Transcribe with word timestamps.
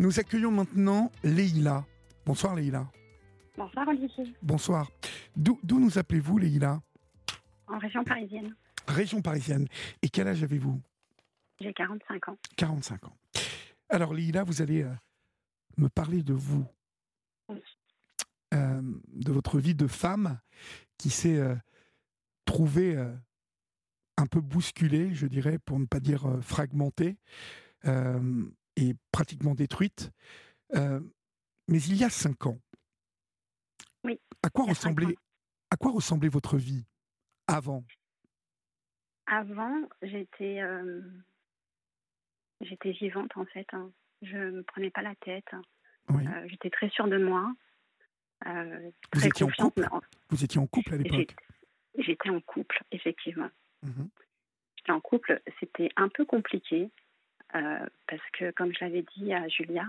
Nous 0.00 0.18
accueillons 0.18 0.50
maintenant 0.50 1.12
Leïla. 1.22 1.84
Bonsoir 2.24 2.54
Leïla. 2.54 2.90
Bonsoir 3.54 3.86
Olivier. 3.86 4.34
Bonsoir. 4.40 4.90
D'où 5.36 5.58
nous 5.78 5.98
appelez-vous 5.98 6.38
Leïla? 6.38 6.80
En 7.66 7.76
région 7.76 8.02
parisienne. 8.02 8.56
Région 8.88 9.20
parisienne. 9.20 9.68
Et 10.00 10.08
quel 10.08 10.26
âge 10.26 10.42
avez-vous? 10.42 10.80
J'ai 11.60 11.74
45 11.74 12.30
ans. 12.30 12.38
45 12.56 13.04
ans. 13.04 13.16
Alors 13.90 14.14
Leïla, 14.14 14.42
vous 14.42 14.62
allez 14.62 14.84
euh, 14.84 14.94
me 15.76 15.90
parler 15.90 16.22
de 16.22 16.32
vous, 16.32 16.64
Oui. 17.50 17.60
Euh, 18.54 18.80
de 19.08 19.32
votre 19.32 19.58
vie 19.60 19.74
de 19.74 19.86
femme 19.86 20.40
qui 20.96 21.10
s'est 21.10 21.36
euh, 21.36 21.54
trouvée 22.46 22.96
un 24.16 24.26
peu 24.26 24.40
bousculée, 24.40 25.12
je 25.12 25.26
dirais, 25.26 25.58
pour 25.58 25.78
ne 25.78 25.84
pas 25.84 26.00
dire 26.00 26.38
fragmentée, 26.40 27.18
euh, 27.84 28.44
et 28.80 28.94
pratiquement 29.12 29.54
détruite. 29.54 30.10
Euh, 30.74 31.00
mais 31.68 31.80
il 31.82 31.96
y 31.96 32.04
a 32.04 32.10
cinq 32.10 32.46
ans, 32.46 32.58
Oui, 34.04 34.18
à 34.42 34.50
quoi 34.50 34.64
ressemblait, 34.64 35.14
à 35.70 35.76
quoi 35.76 35.92
ressemblait 35.92 36.28
votre 36.28 36.56
vie 36.56 36.84
avant? 37.46 37.84
Avant, 39.26 39.88
j'étais 40.02 40.60
euh, 40.60 41.00
j'étais 42.60 42.92
vivante 42.92 43.36
en 43.36 43.44
fait. 43.46 43.66
hein. 43.72 43.92
Je 44.22 44.36
me 44.36 44.62
prenais 44.62 44.90
pas 44.90 45.02
la 45.02 45.14
tête. 45.16 45.48
Oui. 46.10 46.26
Euh, 46.26 46.48
j'étais 46.48 46.70
très 46.70 46.90
sûre 46.90 47.06
de 47.08 47.18
moi. 47.18 47.52
Euh, 48.46 48.90
Vous 49.14 49.26
étiez 49.26 49.46
en 49.46 49.50
couple? 49.50 49.86
en- 49.90 50.00
Vous 50.30 50.44
étiez 50.44 50.60
en 50.60 50.66
couple 50.66 50.94
à 50.94 50.96
l'époque? 50.96 51.36
J'étais 51.98 52.30
en 52.30 52.40
couple, 52.40 52.82
effectivement. 52.90 53.50
J'étais 54.76 54.92
en 54.92 55.00
couple. 55.00 55.40
C'était 55.60 55.90
un 55.96 56.08
peu 56.08 56.24
compliqué 56.24 56.90
euh, 57.54 57.86
parce 58.08 58.22
que, 58.32 58.50
comme 58.52 58.72
je 58.74 58.84
l'avais 58.84 59.04
dit 59.16 59.32
à 59.32 59.48
Julia, 59.48 59.84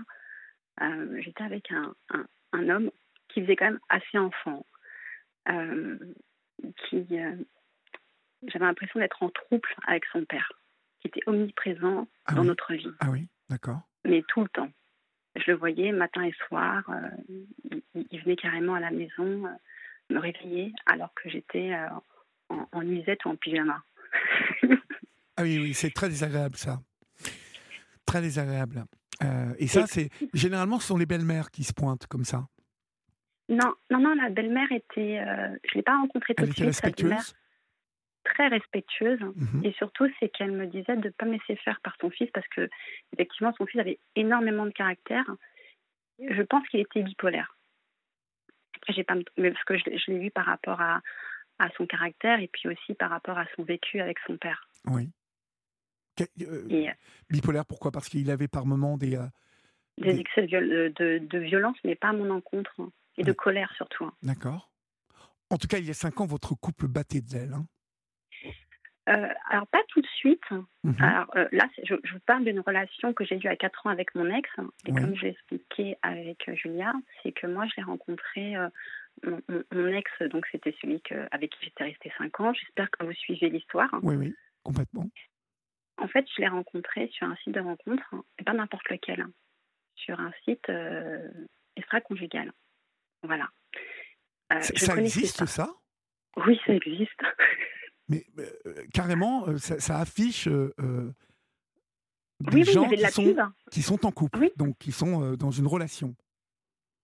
euh, 0.80 1.20
j'étais 1.22 1.44
avec 1.44 1.70
un, 1.70 1.94
un, 2.10 2.26
un 2.52 2.68
homme 2.68 2.90
qui 3.28 3.42
faisait 3.42 3.56
quand 3.56 3.66
même 3.66 3.80
assez 3.88 4.18
enfant. 4.18 4.64
Euh, 5.48 5.98
qui, 6.88 7.04
j'avais 7.08 8.64
l'impression 8.64 9.00
d'être 9.00 9.22
en 9.22 9.30
trouble 9.30 9.68
avec 9.86 10.04
son 10.12 10.24
père, 10.24 10.52
qui 11.00 11.08
était 11.08 11.22
omniprésent 11.26 12.06
Ah 12.26 12.34
dans 12.34 12.42
oui. 12.42 12.46
notre 12.48 12.72
vie, 12.74 12.92
Ah 13.00 13.10
oui, 13.10 13.28
d'accord. 13.48 13.80
mais 14.04 14.22
tout 14.28 14.42
le 14.42 14.48
temps. 14.48 14.70
Je 15.34 15.50
le 15.50 15.56
voyais 15.56 15.92
matin 15.92 16.22
et 16.24 16.34
soir. 16.46 16.84
il, 17.28 17.46
il 18.10 18.20
venait 18.22 18.36
carrément 18.36 18.74
à 18.74 18.80
la 18.80 18.90
maison 18.90 19.48
me 20.10 20.18
réveiller 20.18 20.72
alors 20.86 21.12
que 21.14 21.28
j'étais 21.30 21.74
en, 22.50 22.68
en 22.70 22.82
nuisette 22.82 23.24
ou 23.24 23.30
en 23.30 23.36
pyjama. 23.36 23.82
Ah 25.38 25.44
oui, 25.44 25.58
oui, 25.58 25.72
c'est 25.72 25.90
très 25.90 26.10
désagréable 26.10 26.56
ça. 26.56 26.78
Très 28.06 28.20
désagréable. 28.20 28.84
Euh, 29.22 29.54
et 29.58 29.66
ça, 29.68 29.86
c'est 29.86 30.10
généralement 30.34 30.78
ce 30.80 30.88
sont 30.88 30.96
les 30.98 31.06
belles-mères 31.06 31.50
qui 31.50 31.64
se 31.64 31.72
pointent 31.72 32.06
comme 32.06 32.24
ça. 32.24 32.46
Non, 33.48 33.74
non, 33.90 33.98
non, 34.00 34.14
la 34.14 34.30
belle-mère 34.30 34.70
était. 34.72 35.18
euh, 35.20 35.56
je 35.68 35.74
l'ai 35.74 35.82
pas 35.82 35.96
rencontrée 35.96 36.34
tout 36.34 36.44
de 36.44 36.52
suite. 36.52 36.64
respectueuse? 36.66 37.34
très 38.24 38.46
respectueuse. 38.46 39.18
Mhm. 39.20 39.64
Et 39.64 39.72
surtout, 39.72 40.06
c'est 40.20 40.28
qu'elle 40.28 40.52
me 40.52 40.66
disait 40.66 40.96
de 40.96 41.08
ne 41.08 41.12
pas 41.12 41.26
me 41.26 41.32
laisser 41.32 41.56
faire 41.56 41.80
par 41.80 41.96
son 42.00 42.08
fils 42.08 42.30
parce 42.32 42.46
que, 42.48 42.68
effectivement, 43.12 43.52
son 43.58 43.66
fils 43.66 43.80
avait 43.80 43.98
énormément 44.14 44.64
de 44.64 44.70
caractère. 44.70 45.24
Je 46.20 46.40
pense 46.42 46.66
qu'il 46.68 46.78
était 46.80 47.02
bipolaire. 47.02 47.56
Après, 48.76 48.92
j'ai 48.92 49.02
pas, 49.02 49.16
mais 49.36 49.50
parce 49.50 49.64
que 49.64 49.76
je, 49.76 49.84
l'ai- 49.86 49.98
je 49.98 50.10
l'ai 50.12 50.18
vu 50.20 50.30
par 50.30 50.46
rapport 50.46 50.80
à, 50.80 51.00
à 51.58 51.68
son 51.76 51.84
caractère 51.86 52.38
et 52.40 52.48
puis 52.48 52.68
aussi 52.68 52.94
par 52.94 53.10
rapport 53.10 53.38
à 53.38 53.46
son 53.56 53.64
vécu 53.64 54.00
avec 54.00 54.18
son 54.26 54.36
père. 54.36 54.68
Oui. 54.86 55.10
Euh, 56.20 56.26
euh, 56.42 56.90
bipolaire, 57.30 57.64
pourquoi? 57.66 57.90
Parce 57.90 58.08
qu'il 58.08 58.30
avait 58.30 58.48
par 58.48 58.66
moments 58.66 58.96
des. 58.98 59.16
euh, 59.16 59.26
des 59.98 60.14
Des- 60.14 60.20
excès 60.20 60.42
de, 60.42 60.46
viol- 60.46 60.92
de, 60.94 61.18
de 61.18 61.38
violence, 61.38 61.76
mais 61.84 61.94
pas 61.94 62.08
à 62.08 62.12
mon 62.12 62.30
encontre. 62.30 62.72
hein. 62.78 62.90
Et 63.18 63.24
de 63.24 63.32
colère 63.32 63.72
surtout. 63.76 64.04
hein. 64.04 64.14
D'accord. 64.22 64.70
En 65.50 65.58
tout 65.58 65.68
cas, 65.68 65.78
il 65.78 65.84
y 65.86 65.90
a 65.90 65.94
cinq 65.94 66.20
ans, 66.20 66.26
votre 66.26 66.54
couple 66.54 66.88
battait 66.88 67.20
de 67.20 67.30
l'aile. 67.34 67.52
hein. 67.54 67.66
Euh, 69.08 69.28
alors, 69.50 69.66
pas 69.66 69.82
tout 69.88 70.00
de 70.00 70.06
suite. 70.06 70.42
Mhm. 70.84 70.94
Alors 71.00 71.26
euh, 71.36 71.48
là, 71.50 71.68
je, 71.84 71.94
je 72.04 72.12
vous 72.12 72.20
parle 72.24 72.44
d'une 72.44 72.60
relation 72.60 73.12
que 73.12 73.24
j'ai 73.24 73.36
eue 73.36 73.48
à 73.48 73.56
4 73.56 73.86
ans 73.86 73.90
avec 73.90 74.14
mon 74.14 74.30
ex. 74.32 74.48
Et 74.86 74.92
comme 75.00 75.16
je 75.16 75.22
l'ai 75.22 75.30
expliqué 75.30 75.96
avec 76.02 76.48
euh, 76.48 76.54
Julia, 76.54 76.92
c'est 77.22 77.32
que 77.32 77.46
moi, 77.48 77.66
je 77.66 77.72
l'ai 77.76 77.82
rencontré, 77.82 78.56
euh, 78.56 78.68
mon, 79.24 79.40
mon- 79.48 79.64
mon 79.72 79.86
ex, 79.88 80.08
donc 80.30 80.46
c'était 80.52 80.74
celui 80.80 81.00
que, 81.02 81.26
avec 81.32 81.50
qui 81.50 81.64
j'étais 81.64 81.84
restée 81.84 82.12
5 82.16 82.38
ans. 82.40 82.52
J'espère 82.54 82.90
que 82.92 83.04
vous 83.04 83.12
suivez 83.12 83.50
l'histoire. 83.50 83.90
Oui, 84.02 84.14
oui, 84.14 84.34
complètement. 84.62 85.10
En 86.02 86.08
fait, 86.08 86.26
je 86.36 86.40
l'ai 86.42 86.48
rencontré 86.48 87.08
sur 87.12 87.26
un 87.26 87.36
site 87.36 87.54
de 87.54 87.60
rencontre, 87.60 88.04
et 88.38 88.42
pas 88.44 88.52
n'importe 88.54 88.88
lequel, 88.90 89.20
hein, 89.20 89.30
sur 89.94 90.18
un 90.18 90.32
site 90.44 90.68
euh, 90.68 91.28
extra-conjugal. 91.76 92.52
Voilà. 93.22 93.48
Euh, 94.52 94.60
Ça, 94.60 94.96
existe, 94.96 95.46
ça? 95.46 95.70
Oui, 96.44 96.60
ça 96.66 96.74
existe. 96.74 97.20
Mais 98.08 98.24
euh, 98.38 98.84
carrément, 98.92 99.46
euh, 99.48 99.58
ça, 99.58 99.78
ça 99.78 100.00
affiche 100.00 100.48
euh, 100.48 100.74
des 102.40 102.58
Oui, 102.58 102.64
gens 102.64 102.88
de 102.88 102.96
qui, 102.96 103.10
sont, 103.12 103.22
pub. 103.24 103.40
qui 103.70 103.82
sont 103.82 104.04
en 104.04 104.10
couple, 104.10 104.38
Oui. 104.40 104.50
donc 104.56 104.76
qui 104.78 104.90
sont 104.90 105.34
dans 105.36 105.52
une 105.52 105.68
relation. 105.68 106.16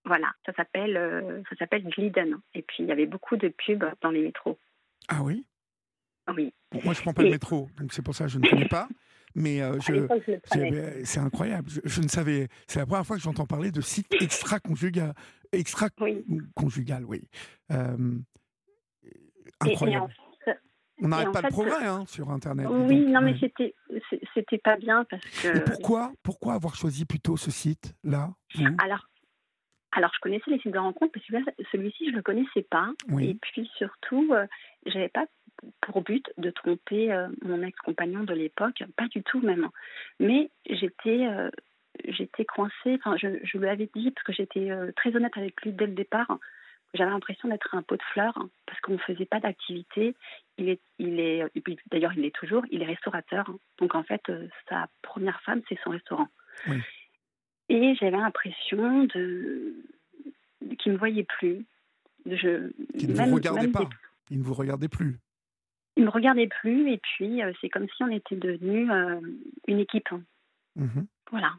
Voilà, 0.04 0.32
ça 0.44 0.52
s'appelle 0.54 1.44
ça 1.48 1.56
s'appelle 1.56 1.84
Glidden. 1.84 2.40
Et 2.54 2.62
puis, 2.62 2.78
il 2.82 2.86
y 2.86 2.92
avait 2.92 3.06
beaucoup 3.06 3.36
de 3.36 3.48
pubs 3.48 3.84
dans 4.00 4.10
les 4.10 4.22
métros. 4.22 4.58
Ah 5.08 5.22
oui? 5.22 5.46
Oui. 6.36 6.52
Bon, 6.72 6.80
Moi, 6.84 6.94
je 6.94 7.00
prends 7.00 7.12
pas 7.14 7.22
le 7.22 7.30
métro, 7.30 7.68
donc 7.78 7.92
c'est 7.92 8.02
pour 8.02 8.14
ça 8.14 8.24
que 8.24 8.30
je 8.30 8.38
ne 8.38 8.48
connais 8.48 8.68
pas. 8.68 8.88
Mais 9.34 9.60
euh, 9.62 9.78
je 9.80 9.92
le 9.92 10.08
c'est 11.04 11.20
incroyable. 11.20 11.68
Je, 11.70 11.80
je 11.84 12.00
ne 12.00 12.08
savais. 12.08 12.48
C'est 12.66 12.78
la 12.80 12.86
première 12.86 13.06
fois 13.06 13.16
que 13.16 13.22
j'entends 13.22 13.46
parler 13.46 13.70
de 13.70 13.80
site 13.80 14.06
extra-conjugal. 14.20 15.12
Extra-conjugal, 15.52 17.04
Oui. 17.04 17.20
oui. 17.22 17.28
Euh, 17.72 18.18
Et- 19.04 19.08
Et, 19.68 19.72
incroyable. 19.72 20.12
en 20.46 20.52
On 21.00 21.08
n'arrête 21.08 21.30
pas 21.32 21.40
le 21.42 21.46
fait, 21.48 21.52
progrès 21.52 21.86
hein, 21.86 22.04
sur 22.06 22.30
Internet. 22.30 22.66
oui, 22.70 23.04
donc, 23.04 23.14
non, 23.14 23.20
mais 23.20 23.34
ouais. 23.40 23.72
c'était 24.34 24.58
pas 24.58 24.76
bien 24.76 25.04
parce 25.04 25.24
que. 25.42 25.56
Et 25.58 25.60
pourquoi, 25.64 26.12
pourquoi 26.22 26.54
avoir 26.54 26.74
choisi 26.74 27.04
plutôt 27.04 27.36
ce 27.36 27.50
site-là 27.50 28.30
Alors, 28.78 29.06
alors, 29.92 30.10
je 30.14 30.20
connaissais 30.20 30.50
les 30.50 30.58
sites 30.58 30.72
de 30.72 30.78
rencontres, 30.78 31.12
mais 31.16 31.22
celui-là- 31.26 31.52
celui-ci, 31.72 32.10
je 32.10 32.16
le 32.16 32.22
connaissais 32.22 32.62
pas. 32.70 32.90
Oui. 33.10 33.30
Et 33.30 33.34
puis 33.40 33.68
surtout, 33.78 34.32
euh, 34.32 34.46
j'avais 34.86 35.08
pas 35.08 35.24
pour 35.80 36.02
but 36.02 36.24
de 36.38 36.50
tromper 36.50 37.12
euh, 37.12 37.28
mon 37.42 37.62
ex-compagnon 37.62 38.24
de 38.24 38.34
l'époque, 38.34 38.82
pas 38.96 39.08
du 39.08 39.22
tout 39.22 39.40
même. 39.40 39.68
Mais 40.20 40.50
j'étais 40.68 41.26
euh, 41.26 41.50
j'étais 42.06 42.44
coincée. 42.44 42.94
Enfin, 42.96 43.16
je, 43.16 43.28
je 43.42 43.58
lui 43.58 43.68
avais 43.68 43.88
dit 43.94 44.10
parce 44.10 44.24
que 44.24 44.32
j'étais 44.32 44.70
euh, 44.70 44.92
très 44.96 45.14
honnête 45.16 45.36
avec 45.36 45.60
lui 45.62 45.72
dès 45.72 45.86
le 45.86 45.94
départ. 45.94 46.38
J'avais 46.94 47.10
l'impression 47.10 47.48
d'être 47.48 47.74
un 47.74 47.82
pot 47.82 47.96
de 47.96 48.02
fleurs 48.14 48.46
parce 48.66 48.80
qu'on 48.80 48.92
ne 48.94 48.98
faisait 48.98 49.26
pas 49.26 49.40
d'activité. 49.40 50.14
Il 50.56 50.70
est, 50.70 50.80
il 50.98 51.20
est, 51.20 51.44
d'ailleurs, 51.90 52.12
il 52.16 52.24
est 52.24 52.34
toujours. 52.34 52.64
Il 52.70 52.80
est 52.82 52.86
restaurateur. 52.86 53.50
Donc 53.78 53.94
en 53.94 54.02
fait, 54.02 54.22
sa 54.70 54.88
première 55.02 55.40
femme, 55.42 55.60
c'est 55.68 55.78
son 55.84 55.90
restaurant. 55.90 56.28
Oui. 56.66 56.78
Et 57.68 57.94
j'avais 57.96 58.16
l'impression 58.16 59.04
de 59.04 59.74
qu'il 60.78 60.92
me 60.92 60.96
voyait 60.98 61.24
plus. 61.24 61.66
Je, 62.24 62.70
Qui 62.98 63.06
ne 63.08 63.12
vous 63.14 63.34
regardait 63.34 63.68
pas. 63.68 63.80
des- 63.80 63.86
Il 64.30 64.38
ne 64.38 64.44
vous 64.44 64.54
regardait 64.54 64.88
plus. 64.88 65.18
Il 65.98 66.04
me 66.04 66.10
regardait 66.10 66.46
plus 66.46 66.90
et 66.90 66.98
puis 66.98 67.42
euh, 67.42 67.52
c'est 67.60 67.68
comme 67.68 67.88
si 67.88 68.02
on 68.04 68.08
était 68.08 68.36
devenus 68.36 68.88
euh, 68.90 69.20
une 69.66 69.80
équipe. 69.80 70.08
Mhm. 70.76 71.06
Voilà. 71.30 71.52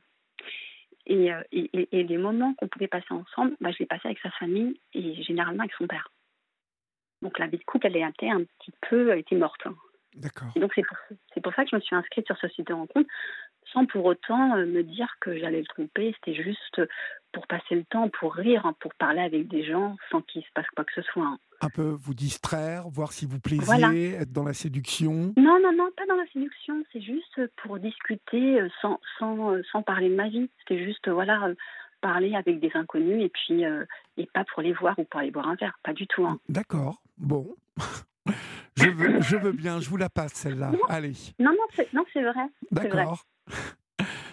Et, 1.06 1.34
euh, 1.34 1.42
et, 1.52 2.04
les 2.04 2.18
moments 2.18 2.54
qu'on 2.54 2.68
pouvait 2.68 2.88
passer 2.88 3.12
ensemble, 3.12 3.56
bah, 3.60 3.72
je 3.72 3.80
les 3.80 3.86
passais 3.86 4.08
avec 4.08 4.20
sa 4.20 4.30
famille 4.32 4.80
et 4.94 5.22
généralement 5.24 5.64
avec 5.64 5.74
son 5.74 5.88
père. 5.88 6.10
Donc 7.22 7.38
la 7.38 7.48
vie 7.48 7.58
de 7.58 7.64
couple, 7.64 7.88
elle 7.88 7.98
était 7.98 8.30
un 8.30 8.44
petit 8.44 8.72
peu, 8.90 9.12
elle 9.12 9.20
était 9.20 9.36
morte. 9.36 9.62
D'accord. 10.16 10.50
Et 10.56 10.60
donc 10.60 10.72
c'est 10.74 10.86
pour, 10.86 10.98
c'est 11.34 11.42
pour 11.42 11.54
ça 11.54 11.64
que 11.64 11.72
je 11.72 11.76
me 11.76 11.82
suis 11.82 11.96
inscrite 11.96 12.26
sur 12.28 12.38
ce 12.38 12.48
site 12.48 12.68
de 12.68 12.74
rencontre, 12.74 13.10
sans 13.74 13.86
pour 13.86 14.06
autant 14.06 14.56
me 14.56 14.84
dire 14.84 15.14
que 15.20 15.38
j'allais 15.38 15.60
le 15.60 15.68
tromper. 15.68 16.16
C'était 16.16 16.42
juste 16.42 16.82
pour 17.32 17.46
passer 17.48 17.76
le 17.76 17.84
temps, 17.86 18.10
pour 18.10 18.34
rire, 18.36 18.66
hein, 18.66 18.74
pour 18.80 18.94
parler 18.96 19.22
avec 19.22 19.48
des 19.48 19.64
gens 19.64 19.96
sans 20.12 20.22
qu'il 20.22 20.42
se 20.42 20.48
passe 20.54 20.66
quoi 20.76 20.84
que 20.86 20.94
ce 20.94 21.02
soit. 21.04 21.26
hein. 21.26 21.38
Un 21.62 21.70
peu 21.70 21.90
vous 21.90 22.14
distraire, 22.14 22.88
voir 22.90 23.12
si 23.12 23.26
vous 23.26 23.40
plaisiez, 23.40 23.66
Voilà. 23.66 23.94
être 23.94 24.32
dans 24.32 24.44
la 24.46 24.54
séduction. 24.54 25.34
Non, 25.38 25.60
non, 25.62 25.72
non, 25.76 25.90
pas 25.98 26.06
dans 26.08 26.16
la 26.16 26.26
séduction. 26.32 26.84
C'est 26.94 27.02
juste 27.02 27.42
pour 27.64 27.80
discuter 27.80 28.62
euh, 28.62 28.70
sans, 28.82 29.00
sans, 29.20 29.52
euh, 29.52 29.62
sans 29.72 29.82
parler 29.84 30.10
de 30.10 30.16
ma 30.16 30.30
vie. 30.30 30.50
C'était 30.60 30.84
juste, 30.84 31.08
euh, 31.10 31.14
voilà, 31.14 31.50
parler 32.02 32.34
avec 32.36 32.60
des 32.62 32.72
inconnus 32.76 33.24
et 33.26 33.30
puis 33.30 33.66
euh, 33.66 33.84
et 34.16 34.26
pas 34.34 34.46
pour 34.46 34.62
les 34.62 34.72
voir 34.74 34.98
ou 35.00 35.04
pour 35.04 35.20
aller 35.20 35.32
boire 35.32 35.50
un 35.50 35.56
verre. 35.56 35.78
Pas 35.84 35.92
du 35.94 36.08
tout. 36.08 36.26
hein. 36.26 36.40
D'accord. 36.48 37.02
Bon. 37.18 37.54
je, 38.78 38.90
veux, 38.90 39.20
je 39.22 39.36
veux 39.36 39.52
bien, 39.52 39.82
je 39.82 39.90
vous 39.90 39.98
la 39.98 40.10
passe 40.10 40.34
celle-là. 40.34 40.72
Allez. 40.88 41.12
Non, 41.40 41.52
non, 41.52 42.04
c'est, 42.14 42.22
vrai. 42.24 42.46
D'accord. 42.72 43.26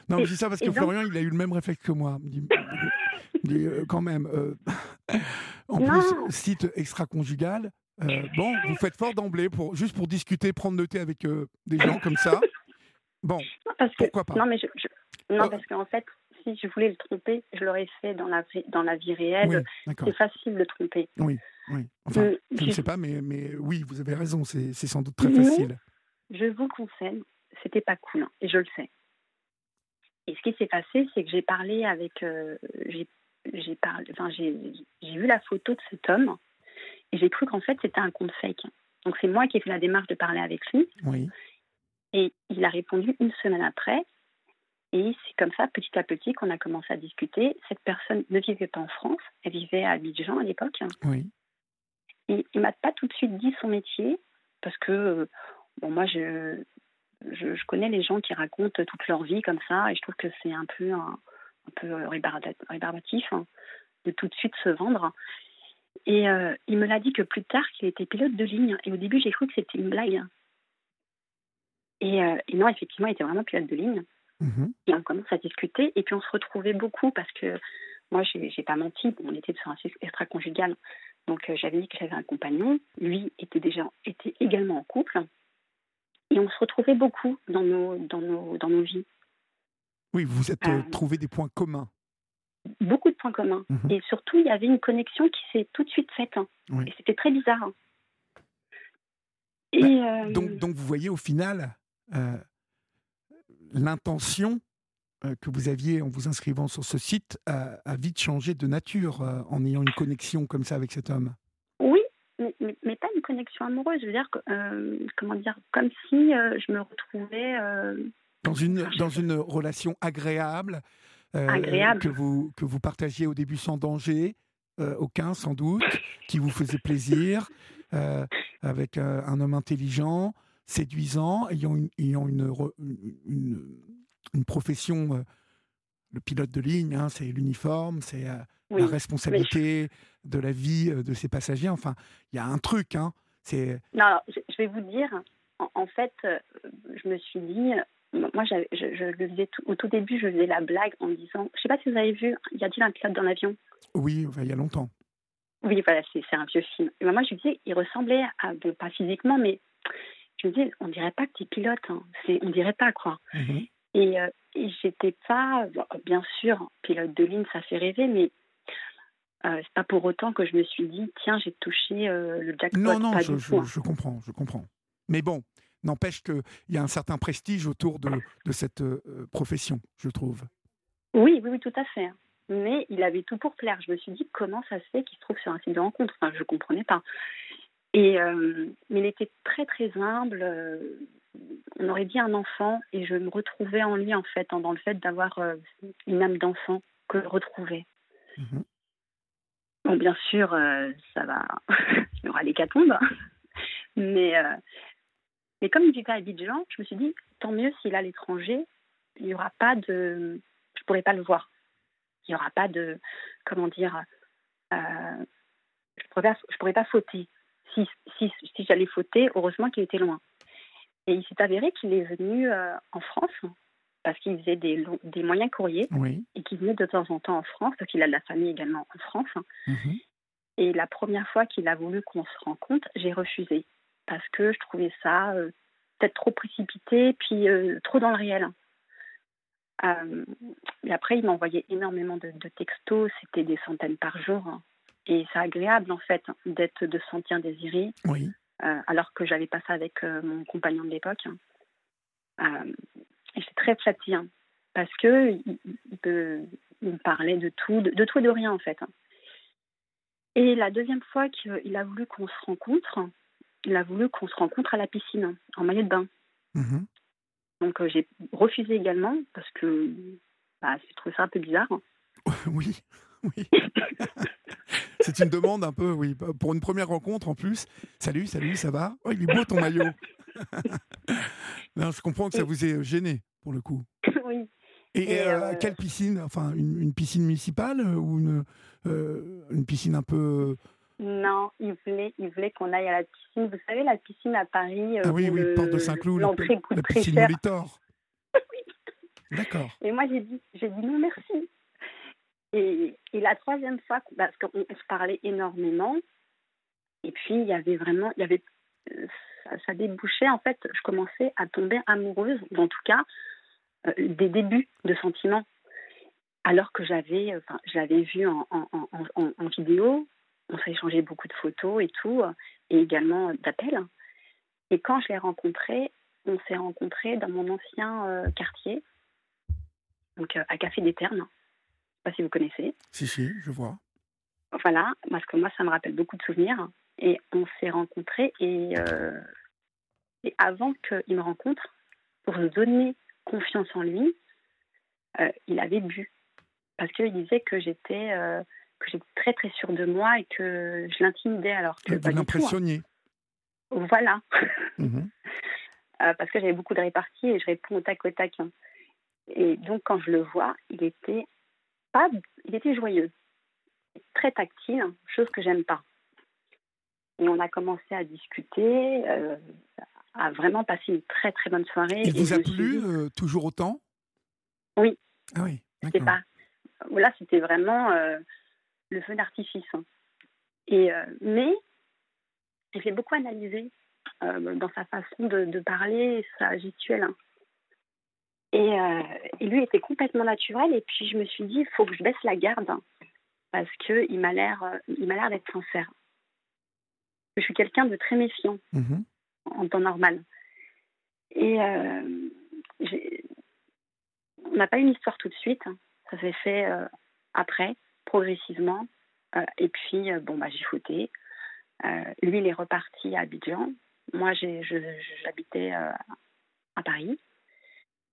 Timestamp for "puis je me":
390.80-391.24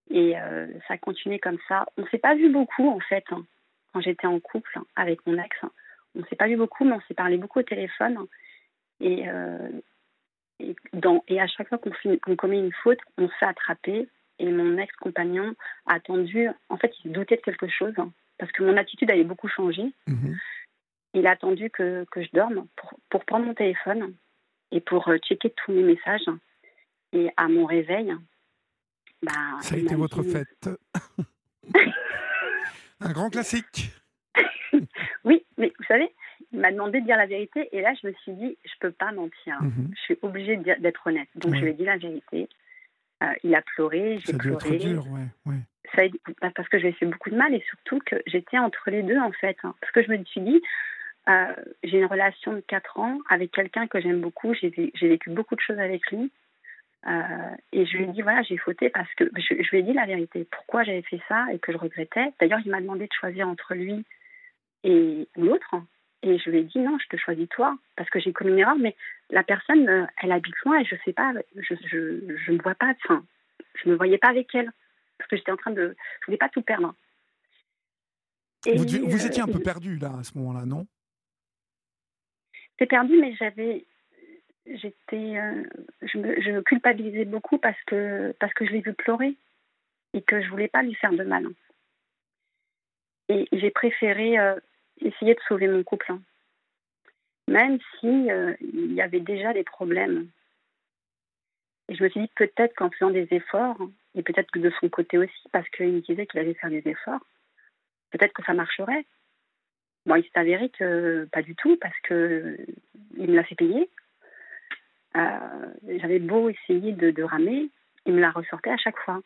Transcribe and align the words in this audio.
Et 0.09 0.37
euh, 0.37 0.67
ça 0.87 0.95
a 0.95 0.97
continué 0.97 1.39
comme 1.39 1.59
ça. 1.67 1.85
On 1.97 2.01
ne 2.01 2.07
s'est 2.07 2.17
pas 2.17 2.35
vu 2.35 2.49
beaucoup, 2.49 2.89
en 2.89 2.99
fait, 2.99 3.23
hein, 3.31 3.45
quand 3.93 4.01
j'étais 4.01 4.27
en 4.27 4.39
couple 4.39 4.79
avec 4.95 5.25
mon 5.25 5.37
ex. 5.41 5.55
On 6.15 6.19
ne 6.19 6.25
s'est 6.25 6.35
pas 6.35 6.47
vu 6.47 6.57
beaucoup, 6.57 6.83
mais 6.83 6.93
on 6.93 7.01
s'est 7.07 7.13
parlé 7.13 7.37
beaucoup 7.37 7.59
au 7.59 7.63
téléphone. 7.63 8.17
Et, 8.99 9.27
euh, 9.27 9.69
et, 10.59 10.75
dans, 10.93 11.23
et 11.27 11.39
à 11.41 11.47
chaque 11.47 11.69
fois 11.69 11.77
qu'on 11.77 12.35
commet 12.35 12.59
une 12.59 12.73
faute, 12.83 12.99
on 13.17 13.27
s'est 13.27 13.45
attrapé. 13.45 14.07
Et 14.39 14.45
mon 14.51 14.77
ex-compagnon 14.77 15.55
a 15.85 15.95
attendu. 15.95 16.47
En 16.69 16.77
fait, 16.77 16.93
il 16.99 17.09
se 17.09 17.13
doutait 17.13 17.37
de 17.37 17.41
quelque 17.41 17.67
chose. 17.67 17.93
Hein, 17.97 18.11
parce 18.37 18.51
que 18.51 18.63
mon 18.63 18.77
attitude 18.77 19.11
avait 19.11 19.23
beaucoup 19.23 19.47
changé. 19.47 19.83
Mhm. 20.07 20.37
Il 21.13 21.27
a 21.27 21.31
attendu 21.31 21.69
que, 21.69 22.05
que 22.11 22.23
je 22.23 22.29
dorme 22.33 22.65
pour, 22.75 22.99
pour 23.09 23.25
prendre 23.25 23.45
mon 23.45 23.53
téléphone 23.53 24.15
et 24.71 24.81
pour 24.81 25.07
euh, 25.07 25.17
checker 25.19 25.51
tous 25.51 25.71
mes 25.71 25.83
messages. 25.83 26.25
Et 27.11 27.29
à 27.37 27.47
mon 27.47 27.65
réveil, 27.65 28.13
bah, 29.21 29.31
ça 29.61 29.75
a 29.75 29.77
été 29.77 29.93
votre 29.95 30.23
fête. 30.23 30.69
Un 32.99 33.11
grand 33.11 33.29
classique. 33.29 33.91
oui, 35.23 35.45
mais 35.57 35.71
vous 35.77 35.85
savez, 35.85 36.11
il 36.53 36.59
m'a 36.59 36.71
demandé 36.71 37.01
de 37.01 37.05
dire 37.05 37.17
la 37.17 37.25
vérité 37.25 37.67
et 37.71 37.81
là 37.81 37.93
je 38.01 38.07
me 38.07 38.13
suis 38.13 38.31
dit, 38.33 38.57
je 38.63 38.73
peux 38.79 38.91
pas 38.91 39.11
mentir. 39.11 39.61
Mhm. 39.61 39.91
Je 39.95 40.01
suis 40.01 40.17
obligée 40.21 40.57
d'être 40.57 41.07
honnête. 41.07 41.27
Donc 41.35 41.55
je 41.55 41.61
lui 41.61 41.71
ai 41.71 41.73
dit 41.73 41.85
la 41.85 41.97
vérité. 41.97 42.47
Euh, 43.23 43.33
il 43.43 43.55
a 43.55 43.61
pleuré, 43.61 44.19
j'ai 44.25 44.33
pleuré. 44.33 44.59
Ça 44.59 44.69
a 44.69 44.75
être 44.75 44.85
dur, 44.85 45.07
ouais, 45.11 45.27
ouais. 45.45 45.59
Ça 45.95 46.01
bah, 46.41 46.51
parce 46.55 46.69
que 46.69 46.79
j'ai 46.79 46.91
fait 46.93 47.05
beaucoup 47.05 47.29
de 47.29 47.35
mal 47.35 47.53
et 47.53 47.63
surtout 47.69 47.99
que 48.05 48.15
j'étais 48.25 48.57
entre 48.57 48.89
les 48.89 49.03
deux 49.03 49.19
en 49.19 49.31
fait. 49.31 49.57
Hein. 49.63 49.75
Parce 49.81 49.91
que 49.91 50.03
je 50.03 50.11
me 50.11 50.23
suis 50.25 50.41
dit, 50.41 50.61
euh, 51.29 51.53
j'ai 51.83 51.99
une 51.99 52.05
relation 52.05 52.53
de 52.53 52.61
4 52.61 52.99
ans 52.99 53.19
avec 53.29 53.51
quelqu'un 53.51 53.87
que 53.87 53.99
j'aime 54.01 54.21
beaucoup. 54.21 54.53
J'ai 54.53 54.91
vécu 55.01 55.29
beaucoup 55.29 55.55
de 55.55 55.61
choses 55.61 55.79
avec 55.79 56.09
lui. 56.11 56.31
Euh, 57.05 57.55
et 57.73 57.85
je 57.85 57.97
lui 57.97 58.05
ai 58.05 58.07
dit, 58.07 58.21
voilà, 58.21 58.41
j'ai 58.43 58.57
fauté 58.57 58.89
parce 58.89 59.13
que 59.15 59.25
je, 59.35 59.69
lui 59.71 59.79
ai 59.79 59.83
dit 59.83 59.93
la 59.93 60.05
vérité, 60.05 60.47
pourquoi 60.49 60.83
j'avais 60.83 61.01
fait 61.01 61.19
ça 61.27 61.45
et 61.51 61.59
que 61.59 61.71
je 61.71 61.77
regrettais? 61.77 62.33
D'ailleurs, 62.39 62.59
il 62.63 62.71
m'a 62.71 62.79
demandé 62.79 63.07
de 63.07 63.13
choisir 63.13 63.47
entre 63.47 63.73
lui 63.73 64.05
et 64.83 65.27
l'autre. 65.35 65.75
Et 66.23 66.37
je 66.39 66.49
lui 66.49 66.59
ai 66.59 66.63
dit, 66.63 66.79
non, 66.79 66.97
je 66.99 67.07
te 67.09 67.17
choisis 67.17 67.49
toi, 67.49 67.77
parce 67.97 68.09
que 68.09 68.19
j'ai 68.19 68.31
commis 68.31 68.51
une 68.51 68.59
erreur, 68.59 68.77
mais 68.77 68.95
la 69.29 69.43
personne, 69.43 69.87
euh, 69.89 70.05
elle 70.21 70.31
habite 70.31 70.55
loin 70.63 70.79
et 70.79 70.85
je 70.85 70.95
sais 71.03 71.11
pas, 71.11 71.33
je, 71.55 71.75
je, 71.85 72.37
je 72.37 72.51
me 72.51 72.61
vois 72.61 72.75
pas, 72.75 72.93
enfin, 73.03 73.25
je 73.75 73.89
me 73.89 73.95
voyais 73.95 74.17
pas 74.17 74.29
avec 74.29 74.55
elle, 74.55 74.71
parce 75.17 75.29
que 75.29 75.35
j'étais 75.35 75.51
en 75.51 75.57
train 75.57 75.71
de, 75.71 75.95
je 76.21 76.25
voulais 76.25 76.37
pas 76.37 76.47
tout 76.47 76.61
perdre. 76.61 76.95
vous, 78.65 78.83
vous, 78.83 79.25
étiez 79.25 79.43
un 79.43 79.47
peu 79.47 79.59
perdu 79.59 79.97
là, 79.97 80.13
à 80.17 80.23
ce 80.23 80.37
moment-là, 80.37 80.65
non? 80.65 80.87
C'est 82.79 82.85
perdu, 82.85 83.19
mais 83.19 83.35
j'avais, 83.35 83.85
j'étais, 84.65 85.37
euh, 85.37 85.63
je, 86.01 86.17
me, 86.17 86.41
je 86.41 86.61
culpabilisais 86.61 87.25
beaucoup 87.25 87.57
parce 87.57 87.79
que 87.85 88.33
parce 88.39 88.53
que 88.53 88.65
je 88.65 88.71
l'ai 88.71 88.81
vu 88.81 88.93
pleurer 88.93 89.35
et 90.13 90.21
que 90.21 90.41
je 90.41 90.49
voulais 90.49 90.69
pas 90.69 90.83
lui 90.83 90.95
faire 90.95 91.11
de 91.11 91.23
mal. 91.23 91.47
Et 93.29 93.47
j'ai 93.51 93.71
préféré 93.71 94.37
euh, 94.39 94.59
essayer 95.03 95.35
de 95.35 95.39
sauver 95.47 95.67
mon 95.67 95.83
couple, 95.83 96.11
hein. 96.11 96.21
même 97.47 97.79
si 97.99 98.31
euh, 98.31 98.53
il 98.61 98.93
y 98.93 99.01
avait 99.01 99.19
déjà 99.19 99.53
des 99.53 99.63
problèmes. 99.63 100.27
Et 101.89 101.95
je 101.95 102.03
me 102.03 102.09
suis 102.09 102.21
dit 102.21 102.31
peut-être 102.35 102.75
qu'en 102.75 102.89
faisant 102.89 103.09
des 103.09 103.27
efforts, 103.31 103.77
et 104.15 104.23
peut-être 104.23 104.51
que 104.51 104.59
de 104.59 104.71
son 104.79 104.89
côté 104.89 105.17
aussi, 105.17 105.49
parce 105.51 105.67
qu'il 105.69 105.91
me 105.91 106.01
disait 106.01 106.25
qu'il 106.25 106.39
allait 106.39 106.53
faire 106.53 106.69
des 106.69 106.83
efforts, 106.85 107.25
peut-être 108.11 108.33
que 108.33 108.43
ça 108.43 108.53
marcherait. 108.53 109.05
Bon, 110.05 110.15
il 110.15 110.23
s'est 110.23 110.39
avéré 110.39 110.69
que 110.69 111.27
pas 111.31 111.41
du 111.41 111.55
tout 111.55 111.77
parce 111.77 111.97
que 112.03 112.57
il 113.17 113.29
me 113.29 113.35
l'a 113.35 113.43
fait 113.43 113.55
payer. 113.55 113.89
Euh, 115.15 115.73
j'avais 115.99 116.19
beau 116.19 116.49
essayer 116.49 116.91
de, 116.91 117.23
ramer, 117.23 117.69
il 118.05 118.13
me 118.13 118.21
la 118.21 118.31
ressortait 118.31 118.71
à 118.71 118.77
chaque 118.77 118.97
fois. 118.99 119.21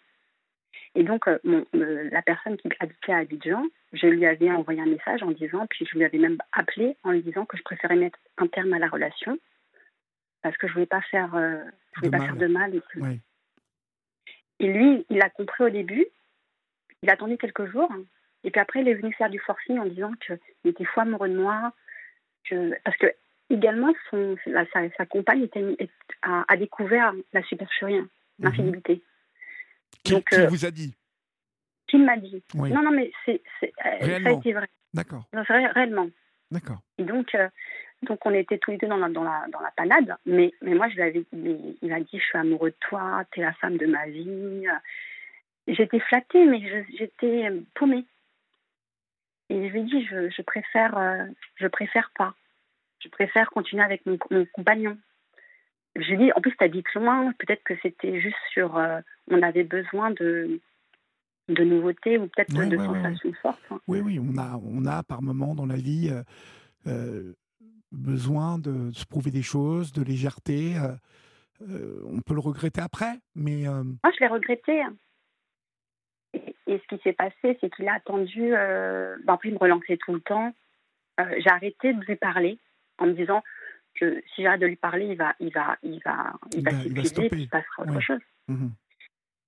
Et 0.96 1.03
donc, 1.03 1.27
euh, 1.27 1.39
euh, 1.46 2.10
la 2.12 2.22
personne 2.22 2.57
qui 2.57 2.69
habitait 2.79 3.13
à 3.13 3.17
Abidjan, 3.17 3.63
je 3.93 4.07
lui 4.07 4.25
avais 4.25 4.51
envoyé 4.51 4.81
un 4.81 4.86
message 4.86 5.24
en 5.24 5.31
disant, 5.31 5.67
puis 5.67 5.86
je 5.86 5.98
lui 5.98 6.05
avais 6.05 6.17
même 6.17 6.38
appelé 6.51 6.98
en 7.03 7.12
lui 7.12 7.22
disant 7.22 7.46
que 7.46 7.57
je 7.57 7.63
préférais 7.63 7.96
mettre 7.96 8.19
un 8.38 8.48
terme 8.48 8.74
à 8.74 8.79
la 8.79 8.88
relation 8.88 9.38
parce 10.41 10.57
que 10.57 10.67
je 10.67 10.74
voulais 10.74 10.86
pas 10.86 11.01
faire, 11.01 11.31
je 11.34 12.00
voulais 12.00 12.12
pas 12.12 12.24
faire 12.24 12.36
de 12.36 12.48
mal. 12.48 12.74
Et, 12.75 12.81
et 14.60 14.67
lui, 14.67 15.05
il 15.10 15.22
a 15.22 15.29
compris 15.29 15.63
au 15.63 15.69
début. 15.69 16.05
Il 17.03 17.10
a 17.10 17.13
attendu 17.13 17.38
quelques 17.38 17.65
jours 17.65 17.91
et 18.43 18.51
puis 18.51 18.62
après, 18.62 18.81
il 18.81 18.88
est 18.88 18.93
venu 18.93 19.13
faire 19.13 19.29
du 19.29 19.39
forcing 19.39 19.77
en 19.77 19.86
disant 19.86 20.13
qu'il 20.25 20.39
était 20.63 20.86
fou 20.86 21.01
amoureux 21.01 21.29
de 21.29 21.38
moi. 21.38 21.74
Que, 22.50 22.74
parce 22.86 22.96
que 22.96 23.07
également, 23.50 23.93
son, 24.10 24.38
sa, 24.74 25.05
compagne 25.05 25.43
était, 25.43 25.77
a, 26.22 26.57
découvert 26.57 27.13
la 27.34 27.43
supercherie, 27.43 27.98
hein, 27.98 28.07
mhm. 28.39 28.81
Qui, 30.03 30.13
Donc, 30.13 30.29
qui 30.29 30.36
euh, 30.36 30.48
vous 30.48 30.65
a 30.65 30.72
dit? 30.72 30.96
Qui 31.88 31.98
m'a 31.98 32.17
dit? 32.17 32.44
Non, 32.53 32.82
non, 32.82 32.91
mais 32.91 33.12
c'est, 33.25 33.41
euh, 33.63 33.67
ça 34.24 34.29
a 34.29 34.32
été 34.32 34.53
vrai. 34.53 34.67
D'accord. 34.94 35.24
Réellement. 35.34 36.10
D'accord. 36.51 36.82
Et 36.98 37.03
donc, 37.03 37.34
euh, 37.36 37.50
donc, 38.03 38.25
on 38.25 38.34
était 38.34 38.58
tous 38.58 38.72
les 38.72 38.77
deux 38.77 38.88
dans 38.88 38.98
la, 38.98 39.10
dans 39.10 39.24
la, 39.24 39.46
dans 39.51 39.60
la 39.60 39.72
panade. 39.72 40.15
Mais, 40.25 40.53
mais 40.62 40.75
moi, 40.75 40.89
je 40.89 40.96
lui 40.96 41.01
avais, 41.01 41.25
il 41.34 41.89
m'a 41.89 42.00
dit 42.00 42.20
Je 42.20 42.24
suis 42.24 42.38
amoureux 42.38 42.72
de 42.72 42.77
toi, 42.79 43.24
tu 43.32 43.39
es 43.39 43.44
la 43.44 43.53
femme 43.53 43.77
de 43.77 43.86
ma 43.86 44.08
vie. 44.08 44.65
J'étais 45.67 46.00
flattée, 46.00 46.46
mais 46.46 46.62
j'étais 46.98 47.50
paumée. 47.74 48.06
Et 49.50 49.67
je 49.67 49.74
lui 49.74 49.79
ai 49.79 49.84
dit, 49.84 50.06
je, 50.06 50.29
je 50.29 50.41
préfère, 50.41 50.98
euh, 50.98 51.25
je 51.56 51.67
préfère 51.67 52.12
pas. 52.15 52.34
Je 53.00 53.10
préfère 53.10 53.50
continuer 53.50 53.84
avec 53.84 54.06
mon, 54.06 54.17
compagnon. 54.53 54.98
Je 55.97 56.11
lui 56.11 56.17
dit, 56.17 56.31
en 56.33 56.41
plus, 56.41 56.55
tu 56.55 56.63
habites 56.63 56.93
loin, 56.93 57.31
peut-être 57.39 57.63
que 57.63 57.73
c'était 57.81 58.19
juste 58.19 58.37
sur. 58.51 58.77
Euh, 58.77 58.99
on 59.29 59.41
avait 59.41 59.63
besoin 59.63 60.11
de, 60.11 60.59
de 61.49 61.63
nouveautés 61.63 62.17
ou 62.17 62.27
peut-être 62.27 62.53
de, 62.53 62.77
sensations 62.77 63.33
fortes. 63.41 63.59
Hein. 63.71 63.79
Oui, 63.87 63.99
oui, 63.99 64.19
on 64.19 64.37
a, 64.37 64.59
on 64.63 64.85
a 64.85 65.03
par 65.03 65.21
moments 65.21 65.55
dans 65.55 65.65
la 65.65 65.75
vie 65.75 66.13
euh, 66.85 67.33
besoin 67.91 68.59
de 68.59 68.91
se 68.91 69.05
prouver 69.05 69.31
des 69.31 69.41
choses, 69.41 69.91
de 69.91 70.03
légèreté. 70.03 70.75
on 71.61 72.21
peut 72.21 72.35
le 72.35 72.41
regretter 72.41 72.81
après, 72.81 73.15
mais. 73.35 73.63
Moi, 73.63 74.11
je 74.13 74.19
l'ai 74.19 74.27
regretté. 74.27 74.83
et 76.33 76.79
ce 76.79 76.95
qui 76.95 77.01
s'est 77.03 77.13
passé, 77.13 77.57
c'est 77.59 77.73
qu'il 77.73 77.87
a 77.87 77.95
attendu. 77.95 78.53
Euh, 78.53 79.15
ben, 79.25 79.33
après, 79.33 79.49
il 79.49 79.55
me 79.55 79.59
relançait 79.59 79.97
tout 79.97 80.13
le 80.13 80.21
temps. 80.21 80.53
Euh, 81.19 81.35
j'ai 81.39 81.49
arrêté 81.49 81.93
de 81.93 82.01
lui 82.01 82.15
parler 82.15 82.59
en 82.99 83.07
me 83.07 83.13
disant 83.13 83.43
que 83.99 84.21
si 84.33 84.43
j'arrête 84.43 84.61
de 84.61 84.67
lui 84.67 84.75
parler, 84.75 85.05
il 85.05 85.17
va, 85.17 85.35
il 85.39 85.51
va, 85.51 85.77
il 85.83 85.99
va, 86.03 86.33
il, 86.53 86.63
va, 86.63 86.71
s'épuiser, 87.03 87.43
il 87.43 87.49
passera 87.49 87.83
autre 87.83 87.99
chose. 87.99 88.21
Mhm. 88.47 88.71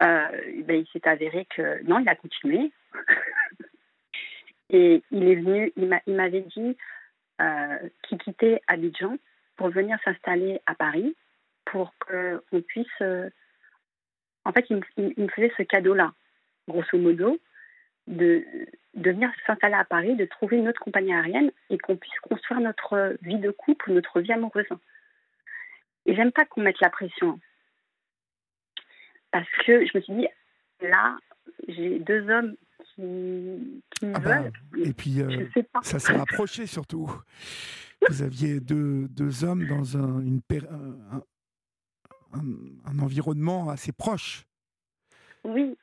Euh, 0.01 0.63
ben, 0.63 0.79
il 0.81 0.87
s'est 0.93 1.07
avéré 1.07 1.45
que 1.55 1.83
non, 1.83 1.99
il 1.99 2.07
a 2.07 2.15
continué. 2.15 2.71
et 4.69 5.03
il 5.11 5.23
est 5.27 5.35
venu, 5.35 5.73
il 5.75 6.15
m'avait 6.15 6.41
dit 6.41 6.77
qu'il 8.03 8.17
quittait 8.17 8.61
Abidjan 8.67 9.17
pour 9.55 9.69
venir 9.69 9.97
s'installer 10.03 10.61
à 10.65 10.75
Paris 10.75 11.15
pour 11.65 11.93
qu'on 11.99 12.61
puisse. 12.61 13.01
en 13.01 14.51
fait, 14.53 14.65
il 14.69 14.81
me 15.17 15.27
faisait 15.29 15.51
ce 15.57 15.63
cadeau-là 15.63 16.13
grosso 16.69 16.97
modo, 16.97 17.39
de, 18.09 18.43
de 18.95 19.11
venir 19.11 19.31
s'installer 19.45 19.75
à 19.75 19.85
Paris, 19.85 20.15
de 20.15 20.25
trouver 20.25 20.57
une 20.57 20.67
autre 20.67 20.81
compagnie 20.81 21.13
aérienne 21.13 21.51
et 21.69 21.77
qu'on 21.77 21.95
puisse 21.95 22.19
construire 22.21 22.59
notre 22.59 23.15
vie 23.21 23.37
de 23.37 23.51
couple, 23.51 23.93
notre 23.93 24.19
vie 24.19 24.33
amoureuse. 24.33 24.67
Et 26.05 26.15
j'aime 26.15 26.31
pas 26.31 26.45
qu'on 26.45 26.61
mette 26.61 26.81
la 26.81 26.89
pression. 26.89 27.39
Parce 29.31 29.47
que 29.65 29.85
je 29.85 29.91
me 29.95 30.01
suis 30.01 30.13
dit, 30.13 30.27
là, 30.81 31.17
j'ai 31.67 31.99
deux 31.99 32.27
hommes 32.29 32.55
qui, 32.83 33.83
qui 33.91 34.05
me 34.07 34.15
ah 34.15 34.19
bah, 34.19 34.41
veulent. 34.41 34.87
Et 34.87 34.93
puis, 34.93 35.21
euh, 35.21 35.45
ça 35.83 35.99
s'est 35.99 36.17
rapproché 36.17 36.65
surtout. 36.65 37.11
Vous 38.09 38.23
aviez 38.23 38.59
deux, 38.59 39.07
deux 39.09 39.43
hommes 39.43 39.67
dans 39.67 39.97
un, 39.97 40.19
une, 40.21 40.41
un, 42.33 42.41
un 42.85 42.99
environnement 42.99 43.69
assez 43.69 43.91
proche. 43.91 44.45
Oui, 45.43 45.77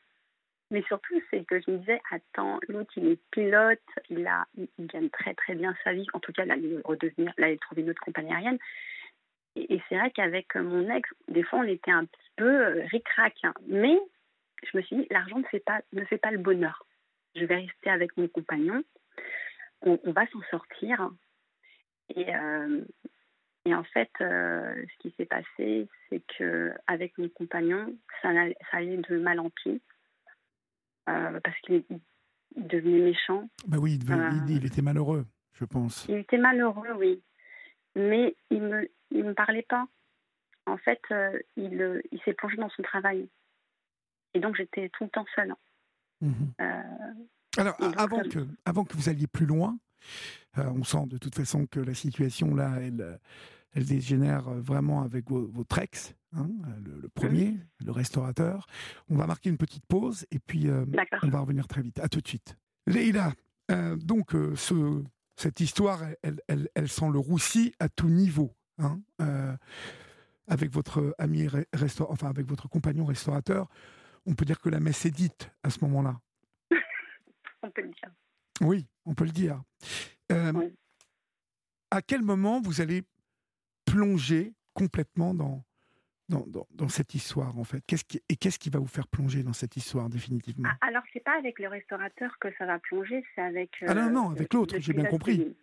mais 0.71 0.83
surtout, 0.83 1.21
c'est 1.31 1.45
que 1.45 1.61
je 1.61 1.71
me 1.71 1.79
disais, 1.79 2.01
attends, 2.11 2.59
l'autre, 2.69 2.93
il 2.97 3.07
est 3.07 3.21
pilote, 3.31 3.79
il, 4.11 4.27
a, 4.27 4.47
il, 4.57 4.87
gagne 4.87 5.09
très 5.11 5.35
très 5.35 5.55
bien 5.55 5.75
sa 5.85 5.93
vie. 5.93 6.07
En 6.13 6.19
tout 6.19 6.33
cas, 6.33 6.45
là, 6.45 6.57
il 6.57 6.73
est 6.73 6.81
redevenir, 6.85 7.33
il 7.39 7.59
trouvé 7.59 7.83
une 7.83 7.91
autre 7.91 8.03
compagnie 8.03 8.33
aérienne. 8.33 8.59
Et, 9.55 9.81
c'est 9.89 9.97
vrai 9.97 10.11
qu'avec 10.11 10.55
mon 10.57 10.91
ex, 10.91 11.09
des 11.29 11.45
fois, 11.45 11.61
on 11.61 11.69
était 11.69 11.93
un 11.93 12.05
petit 12.05 12.31
peu 12.37 12.67
euh, 12.67 12.85
ric-rac. 12.91 13.35
Hein. 13.45 13.55
Mais 13.69 13.97
je 14.65 14.77
me 14.77 14.83
suis 14.83 14.97
dit, 14.97 15.07
l'argent 15.11 15.39
ne 15.39 15.45
fait 15.45 15.61
pas, 15.61 15.81
ne 15.93 16.05
fait 16.05 16.19
pas 16.19 16.33
le 16.33 16.39
bonheur. 16.39 16.85
Je 17.37 17.45
vais 17.45 17.57
rester 17.57 17.91
avec 17.91 18.17
mon 18.17 18.27
compagnon. 18.27 18.83
On, 19.83 19.99
va 20.07 20.27
s'en 20.29 20.43
sortir. 20.51 21.11
Et, 22.15 22.35
euh, 22.35 22.83
en 23.67 23.85
fait, 23.85 24.11
euh, 24.21 24.75
ce 24.93 24.99
qui 24.99 25.15
s'est 25.17 25.27
passé, 25.27 25.89
c'est 26.09 26.23
que 26.39 26.73
avec 26.87 27.17
mon 27.19 27.29
compagnon, 27.29 27.95
ça, 28.21 28.31
ça 28.71 28.79
allait 28.79 28.97
de 28.97 29.19
mal 29.19 29.39
en 29.39 29.51
pis. 29.51 29.81
Euh, 31.09 31.41
parce 31.43 31.59
qu'il 31.61 31.85
devenait 32.57 32.99
méchant. 32.99 33.49
Bah 33.67 33.77
oui, 33.79 33.99
euh, 34.11 34.31
il, 34.49 34.65
était 34.65 34.83
malheureux, 34.83 35.25
je 35.53 35.65
pense. 35.65 36.05
Il 36.09 36.17
était 36.17 36.39
malheureux, 36.39 36.93
oui. 36.99 37.23
Mais 37.95 38.35
il 38.51 38.63
ne 38.63 38.69
me, 38.69 38.91
il 39.13 39.25
me 39.25 39.35
parlait 39.35 39.67
pas. 39.69 39.87
En 40.67 40.77
fait, 40.77 41.01
euh, 41.13 41.39
il, 41.57 42.03
il 42.11 42.21
s'est 42.23 42.35
plongé 42.35 42.57
dans 42.57 42.71
son 42.71 42.83
travail. 42.83 43.29
Et 44.35 44.41
donc, 44.41 44.57
j'étais 44.57 44.89
tout 44.91 45.05
le 45.05 45.11
temps 45.11 45.27
seule. 45.35 45.55
Mhm. 46.21 46.53
Alors, 47.59 47.77
avant, 47.97 48.23
que, 48.23 48.47
avant 48.65 48.85
que 48.85 48.95
vous 48.95 49.09
alliez 49.09 49.29
plus 49.29 49.47
loin, 49.47 49.79
on 50.57 50.83
sent 50.83 51.07
de 51.07 51.19
toute 51.19 51.35
façon 51.35 51.67
que 51.67 51.81
la 51.81 51.95
situation 51.95 52.55
là, 52.55 52.77
elle, 52.81 53.19
elle 53.77 53.85
dégénère 53.85 54.51
vraiment 54.51 55.03
avec 55.03 55.31
votre 55.31 55.79
ex, 55.79 56.15
hein, 56.33 56.49
le, 56.83 57.09
premier, 57.09 57.59
le 57.85 57.93
restaurateur. 57.93 58.67
On 59.09 59.17
va 59.17 59.27
marquer 59.27 59.51
une 59.51 59.59
petite 59.59 59.85
pause 59.87 60.27
et 60.31 60.39
puis 60.39 60.69
euh, 60.69 60.87
on 61.23 61.29
va 61.29 61.41
revenir 61.41 61.69
très 61.69 61.83
vite. 61.83 61.99
À 62.01 62.09
tout 62.09 62.21
de 62.21 62.27
suite. 62.27 62.57
Leïla, 62.87 63.33
euh, 63.71 63.97
donc 63.97 64.35
euh, 64.35 64.57
ce, 64.57 65.03
cette 65.37 65.61
histoire, 65.61 66.01
elle, 66.23 66.41
elle, 66.49 66.69
elle, 66.75 66.89
sent 66.89 67.11
le 67.13 67.19
roussi 67.19 67.75
à 67.79 67.89
tout 67.89 68.09
niveau. 68.09 68.55
Hein, 68.79 69.01
avec 70.49 70.71
votre 70.71 71.15
ami 71.19 71.49
enfin 72.09 72.29
avec 72.29 72.47
votre 72.47 72.69
compagnon 72.69 73.07
restaurateur, 73.07 73.69
on 74.27 74.35
peut 74.35 74.45
dire 74.45 74.61
que 74.61 74.69
la 74.69 74.81
messe 74.81 75.07
est 75.07 75.11
dite 75.11 75.51
à 75.63 75.71
ce 75.71 75.79
moment-là. 75.85 76.21
on 77.63 77.71
peut 77.71 77.83
le 77.83 77.89
dire. 77.89 78.11
Oui, 78.61 78.87
on 79.07 79.15
peut 79.15 79.25
le 79.25 79.31
dire. 79.31 79.63
À 81.91 82.03
quel 82.03 82.23
moment 82.23 82.61
vous 82.61 82.81
allez 82.81 83.03
plonger 83.97 84.53
complètement 84.75 85.33
dans, 85.33 85.65
dans, 86.29 86.45
dans, 86.71 86.89
cette 86.89 87.15
histoire, 87.15 87.59
en 87.59 87.65
fait 87.65 87.83
qu'est-ce 87.87 88.05
qui, 88.05 88.21
Et 88.29 88.37
qu'est-ce 88.37 88.59
qui 88.59 88.69
va 88.69 88.79
vous 88.79 88.87
faire 88.87 89.09
plonger 89.09 89.43
dans 89.43 89.55
cette 89.55 89.77
histoire, 89.77 90.11
définitivement? 90.11 90.69
Ah, 90.71 90.89
Alors, 90.89 91.03
c'est 91.15 91.25
pas 91.25 91.39
avec 91.39 91.59
le 91.59 91.69
restaurateur 91.69 92.31
que 92.39 92.49
ça 92.59 92.67
va 92.67 92.79
plonger, 92.79 93.25
c'est 93.35 93.41
avec. 93.41 93.71
ah 93.87 93.95
non, 93.95 94.11
non, 94.11 94.31
avec 94.31 94.53
l'autre, 94.53 94.77
j'ai 94.79 94.93
bien 94.93 95.07
compris. 95.07 95.57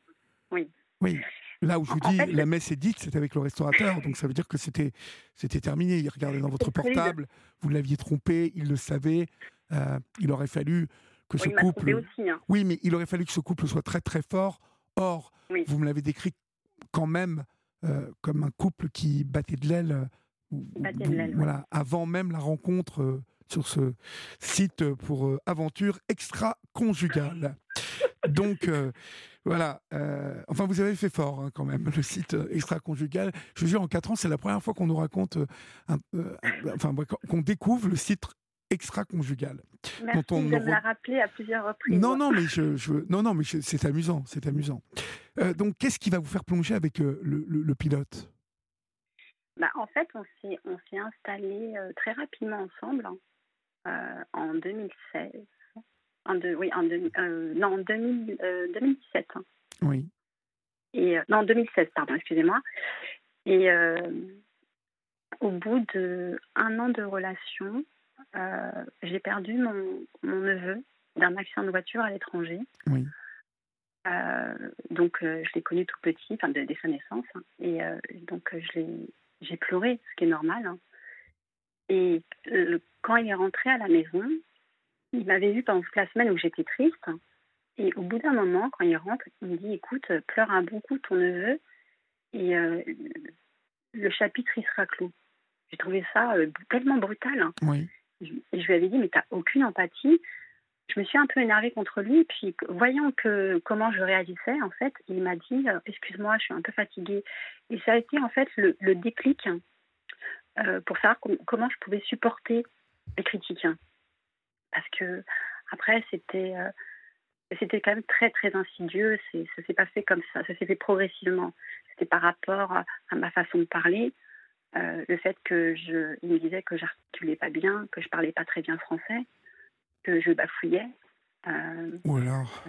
Oui. 0.52 0.72
Oui. 1.02 1.20
Là 1.62 1.80
où 1.80 1.86
je 1.86 1.92
vous 1.92 2.00
dis, 2.00 2.18
la 2.34 2.46
messe 2.46 2.72
est 2.72 2.76
dite, 2.76 2.98
c'est 3.00 3.16
avec 3.16 3.36
le 3.36 3.42
restaurateur, 3.42 4.02
donc 4.02 4.18
ça 4.18 4.28
veut 4.28 4.34
dire 4.34 4.48
que 4.48 4.58
c'était, 4.58 4.92
c'était 5.36 5.62
terminé. 5.62 6.00
Il 6.00 6.10
regardait 6.10 6.40
dans 6.40 6.50
votre 6.50 6.72
portable, 6.72 7.28
vous 7.62 7.70
l'aviez 7.70 7.98
trompé, 7.98 8.52
il 8.56 8.68
le 8.68 8.78
savait. 8.78 9.28
Euh, 9.72 10.00
il 10.20 10.32
aurait 10.32 10.48
fallu 10.48 10.88
que 11.30 11.38
ce 11.38 11.50
couple. 11.50 11.94
Aussi, 11.96 12.30
hein. 12.30 12.40
Oui, 12.50 12.64
mais 12.64 12.80
il 12.84 12.96
aurait 12.96 13.06
fallu 13.06 13.26
que 13.26 13.32
ce 13.32 13.40
couple 13.40 13.68
soit 13.68 13.82
très 13.82 14.02
très 14.02 14.22
fort. 14.22 14.60
Or, 14.96 15.32
vous 15.68 15.78
me 15.78 15.86
l'avez 15.86 16.02
décrit 16.02 16.34
quand 16.92 17.08
même 17.08 17.44
euh, 17.84 18.10
comme 18.22 18.44
un 18.44 18.52
couple 18.58 18.90
qui 18.90 19.24
battait 19.24 19.56
de 19.56 19.68
l'aile. 19.68 20.10
Euh, 20.54 21.32
voilà, 21.36 21.66
avant 21.72 22.06
même 22.06 22.32
la 22.32 22.40
rencontre 22.40 23.02
euh, 23.02 23.24
sur 23.52 23.68
ce 23.68 23.94
site 24.40 24.94
pour 24.94 25.38
aventure 25.46 26.00
extra-conjugale. 26.08 27.58
Donc, 28.30 28.70
voilà. 29.44 29.82
enfin, 30.48 30.66
vous 30.66 30.80
avez 30.80 30.96
fait 30.96 31.14
fort 31.14 31.42
hein, 31.42 31.50
quand 31.54 31.66
même, 31.66 31.92
le 31.94 32.02
site 32.02 32.38
extra-conjugal. 32.52 33.32
Je 33.56 33.62
vous 33.62 33.68
jure, 33.68 33.82
en 33.82 33.88
quatre 33.88 34.12
ans, 34.12 34.16
c'est 34.16 34.30
la 34.30 34.38
première 34.38 34.64
fois 34.64 34.74
qu'on 34.74 34.88
nous 34.88 34.96
raconte, 34.96 35.38
enfin, 36.74 36.96
qu'on 37.28 37.42
découvre 37.42 37.90
le 37.90 37.98
site 37.98 38.26
extra-conjugal. 38.74 39.62
Merci 40.04 40.26
on 40.32 40.44
de 40.44 40.48
me 40.48 40.60
l'a 40.60 40.80
rappelé 40.80 41.20
à 41.20 41.28
plusieurs 41.28 41.66
reprises. 41.66 42.00
Non, 42.00 42.16
non, 42.16 42.32
mais 42.32 42.44
je, 42.44 42.76
je 42.76 42.94
non, 43.10 43.24
non, 43.24 43.34
mais 43.34 43.44
c'est 43.44 43.86
amusant, 43.86 44.24
c'est 44.26 44.48
amusant. 44.48 44.82
Euh, 45.40 45.54
donc, 45.54 45.78
qu'est-ce 45.78 46.00
qui 46.00 46.10
va 46.10 46.20
vous 46.20 46.26
faire 46.26 46.44
plonger 46.44 46.76
avec 46.76 47.02
euh, 47.02 47.20
le, 47.24 47.46
le, 47.48 47.76
pilote? 47.76 48.30
Bah, 49.58 49.70
En 49.76 49.88
fait, 49.88 50.08
on 50.16 50.24
s'est, 50.42 50.58
on 50.66 50.78
s'est 50.90 50.98
installé 50.98 51.76
euh, 51.78 51.92
très 51.96 52.14
rapidement 52.14 52.68
ensemble 52.68 53.08
hein, 53.86 54.24
en 54.34 54.54
2016. 54.54 55.32
En 56.26 56.36
de, 56.36 56.56
oui, 56.56 56.72
en 56.74 56.84
non, 56.84 57.74
en 57.74 57.78
2017. 57.80 59.28
Hein. 59.36 59.44
Oui. 59.82 60.08
Et, 60.94 61.18
non, 61.28 61.40
en 61.40 61.44
2016, 61.44 61.88
pardon, 61.94 62.16
excusez-moi. 62.16 62.62
Et 63.46 63.68
au 65.42 65.50
bout 65.50 65.86
d'un 65.94 66.80
an 66.80 66.88
de 66.88 67.04
relation, 67.04 67.84
j'ai 69.02 69.20
perdu 69.20 69.54
mon, 69.54 70.06
mon 70.24 70.40
neveu 70.40 70.84
d'un 71.16 71.36
accident 71.38 71.64
de 71.64 71.70
voiture 71.70 72.02
à 72.02 72.10
l'étranger. 72.10 72.60
Oui. 72.88 73.06
Euh, 74.08 74.72
donc, 74.90 75.24
euh, 75.24 75.44
je 75.46 75.52
l'ai 75.56 75.62
connu 75.62 75.86
tout 75.86 76.00
petit, 76.02 76.34
enfin, 76.34 76.50
dès 76.50 76.68
sa 76.82 76.88
naissance. 76.88 77.26
Hein. 77.36 77.44
et 77.60 77.84
euh, 77.84 77.98
donc, 78.28 78.56
j'ai 79.42 79.58
pleuré, 79.58 80.00
ce 80.10 80.16
qui 80.16 80.24
est 80.26 80.28
normal. 80.28 80.66
Hein. 80.66 80.78
Et 81.90 82.22
quand 83.02 83.18
il 83.18 83.28
est 83.28 83.34
rentré 83.34 83.70
à 83.70 83.78
la 83.78 83.88
maison, 83.88 84.24
il 85.12 85.26
m'avait 85.26 85.52
vu 85.52 85.64
pendant 85.64 85.82
toute 85.82 85.96
la 85.96 86.10
semaine 86.12 86.32
où 86.32 86.38
j'étais 86.38 86.64
triste. 86.64 87.06
Et 87.78 87.94
au 87.96 88.02
bout 88.02 88.20
d'un 88.20 88.34
moment, 88.34 88.70
quand 88.70 88.86
il 88.86 88.96
rentre, 88.98 89.26
il 89.42 89.50
me 89.50 89.58
dit 89.58 89.74
Écoute, 89.74 90.06
pleure 90.28 90.50
un 90.52 90.64
bon 90.64 90.80
coup 90.80 90.98
ton 91.00 91.16
neveu 91.16 91.60
et 92.34 92.56
le 93.94 94.10
chapitre, 94.10 94.52
il 94.58 94.64
sera 94.64 94.86
clos. 94.86 95.12
J'ai 95.70 95.78
trouvé 95.78 96.06
ça 96.14 96.36
tellement 96.70 96.98
brutal. 96.98 97.42
Hein. 97.42 97.54
Oui. 97.64 97.88
Je 98.24 98.58
lui 98.58 98.74
avais 98.74 98.88
dit 98.88 98.98
Mais 98.98 99.10
t'as 99.10 99.24
aucune 99.32 99.64
empathie 99.64 100.20
je 100.90 101.00
me 101.00 101.06
suis 101.06 101.18
un 101.18 101.26
peu 101.26 101.42
énervée 101.42 101.72
contre 101.72 102.02
lui. 102.02 102.24
Puis, 102.26 102.56
voyant 102.70 103.12
que 103.12 103.62
comment 103.66 103.92
je 103.92 104.02
réagissais, 104.02 104.62
en 104.62 104.70
fait, 104.72 104.94
il 105.08 105.22
m'a 105.22 105.36
dit 105.36 105.68
euh, 105.68 105.80
Excuse-moi, 105.86 106.38
je 106.40 106.46
suis 106.46 106.54
un 106.54 106.62
peu 106.62 106.72
fatiguée. 106.72 107.24
Et 107.70 107.80
ça 107.86 107.94
a 107.94 107.98
été 107.98 108.20
en 108.20 108.30
fait 108.30 108.48
le, 108.58 108.96
déclic 108.96 109.48
euh, 110.60 110.82
pour 110.82 110.98
savoir 110.98 111.18
comment 111.46 111.70
je 111.70 111.78
pouvais 111.80 112.02
supporter 112.02 112.64
les 113.18 113.24
critiques. 113.24 113.68
Parce 114.72 114.88
que 114.90 115.24
après, 115.72 116.04
c'était 116.12 116.56
euh, 116.56 116.70
c'était 117.60 117.82
quand 117.82 117.96
même 117.96 118.04
très 118.04 118.30
très 118.32 118.56
insidieux. 118.56 119.20
Ça 119.32 119.64
s'est 119.66 119.74
pas 119.74 119.86
fait 119.88 120.04
comme 120.04 120.22
ça. 120.34 120.44
Ça 120.46 120.56
s'est 120.56 120.66
fait 120.66 120.76
progressivement. 120.76 121.54
C'était 121.92 122.06
par 122.06 122.22
rapport 122.22 122.72
à 122.72 123.16
ma 123.16 123.32
façon 123.32 123.60
de 123.60 123.66
parler. 123.66 124.12
Le 124.76 125.18
fait 125.18 125.38
que 125.44 125.76
je, 125.76 126.16
il 126.24 126.30
me 126.30 126.40
disait 126.40 126.64
que 126.64 126.78
j'articulais 126.78 127.36
pas 127.36 127.50
bien, 127.50 127.88
que 127.92 128.02
je 128.02 128.10
parlais 128.10 128.32
pas 128.32 128.46
très 128.46 128.62
bien 128.62 128.78
français 128.78 129.26
que 130.04 130.20
je 130.22 130.32
bafouillais. 130.32 130.88
Euh... 131.48 131.98
Ou 132.06 132.18
alors 132.18 132.64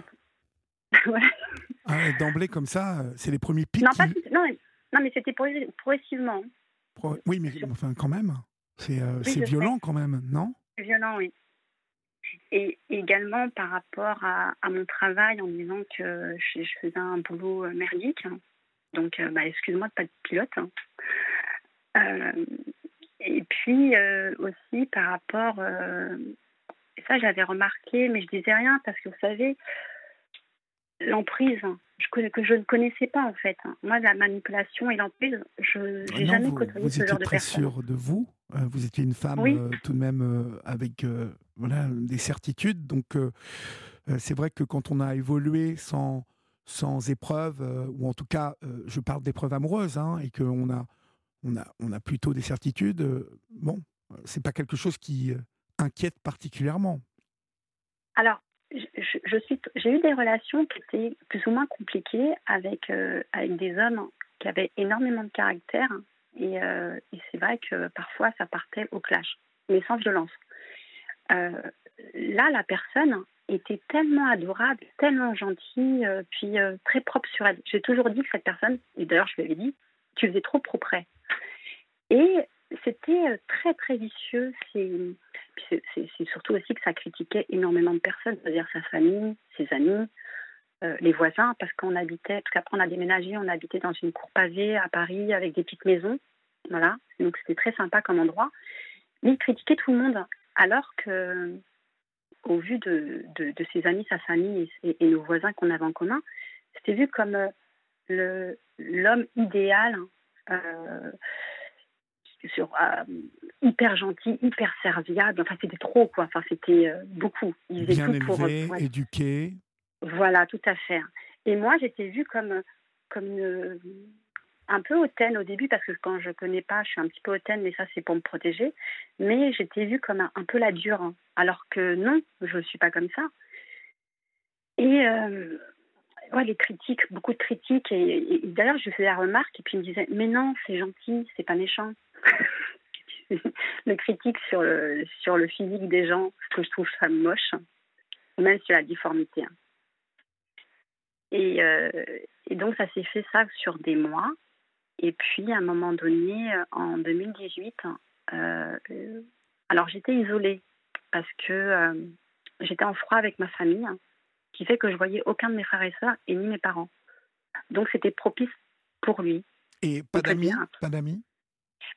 ah, 1.85 2.11
D'emblée 2.19 2.47
comme 2.47 2.65
ça, 2.65 3.01
euh, 3.01 3.13
c'est 3.17 3.31
les 3.31 3.39
premiers 3.39 3.65
pics 3.65 3.83
Non, 3.83 3.91
non, 4.31 4.47
non, 4.93 5.01
mais 5.01 5.11
c'était 5.13 5.33
progressivement. 5.33 6.43
Oui, 7.25 7.39
mais 7.39 7.51
enfin, 7.69 7.93
quand 7.93 8.07
même, 8.07 8.33
c'est 8.77 9.01
euh, 9.01 9.19
violent 9.45 9.77
quand 9.79 9.93
même, 9.93 10.21
non? 10.31 10.53
C'est 10.77 10.83
violent, 10.83 11.17
oui. 11.17 11.33
et 12.51 12.79
également 12.89 13.49
par 13.49 13.69
rapport 13.69 14.23
à, 14.23 14.69
mon 14.69 14.85
travail 14.85 15.41
en 15.41 15.47
disant 15.47 15.81
que 15.97 16.35
je, 16.37 16.63
faisais 16.81 16.97
un 16.97 17.17
boulot 17.17 17.69
merdique. 17.71 18.25
Donc, 18.93 19.21
bah, 19.31 19.45
excuse-moi 19.45 19.89
de 19.89 19.93
pas 19.93 20.03
être 20.03 20.13
pilote. 20.23 20.49
Hein. 20.55 20.69
Et 23.19 23.43
puis 23.43 23.95
aussi 24.39 24.85
par 24.87 25.11
rapport, 25.11 25.63
et 26.97 27.03
ça 27.07 27.17
j'avais 27.19 27.43
remarqué, 27.43 28.09
mais 28.09 28.21
je 28.21 28.27
disais 28.27 28.53
rien 28.53 28.79
parce 28.85 28.99
que 28.99 29.09
vous 29.09 29.15
savez, 29.21 29.57
l'emprise 31.01 31.61
que 32.11 32.43
je 32.43 32.53
ne 32.53 32.63
connaissais 32.63 33.07
pas 33.07 33.23
en 33.23 33.33
fait. 33.33 33.57
Moi, 33.83 33.99
la 33.99 34.13
manipulation 34.13 34.89
et 34.89 34.95
l'emprise, 34.95 35.43
je 35.59 36.03
n'ai 36.13 36.25
jamais 36.25 36.51
côtoyé 36.51 36.89
ce 36.89 37.05
genre 37.05 37.19
de 37.19 37.25
personne. 37.25 37.25
Vous 37.25 37.25
étiez 37.25 37.25
très 37.25 37.39
sûre 37.39 37.83
de 37.83 37.93
vous. 37.93 38.27
Euh, 38.53 38.59
vous 38.69 38.85
étiez 38.85 39.03
une 39.03 39.13
femme 39.13 39.39
euh, 39.39 39.69
tout 39.83 39.93
de 39.93 39.97
même 39.97 40.21
euh, 40.21 40.59
avec 40.65 41.05
voilà 41.57 41.87
des 41.89 42.17
certitudes. 42.17 42.85
Donc 42.85 43.05
c'est 44.17 44.35
vrai 44.35 44.49
que 44.49 44.63
quand 44.63 44.91
on 44.91 44.99
a 44.99 45.15
évolué 45.15 45.75
sans 45.77 46.25
sans 46.67 47.11
épreuve, 47.11 47.61
ou 47.99 48.07
en 48.07 48.13
tout 48.13 48.25
cas, 48.25 48.55
je 48.87 48.99
parle 48.99 49.21
d'épreuve 49.21 49.53
amoureuse, 49.53 49.99
hein, 49.99 50.17
et 50.23 50.31
qu'on 50.31 50.71
a 50.71 50.87
on 51.45 51.91
a 51.91 51.99
plutôt 51.99 52.33
des 52.33 52.41
certitudes. 52.41 53.05
bon, 53.49 53.81
c'est 54.25 54.43
pas 54.43 54.51
quelque 54.51 54.75
chose 54.75 54.97
qui 54.97 55.33
inquiète 55.77 56.15
particulièrement. 56.23 56.99
Alors, 58.15 58.41
j'ai 58.71 59.89
eu 59.89 59.99
des 59.99 60.13
relations 60.13 60.65
qui 60.65 60.79
étaient 60.79 61.17
plus 61.29 61.45
ou 61.47 61.51
moins 61.51 61.67
compliquées 61.67 62.33
avec, 62.45 62.89
euh, 62.89 63.21
des 63.35 63.77
hommes 63.77 64.09
qui 64.39 64.47
avaient 64.47 64.71
énormément 64.77 65.23
de 65.23 65.29
caractère. 65.29 65.89
Euh, 66.41 66.99
et, 67.13 67.19
c'est 67.31 67.37
vrai 67.37 67.59
que 67.69 67.87
parfois, 67.89 68.31
ça 68.37 68.45
partait 68.45 68.87
au 68.91 68.99
clash, 68.99 69.37
mais 69.69 69.81
sans 69.87 69.97
violence. 69.97 70.31
Euh, 71.31 71.61
là, 72.13 72.49
la 72.51 72.63
personne 72.63 73.23
était 73.47 73.81
tellement 73.89 74.27
adorable, 74.29 74.85
tellement 74.97 75.35
gentille, 75.35 76.07
puis 76.31 76.55
très 76.83 77.01
propre 77.01 77.29
sur 77.29 77.45
elle. 77.45 77.61
J'ai 77.65 77.81
toujours 77.81 78.09
dit 78.09 78.21
que 78.21 78.29
cette 78.31 78.43
personne, 78.43 78.79
et 78.97 79.05
d'ailleurs 79.05 79.27
je 79.27 79.35
lui 79.35 79.43
avais 79.43 79.55
dit, 79.55 79.75
tu 80.15 80.27
faisais 80.27 80.41
trop 80.41 80.57
propre. 80.59 80.95
Et 82.09 82.39
c'était 82.83 83.29
euh, 83.29 83.37
très 83.47 83.73
très 83.73 83.97
vicieux. 83.97 84.53
C'est 84.73 86.25
surtout 86.25 86.53
aussi 86.53 86.73
que 86.73 86.81
ça 86.83 86.93
critiquait 86.93 87.45
énormément 87.49 87.93
de 87.93 87.99
personnes, 87.99 88.37
c'est-à-dire 88.41 88.67
sa 88.73 88.81
famille, 88.83 89.35
ses 89.57 89.67
amis, 89.71 90.07
euh, 90.83 90.97
les 90.99 91.13
voisins, 91.13 91.55
parce 91.59 91.71
qu'on 91.73 91.95
habitait, 91.95 92.41
parce 92.41 92.51
qu'après 92.51 92.77
on 92.77 92.81
a 92.81 92.87
déménagé, 92.87 93.37
on 93.37 93.47
habitait 93.47 93.79
dans 93.79 93.93
une 93.93 94.11
cour 94.11 94.29
pavée 94.33 94.77
à 94.77 94.89
Paris 94.89 95.33
avec 95.33 95.53
des 95.53 95.63
petites 95.63 95.85
maisons, 95.85 96.19
voilà. 96.69 96.97
Donc 97.19 97.37
c'était 97.37 97.55
très 97.55 97.71
sympa 97.73 98.01
comme 98.01 98.19
endroit. 98.19 98.51
Mais 99.23 99.31
il 99.31 99.37
critiquait 99.37 99.75
tout 99.75 99.91
le 99.91 99.97
monde, 99.97 100.25
alors 100.55 100.93
que, 100.97 101.57
au 102.43 102.57
vu 102.57 102.77
de, 102.79 103.25
ses 103.73 103.85
amis, 103.87 104.05
sa 104.09 104.19
famille 104.19 104.69
et, 104.83 105.05
nos 105.05 105.23
voisins 105.23 105.53
qu'on 105.53 105.71
avait 105.71 105.85
en 105.85 105.93
commun, 105.93 106.21
c'était 106.75 106.93
vu 106.93 107.07
comme 107.07 107.49
euh, 108.11 108.53
l'homme 108.77 109.25
idéal. 109.35 109.97
Euh, 110.51 111.11
sur 112.53 112.69
euh, 112.81 113.03
hyper 113.61 113.95
gentil, 113.95 114.37
hyper 114.41 114.73
serviable. 114.81 115.41
Enfin, 115.41 115.55
c'était 115.61 115.77
trop, 115.77 116.07
quoi. 116.07 116.25
Enfin, 116.25 116.41
c'était 116.49 116.87
euh, 116.87 117.03
beaucoup. 117.07 117.53
Il 117.69 117.85
Bien 117.85 118.11
tout 118.11 118.19
pour, 118.25 118.47
éduqué. 118.77 119.53
Voilà, 120.01 120.45
tout 120.45 120.61
à 120.65 120.75
fait. 120.75 121.01
Et 121.45 121.55
moi, 121.55 121.77
j'étais 121.79 122.07
vue 122.07 122.25
comme, 122.25 122.61
comme 123.09 123.79
un 124.67 124.81
peu 124.81 124.95
hautaine 124.95 125.37
au 125.37 125.43
début, 125.43 125.67
parce 125.67 125.83
que 125.85 125.91
quand 126.01 126.19
je 126.19 126.31
connais 126.31 126.61
pas, 126.61 126.83
je 126.83 126.89
suis 126.89 127.01
un 127.01 127.07
petit 127.07 127.21
peu 127.21 127.35
hautaine, 127.35 127.61
mais 127.61 127.73
ça, 127.73 127.85
c'est 127.93 128.01
pour 128.01 128.15
me 128.15 128.21
protéger. 128.21 128.73
Mais 129.19 129.53
j'étais 129.53 129.85
vue 129.85 129.99
comme 129.99 130.21
un, 130.21 130.43
peu 130.47 130.57
la 130.57 130.71
dure, 130.71 131.01
hein. 131.01 131.15
alors 131.35 131.65
que 131.69 131.95
non, 131.95 132.21
je 132.41 132.57
ne 132.57 132.63
suis 132.63 132.77
pas 132.77 132.91
comme 132.91 133.09
ça. 133.15 133.23
Et 134.77 135.07
euh, 135.07 135.57
ouais, 136.33 136.43
les 136.43 136.55
critiques, 136.55 137.11
beaucoup 137.11 137.33
de 137.33 137.37
critiques. 137.37 137.91
Et, 137.91 138.41
d'ailleurs, 138.43 138.77
je 138.77 138.89
faisais 138.89 139.03
la 139.03 139.15
remarque, 139.15 139.59
et 139.59 139.63
puis 139.63 139.77
il 139.77 139.81
me 139.81 139.85
disait 139.85 140.07
Mais 140.11 140.27
non, 140.27 140.53
c'est 140.65 140.77
gentil, 140.77 141.27
c'est 141.35 141.43
pas 141.45 141.55
méchant. 141.55 141.93
le 143.85 143.95
critique 143.95 144.37
sur 144.49 144.61
le, 144.61 145.05
sur 145.21 145.37
le 145.37 145.47
physique 145.47 145.87
des 145.87 146.07
gens, 146.07 146.31
que 146.51 146.63
je 146.63 146.69
trouve 146.69 146.87
ça 146.99 147.09
moche, 147.09 147.51
même 148.37 148.59
sur 148.61 148.75
la 148.75 148.83
difformité. 148.83 149.43
Hein. 149.43 149.55
Et, 151.31 151.61
euh, 151.61 151.89
et 152.49 152.55
donc, 152.55 152.75
ça 152.75 152.87
s'est 152.93 153.03
fait 153.03 153.25
ça 153.31 153.45
sur 153.57 153.77
des 153.79 153.95
mois. 153.95 154.31
Et 154.99 155.11
puis, 155.11 155.51
à 155.51 155.57
un 155.57 155.61
moment 155.61 155.93
donné, 155.93 156.53
en 156.71 156.97
2018, 156.97 157.75
euh, 158.33 158.77
alors 159.69 159.89
j'étais 159.89 160.13
isolée 160.13 160.61
parce 161.11 161.27
que 161.45 161.53
euh, 161.53 161.93
j'étais 162.61 162.85
en 162.85 162.93
froid 162.93 163.17
avec 163.17 163.37
ma 163.39 163.47
famille, 163.49 163.87
qui 164.53 164.65
fait 164.65 164.77
que 164.77 164.89
je 164.89 164.95
voyais 164.95 165.21
aucun 165.25 165.49
de 165.49 165.55
mes 165.55 165.63
frères 165.63 165.83
et 165.83 165.93
sœurs 165.99 166.15
et 166.27 166.35
ni 166.35 166.47
mes 166.47 166.57
parents. 166.57 166.89
Donc, 167.71 167.89
c'était 167.91 168.11
propice 168.11 168.49
pour 169.01 169.21
lui. 169.21 169.43
Et 169.81 170.03
pas 170.03 170.21
d'amis 170.21 170.51
Pas 170.79 170.89
d'amis? 170.89 171.21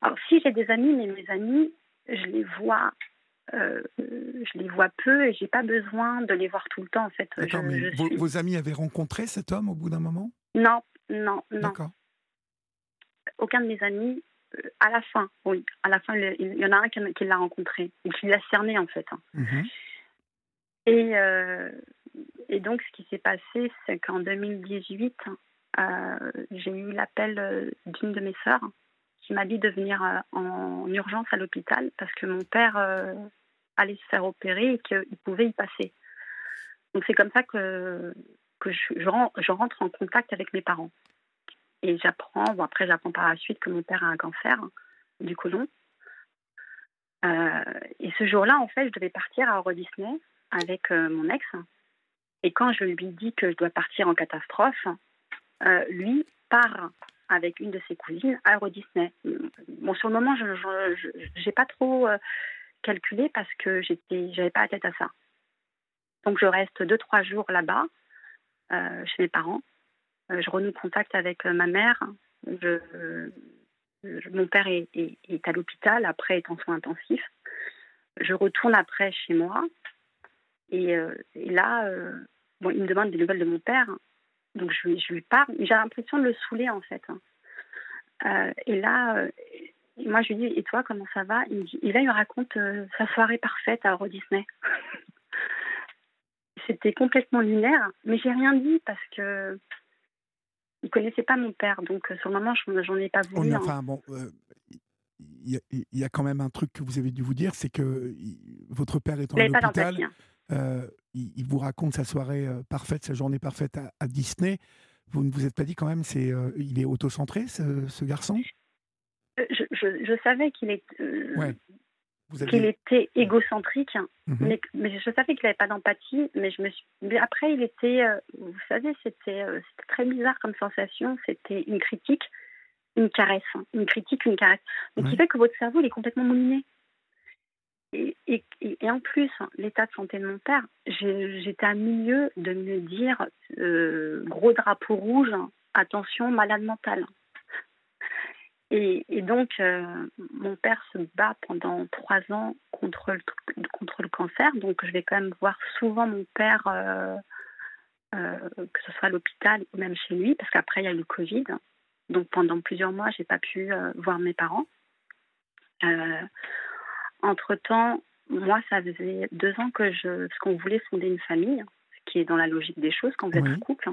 Alors, 0.01 0.17
si 0.27 0.39
j'ai 0.41 0.51
des 0.51 0.69
amis, 0.69 0.93
mais 0.93 1.07
mes 1.07 1.29
amis, 1.29 1.73
je 2.07 2.25
les 2.25 2.43
vois. 2.59 2.91
Euh, 3.55 3.81
je 3.97 4.59
les 4.59 4.69
vois 4.69 4.89
peu 5.03 5.27
et 5.27 5.33
j'ai 5.33 5.47
pas 5.47 5.63
besoin 5.63 6.21
de 6.21 6.35
les 6.35 6.47
voir 6.47 6.63
tout 6.69 6.83
le 6.83 6.87
temps 6.87 7.05
en 7.05 7.09
fait. 7.09 7.29
Mais 7.63 7.89
vos, 8.15 8.37
amis 8.37 8.55
avaient 8.55 8.73
rencontré 8.73 9.25
cet 9.25 9.51
homme 9.51 9.69
au 9.69 9.73
bout 9.73 9.89
d'un 9.89 9.99
moment? 9.99 10.29
Non, 10.53 10.83
non, 11.09 11.41
non. 11.49 11.59
D'accord. 11.61 11.89
Aucun 13.39 13.61
de 13.61 13.65
mes 13.65 13.81
amis, 13.81 14.23
euh, 14.55 14.69
à 14.79 14.91
la 14.91 15.01
fin, 15.01 15.29
oui, 15.45 15.65
à 15.81 15.89
la 15.89 15.99
fin, 15.99 16.15
il 16.15 16.59
y 16.59 16.65
en 16.65 16.71
a 16.71 16.77
un 16.77 16.89
qui, 16.89 17.25
l'a 17.25 17.37
rencontré 17.37 17.91
et 18.05 18.09
qui 18.11 18.27
l'a 18.27 18.39
cerné 18.51 18.77
en 18.77 18.85
fait. 18.85 19.05
Hein. 19.11 19.63
Et, 20.85 21.17
euh, 21.17 21.71
et 22.49 22.59
donc, 22.59 22.83
ce 22.83 22.91
qui 22.97 23.07
s'est 23.09 23.17
passé, 23.17 23.71
c'est 23.87 23.97
qu'en 23.97 24.19
2018, 24.19 25.15
j'ai 26.51 26.71
eu 26.71 26.91
l'appel 26.91 27.73
d'une 27.87 28.11
de 28.11 28.19
mes 28.19 28.35
sœurs 28.43 28.61
qui 29.29 29.35
m'a 29.35 29.45
dit 29.45 29.59
de 29.59 29.69
venir 29.69 30.01
euh, 30.01 30.19
en 30.31 30.91
urgence 30.91 31.27
à 31.29 31.37
l'hôpital 31.37 31.91
parce 31.99 32.11
que 32.13 32.25
mon 32.25 32.41
père 32.41 32.75
euh, 32.77 33.13
allait 33.77 33.95
se 33.97 34.05
faire 34.09 34.25
opérer 34.25 34.73
et 34.73 34.79
qu'il 34.79 35.17
pouvait 35.23 35.45
y 35.45 35.53
passer. 35.53 35.93
Donc 36.95 37.03
c'est 37.05 37.13
comme 37.13 37.29
ça 37.29 37.43
que, 37.43 38.11
je, 38.65 39.51
rentre 39.51 39.83
en 39.83 39.89
contact 39.89 40.33
avec 40.33 40.51
mes 40.51 40.63
parents. 40.63 40.89
Et 41.83 41.99
j'apprends, 41.99 42.55
bon 42.55 42.63
après 42.63 42.87
j'apprends 42.87 43.11
par 43.11 43.29
la 43.29 43.35
suite 43.35 43.59
que 43.59 43.69
mon 43.69 43.83
père 43.83 44.03
a 44.03 44.07
un 44.07 44.17
cancer 44.17 44.57
du 45.19 45.35
côlon. 45.35 45.67
Euh, 47.23 47.63
et 47.99 48.11
ce 48.17 48.25
jour-là, 48.25 48.57
en 48.57 48.67
fait, 48.67 48.87
je 48.87 48.93
devais 48.93 49.11
partir 49.11 49.47
à 49.47 49.57
Euro 49.57 49.73
Disney 49.73 50.19
avec 50.49 50.89
mon 50.89 51.29
ex. 51.29 51.45
Et 52.41 52.51
quand 52.51 52.73
je 52.73 52.83
lui 52.83 53.09
dis 53.09 53.33
que 53.33 53.51
je 53.51 53.55
dois 53.57 53.69
partir 53.69 54.07
en 54.07 54.15
catastrophe, 54.15 54.87
lui 55.89 56.25
part 56.49 56.89
avec 57.29 57.59
une 57.59 57.71
de 57.71 57.81
ses 57.87 57.95
cousines 57.95 58.39
à 58.43 58.55
Euro 58.55 58.69
Disney. 58.69 59.11
Bon, 59.67 59.93
sur 59.93 60.09
le 60.09 60.15
moment, 60.15 60.35
je 60.35 61.45
n'ai 61.45 61.51
pas 61.51 61.65
trop 61.65 62.07
euh, 62.07 62.17
calculé 62.81 63.29
parce 63.29 63.51
que 63.59 63.81
j'étais, 63.81 64.33
j'avais 64.33 64.49
pas 64.49 64.61
la 64.61 64.67
tête 64.67 64.85
à 64.85 64.93
ça. 64.93 65.09
Donc, 66.25 66.39
je 66.39 66.45
reste 66.45 66.83
deux, 66.83 66.97
trois 66.97 67.23
jours 67.23 67.45
là-bas, 67.49 67.85
euh, 68.71 69.05
chez 69.05 69.23
mes 69.23 69.29
parents. 69.29 69.61
Euh, 70.31 70.41
je 70.41 70.49
renoue 70.49 70.73
contact 70.73 71.15
avec 71.15 71.45
ma 71.45 71.67
mère. 71.67 72.03
mon 72.45 74.47
père 74.47 74.67
est, 74.67 74.89
est, 74.93 75.47
à 75.47 75.51
l'hôpital, 75.51 76.05
après 76.05 76.37
est 76.37 76.49
en 76.49 76.57
soins 76.57 76.75
intensifs. 76.75 77.31
Je 78.19 78.33
retourne 78.33 78.75
après 78.75 79.11
chez 79.11 79.33
moi. 79.33 79.65
Et, 80.71 80.95
et 81.35 81.49
là, 81.49 81.89
bon, 82.61 82.69
il 82.69 82.81
me 82.81 82.87
demande 82.87 83.11
des 83.11 83.17
nouvelles 83.17 83.39
de 83.39 83.45
mon 83.45 83.59
père. 83.59 83.89
Donc 84.59 84.71
je, 84.71 84.97
je 84.97 85.13
lui 85.13 85.21
parle, 85.21 85.53
j'ai 85.59 85.73
l'impression 85.73 86.17
de 86.17 86.23
le 86.23 86.33
saouler 86.33 86.69
en 86.69 86.81
fait. 86.81 87.01
Hein. 87.09 87.19
Euh, 88.25 88.53
et 88.65 88.79
là, 88.79 89.17
euh, 89.17 89.29
moi 90.05 90.21
je 90.21 90.33
lui 90.33 90.49
dis, 90.49 90.57
et 90.57 90.63
toi, 90.63 90.83
comment 90.83 91.05
ça 91.13 91.23
va? 91.23 91.43
Il 91.49 91.57
me 91.57 91.63
dit, 91.63 91.79
Et 91.81 91.91
là, 91.91 92.01
il 92.01 92.07
me 92.07 92.13
raconte 92.13 92.55
euh, 92.57 92.85
sa 92.97 93.07
soirée 93.13 93.37
parfaite 93.37 93.85
à 93.85 93.91
Euro 93.91 94.07
Disney. 94.07 94.45
C'était 96.67 96.93
complètement 96.93 97.41
lunaire, 97.41 97.89
mais 98.05 98.17
j'ai 98.17 98.31
rien 98.31 98.53
dit 98.53 98.81
parce 98.85 99.01
que 99.15 99.59
il 100.83 100.89
connaissait 100.89 101.23
pas 101.23 101.35
mon 101.35 101.51
père, 101.51 101.81
donc 101.81 102.07
sur 102.21 102.29
le 102.29 102.39
moment, 102.39 102.53
j'en 102.55 102.95
ai 102.95 103.09
pas 103.09 103.21
voulu. 103.31 103.53
Enfin, 103.55 103.83
bon, 103.83 104.01
il 105.19 105.59
y, 105.91 106.03
a 106.03 106.09
quand 106.09 106.23
même 106.23 106.41
un 106.41 106.49
truc 106.49 106.71
que 106.71 106.83
vous 106.83 106.99
avez 106.99 107.11
dû 107.11 107.21
vous 107.21 107.33
dire, 107.33 107.55
c'est 107.55 107.69
que 107.69 108.13
votre 108.69 108.99
père 108.99 109.19
étant 109.19 109.37
à 109.37 109.47
l'hôpital, 109.47 110.09
euh, 110.51 110.87
il, 111.13 111.45
vous 111.45 111.57
raconte 111.57 111.93
sa 111.93 112.03
soirée 112.03 112.47
euh, 112.47 112.61
parfaite, 112.69 113.05
sa 113.05 113.13
journée 113.13 113.39
parfaite 113.39 113.77
à, 113.99 114.07
Disney. 114.07 114.57
Vous 115.11 115.23
ne 115.23 115.31
vous 115.31 115.45
êtes 115.45 115.55
pas 115.55 115.63
dit 115.63 115.75
quand 115.75 115.87
même, 115.87 116.03
c'est, 116.03 116.31
euh, 116.31 116.51
il 116.57 116.79
est 116.79 116.85
autocentré, 116.85 117.47
ce, 117.47 117.87
ce 117.87 118.05
garçon? 118.05 118.39
Je, 119.37 119.63
je, 119.71 120.17
savais 120.23 120.51
qu'il 120.51 120.69
est, 120.69 120.83
qu'il 122.49 122.65
était 122.65 123.09
égocentrique, 123.15 123.95
hein. 123.95 124.07
mhm. 124.27 124.37
mais, 124.41 124.61
mais, 124.73 124.99
je 124.99 125.11
savais 125.11 125.35
qu'il 125.35 125.45
n'avait 125.45 125.55
pas 125.55 125.67
d'empathie. 125.67 126.29
Mais 126.35 126.51
je 126.51 126.61
me 126.61 126.69
suis... 126.69 127.17
après, 127.17 127.53
il 127.53 127.63
était, 127.63 128.03
vous 128.37 128.53
savez, 128.67 128.93
c'était, 129.01 129.45
très 129.87 130.05
bizarre 130.05 130.37
comme 130.39 130.53
sensation. 130.59 131.17
C'était 131.25 131.63
une 131.67 131.79
critique, 131.79 132.23
une 132.97 133.09
caresse, 133.09 133.41
hein. 133.55 133.63
une 133.73 133.85
critique, 133.85 134.25
une 134.25 134.35
caresse. 134.35 134.59
Donc, 134.97 135.09
qui 135.09 135.15
fait 135.15 135.27
que 135.27 135.37
votre 135.37 135.57
cerveau 135.57 135.79
il 135.79 135.85
est 135.85 135.89
complètement 135.89 136.25
mouliné. 136.25 136.65
Et, 137.91 138.43
en 138.83 138.99
plus, 138.99 139.31
l'état 139.57 139.85
de 139.85 139.91
santé 139.91 140.19
de 140.19 140.27
mon 140.27 140.37
père, 140.37 140.63
j'étais 140.85 141.65
à 141.65 141.73
milieu 141.73 142.31
de 142.37 142.53
me 142.53 142.79
dire 142.81 143.25
euh, 143.57 144.23
gros 144.25 144.53
drapeau 144.53 144.95
rouge, 144.95 145.33
attention, 145.73 146.29
malade 146.29 146.61
mental. 146.61 147.05
Et, 148.71 149.03
donc, 149.23 149.49
euh, 149.59 150.07
mon 150.33 150.55
père 150.55 150.83
se 150.93 150.99
bat 151.15 151.35
pendant 151.47 151.87
trois 151.87 152.21
ans 152.29 152.55
contre 152.71 153.13
le, 153.13 154.07
cancer. 154.09 154.51
Donc, 154.55 154.85
je 154.85 154.91
vais 154.91 155.01
quand 155.01 155.19
même 155.19 155.33
voir 155.41 155.57
souvent 155.79 156.05
mon 156.05 156.25
père, 156.35 156.61
euh, 156.67 157.17
que 158.13 158.81
ce 158.85 158.91
soit 158.91 159.07
à 159.07 159.09
l'hôpital 159.09 159.65
ou 159.73 159.77
même 159.77 159.95
chez 159.95 160.15
lui, 160.15 160.35
parce 160.35 160.51
qu'après, 160.51 160.81
il 160.81 160.85
y 160.85 160.87
a 160.87 160.91
eu 160.91 160.97
le 160.97 161.03
Covid. 161.03 161.45
Donc, 162.09 162.27
pendant 162.29 162.61
plusieurs 162.61 162.91
mois, 162.91 163.09
je 163.09 163.23
n'ai 163.23 163.25
pas 163.25 163.39
pu 163.39 163.71
voir 163.95 164.19
mes 164.19 164.33
parents. 164.33 164.67
Entre-temps, 167.21 168.01
moi, 168.29 168.61
ça 168.69 168.81
faisait 168.81 169.27
deux 169.31 169.53
ans 169.57 169.71
que 169.71 169.91
je, 169.91 170.27
qu'on 170.39 170.55
voulait 170.55 170.81
fonder 170.89 171.07
une 171.07 171.19
famille, 171.19 171.63
ce 171.91 172.11
qui 172.11 172.19
est 172.19 172.25
dans 172.25 172.37
la 172.37 172.47
logique 172.47 172.79
des 172.79 172.91
choses 172.91 173.13
quand 173.17 173.29
vous 173.29 173.37
êtes 173.37 173.45
un 173.45 173.59
couple. 173.59 173.89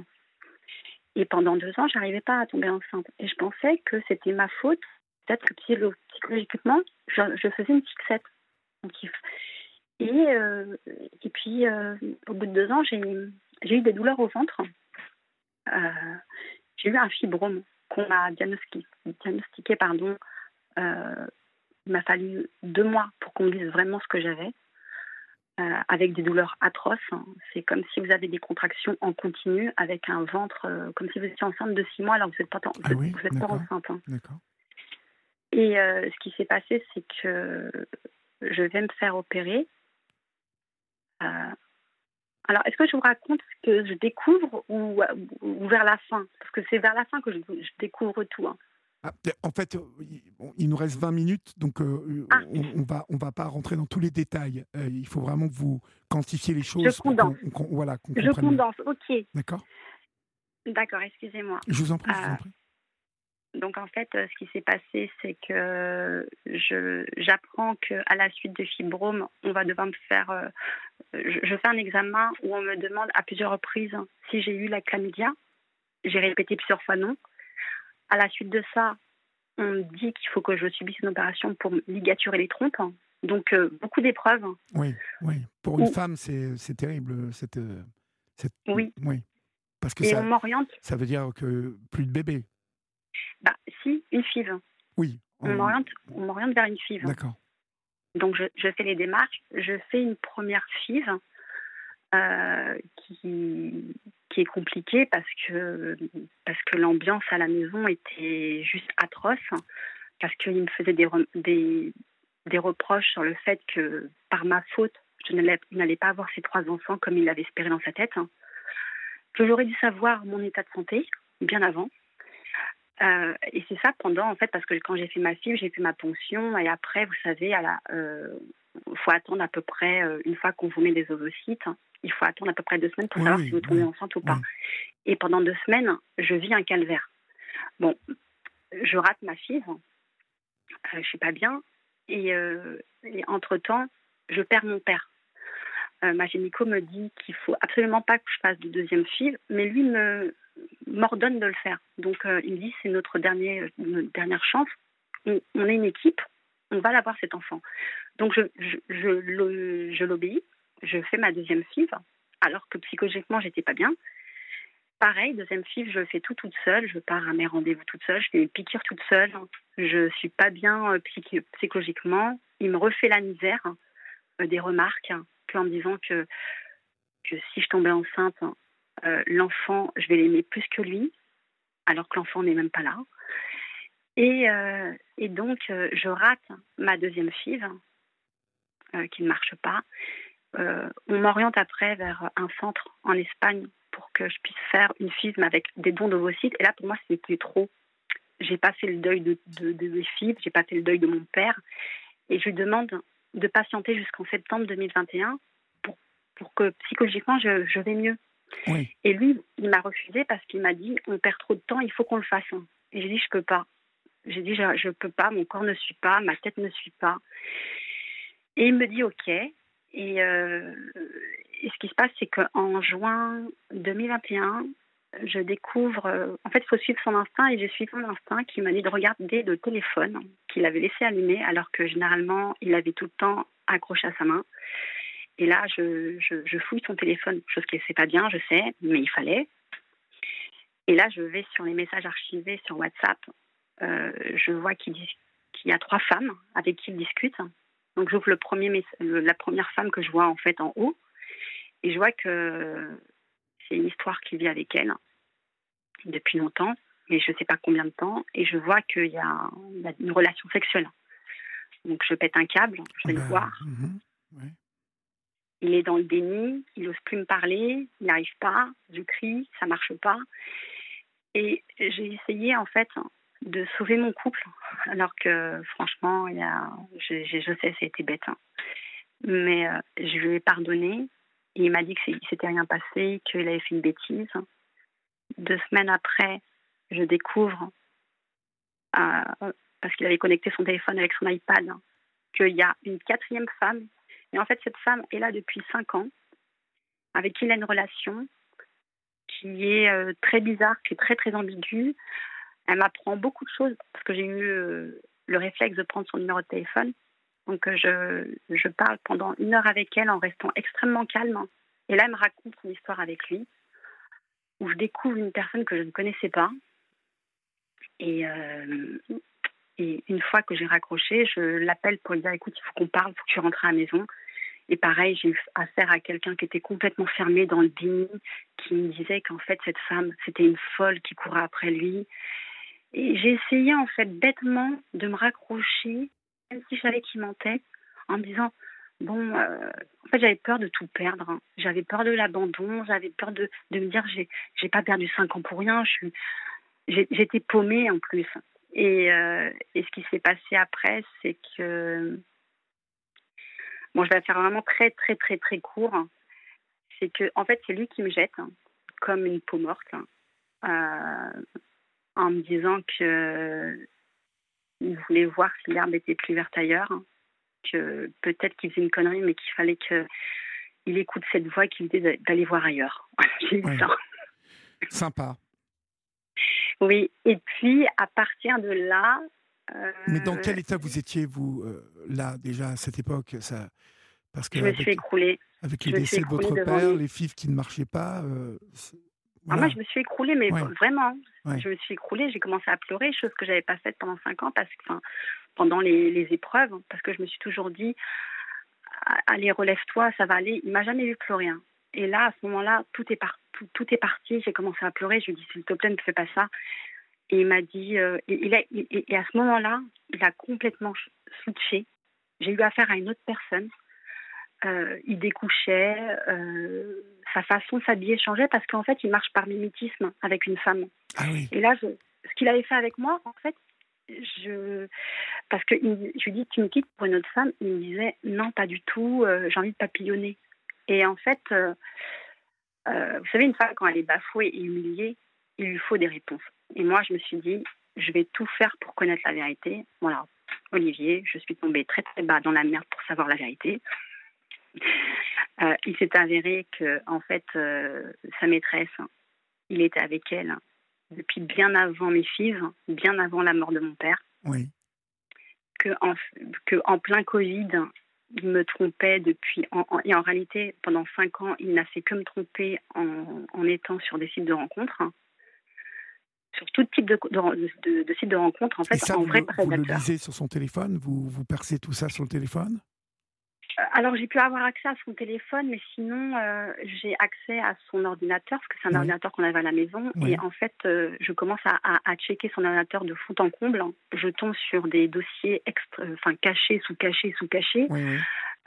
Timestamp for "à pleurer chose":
392.70-393.32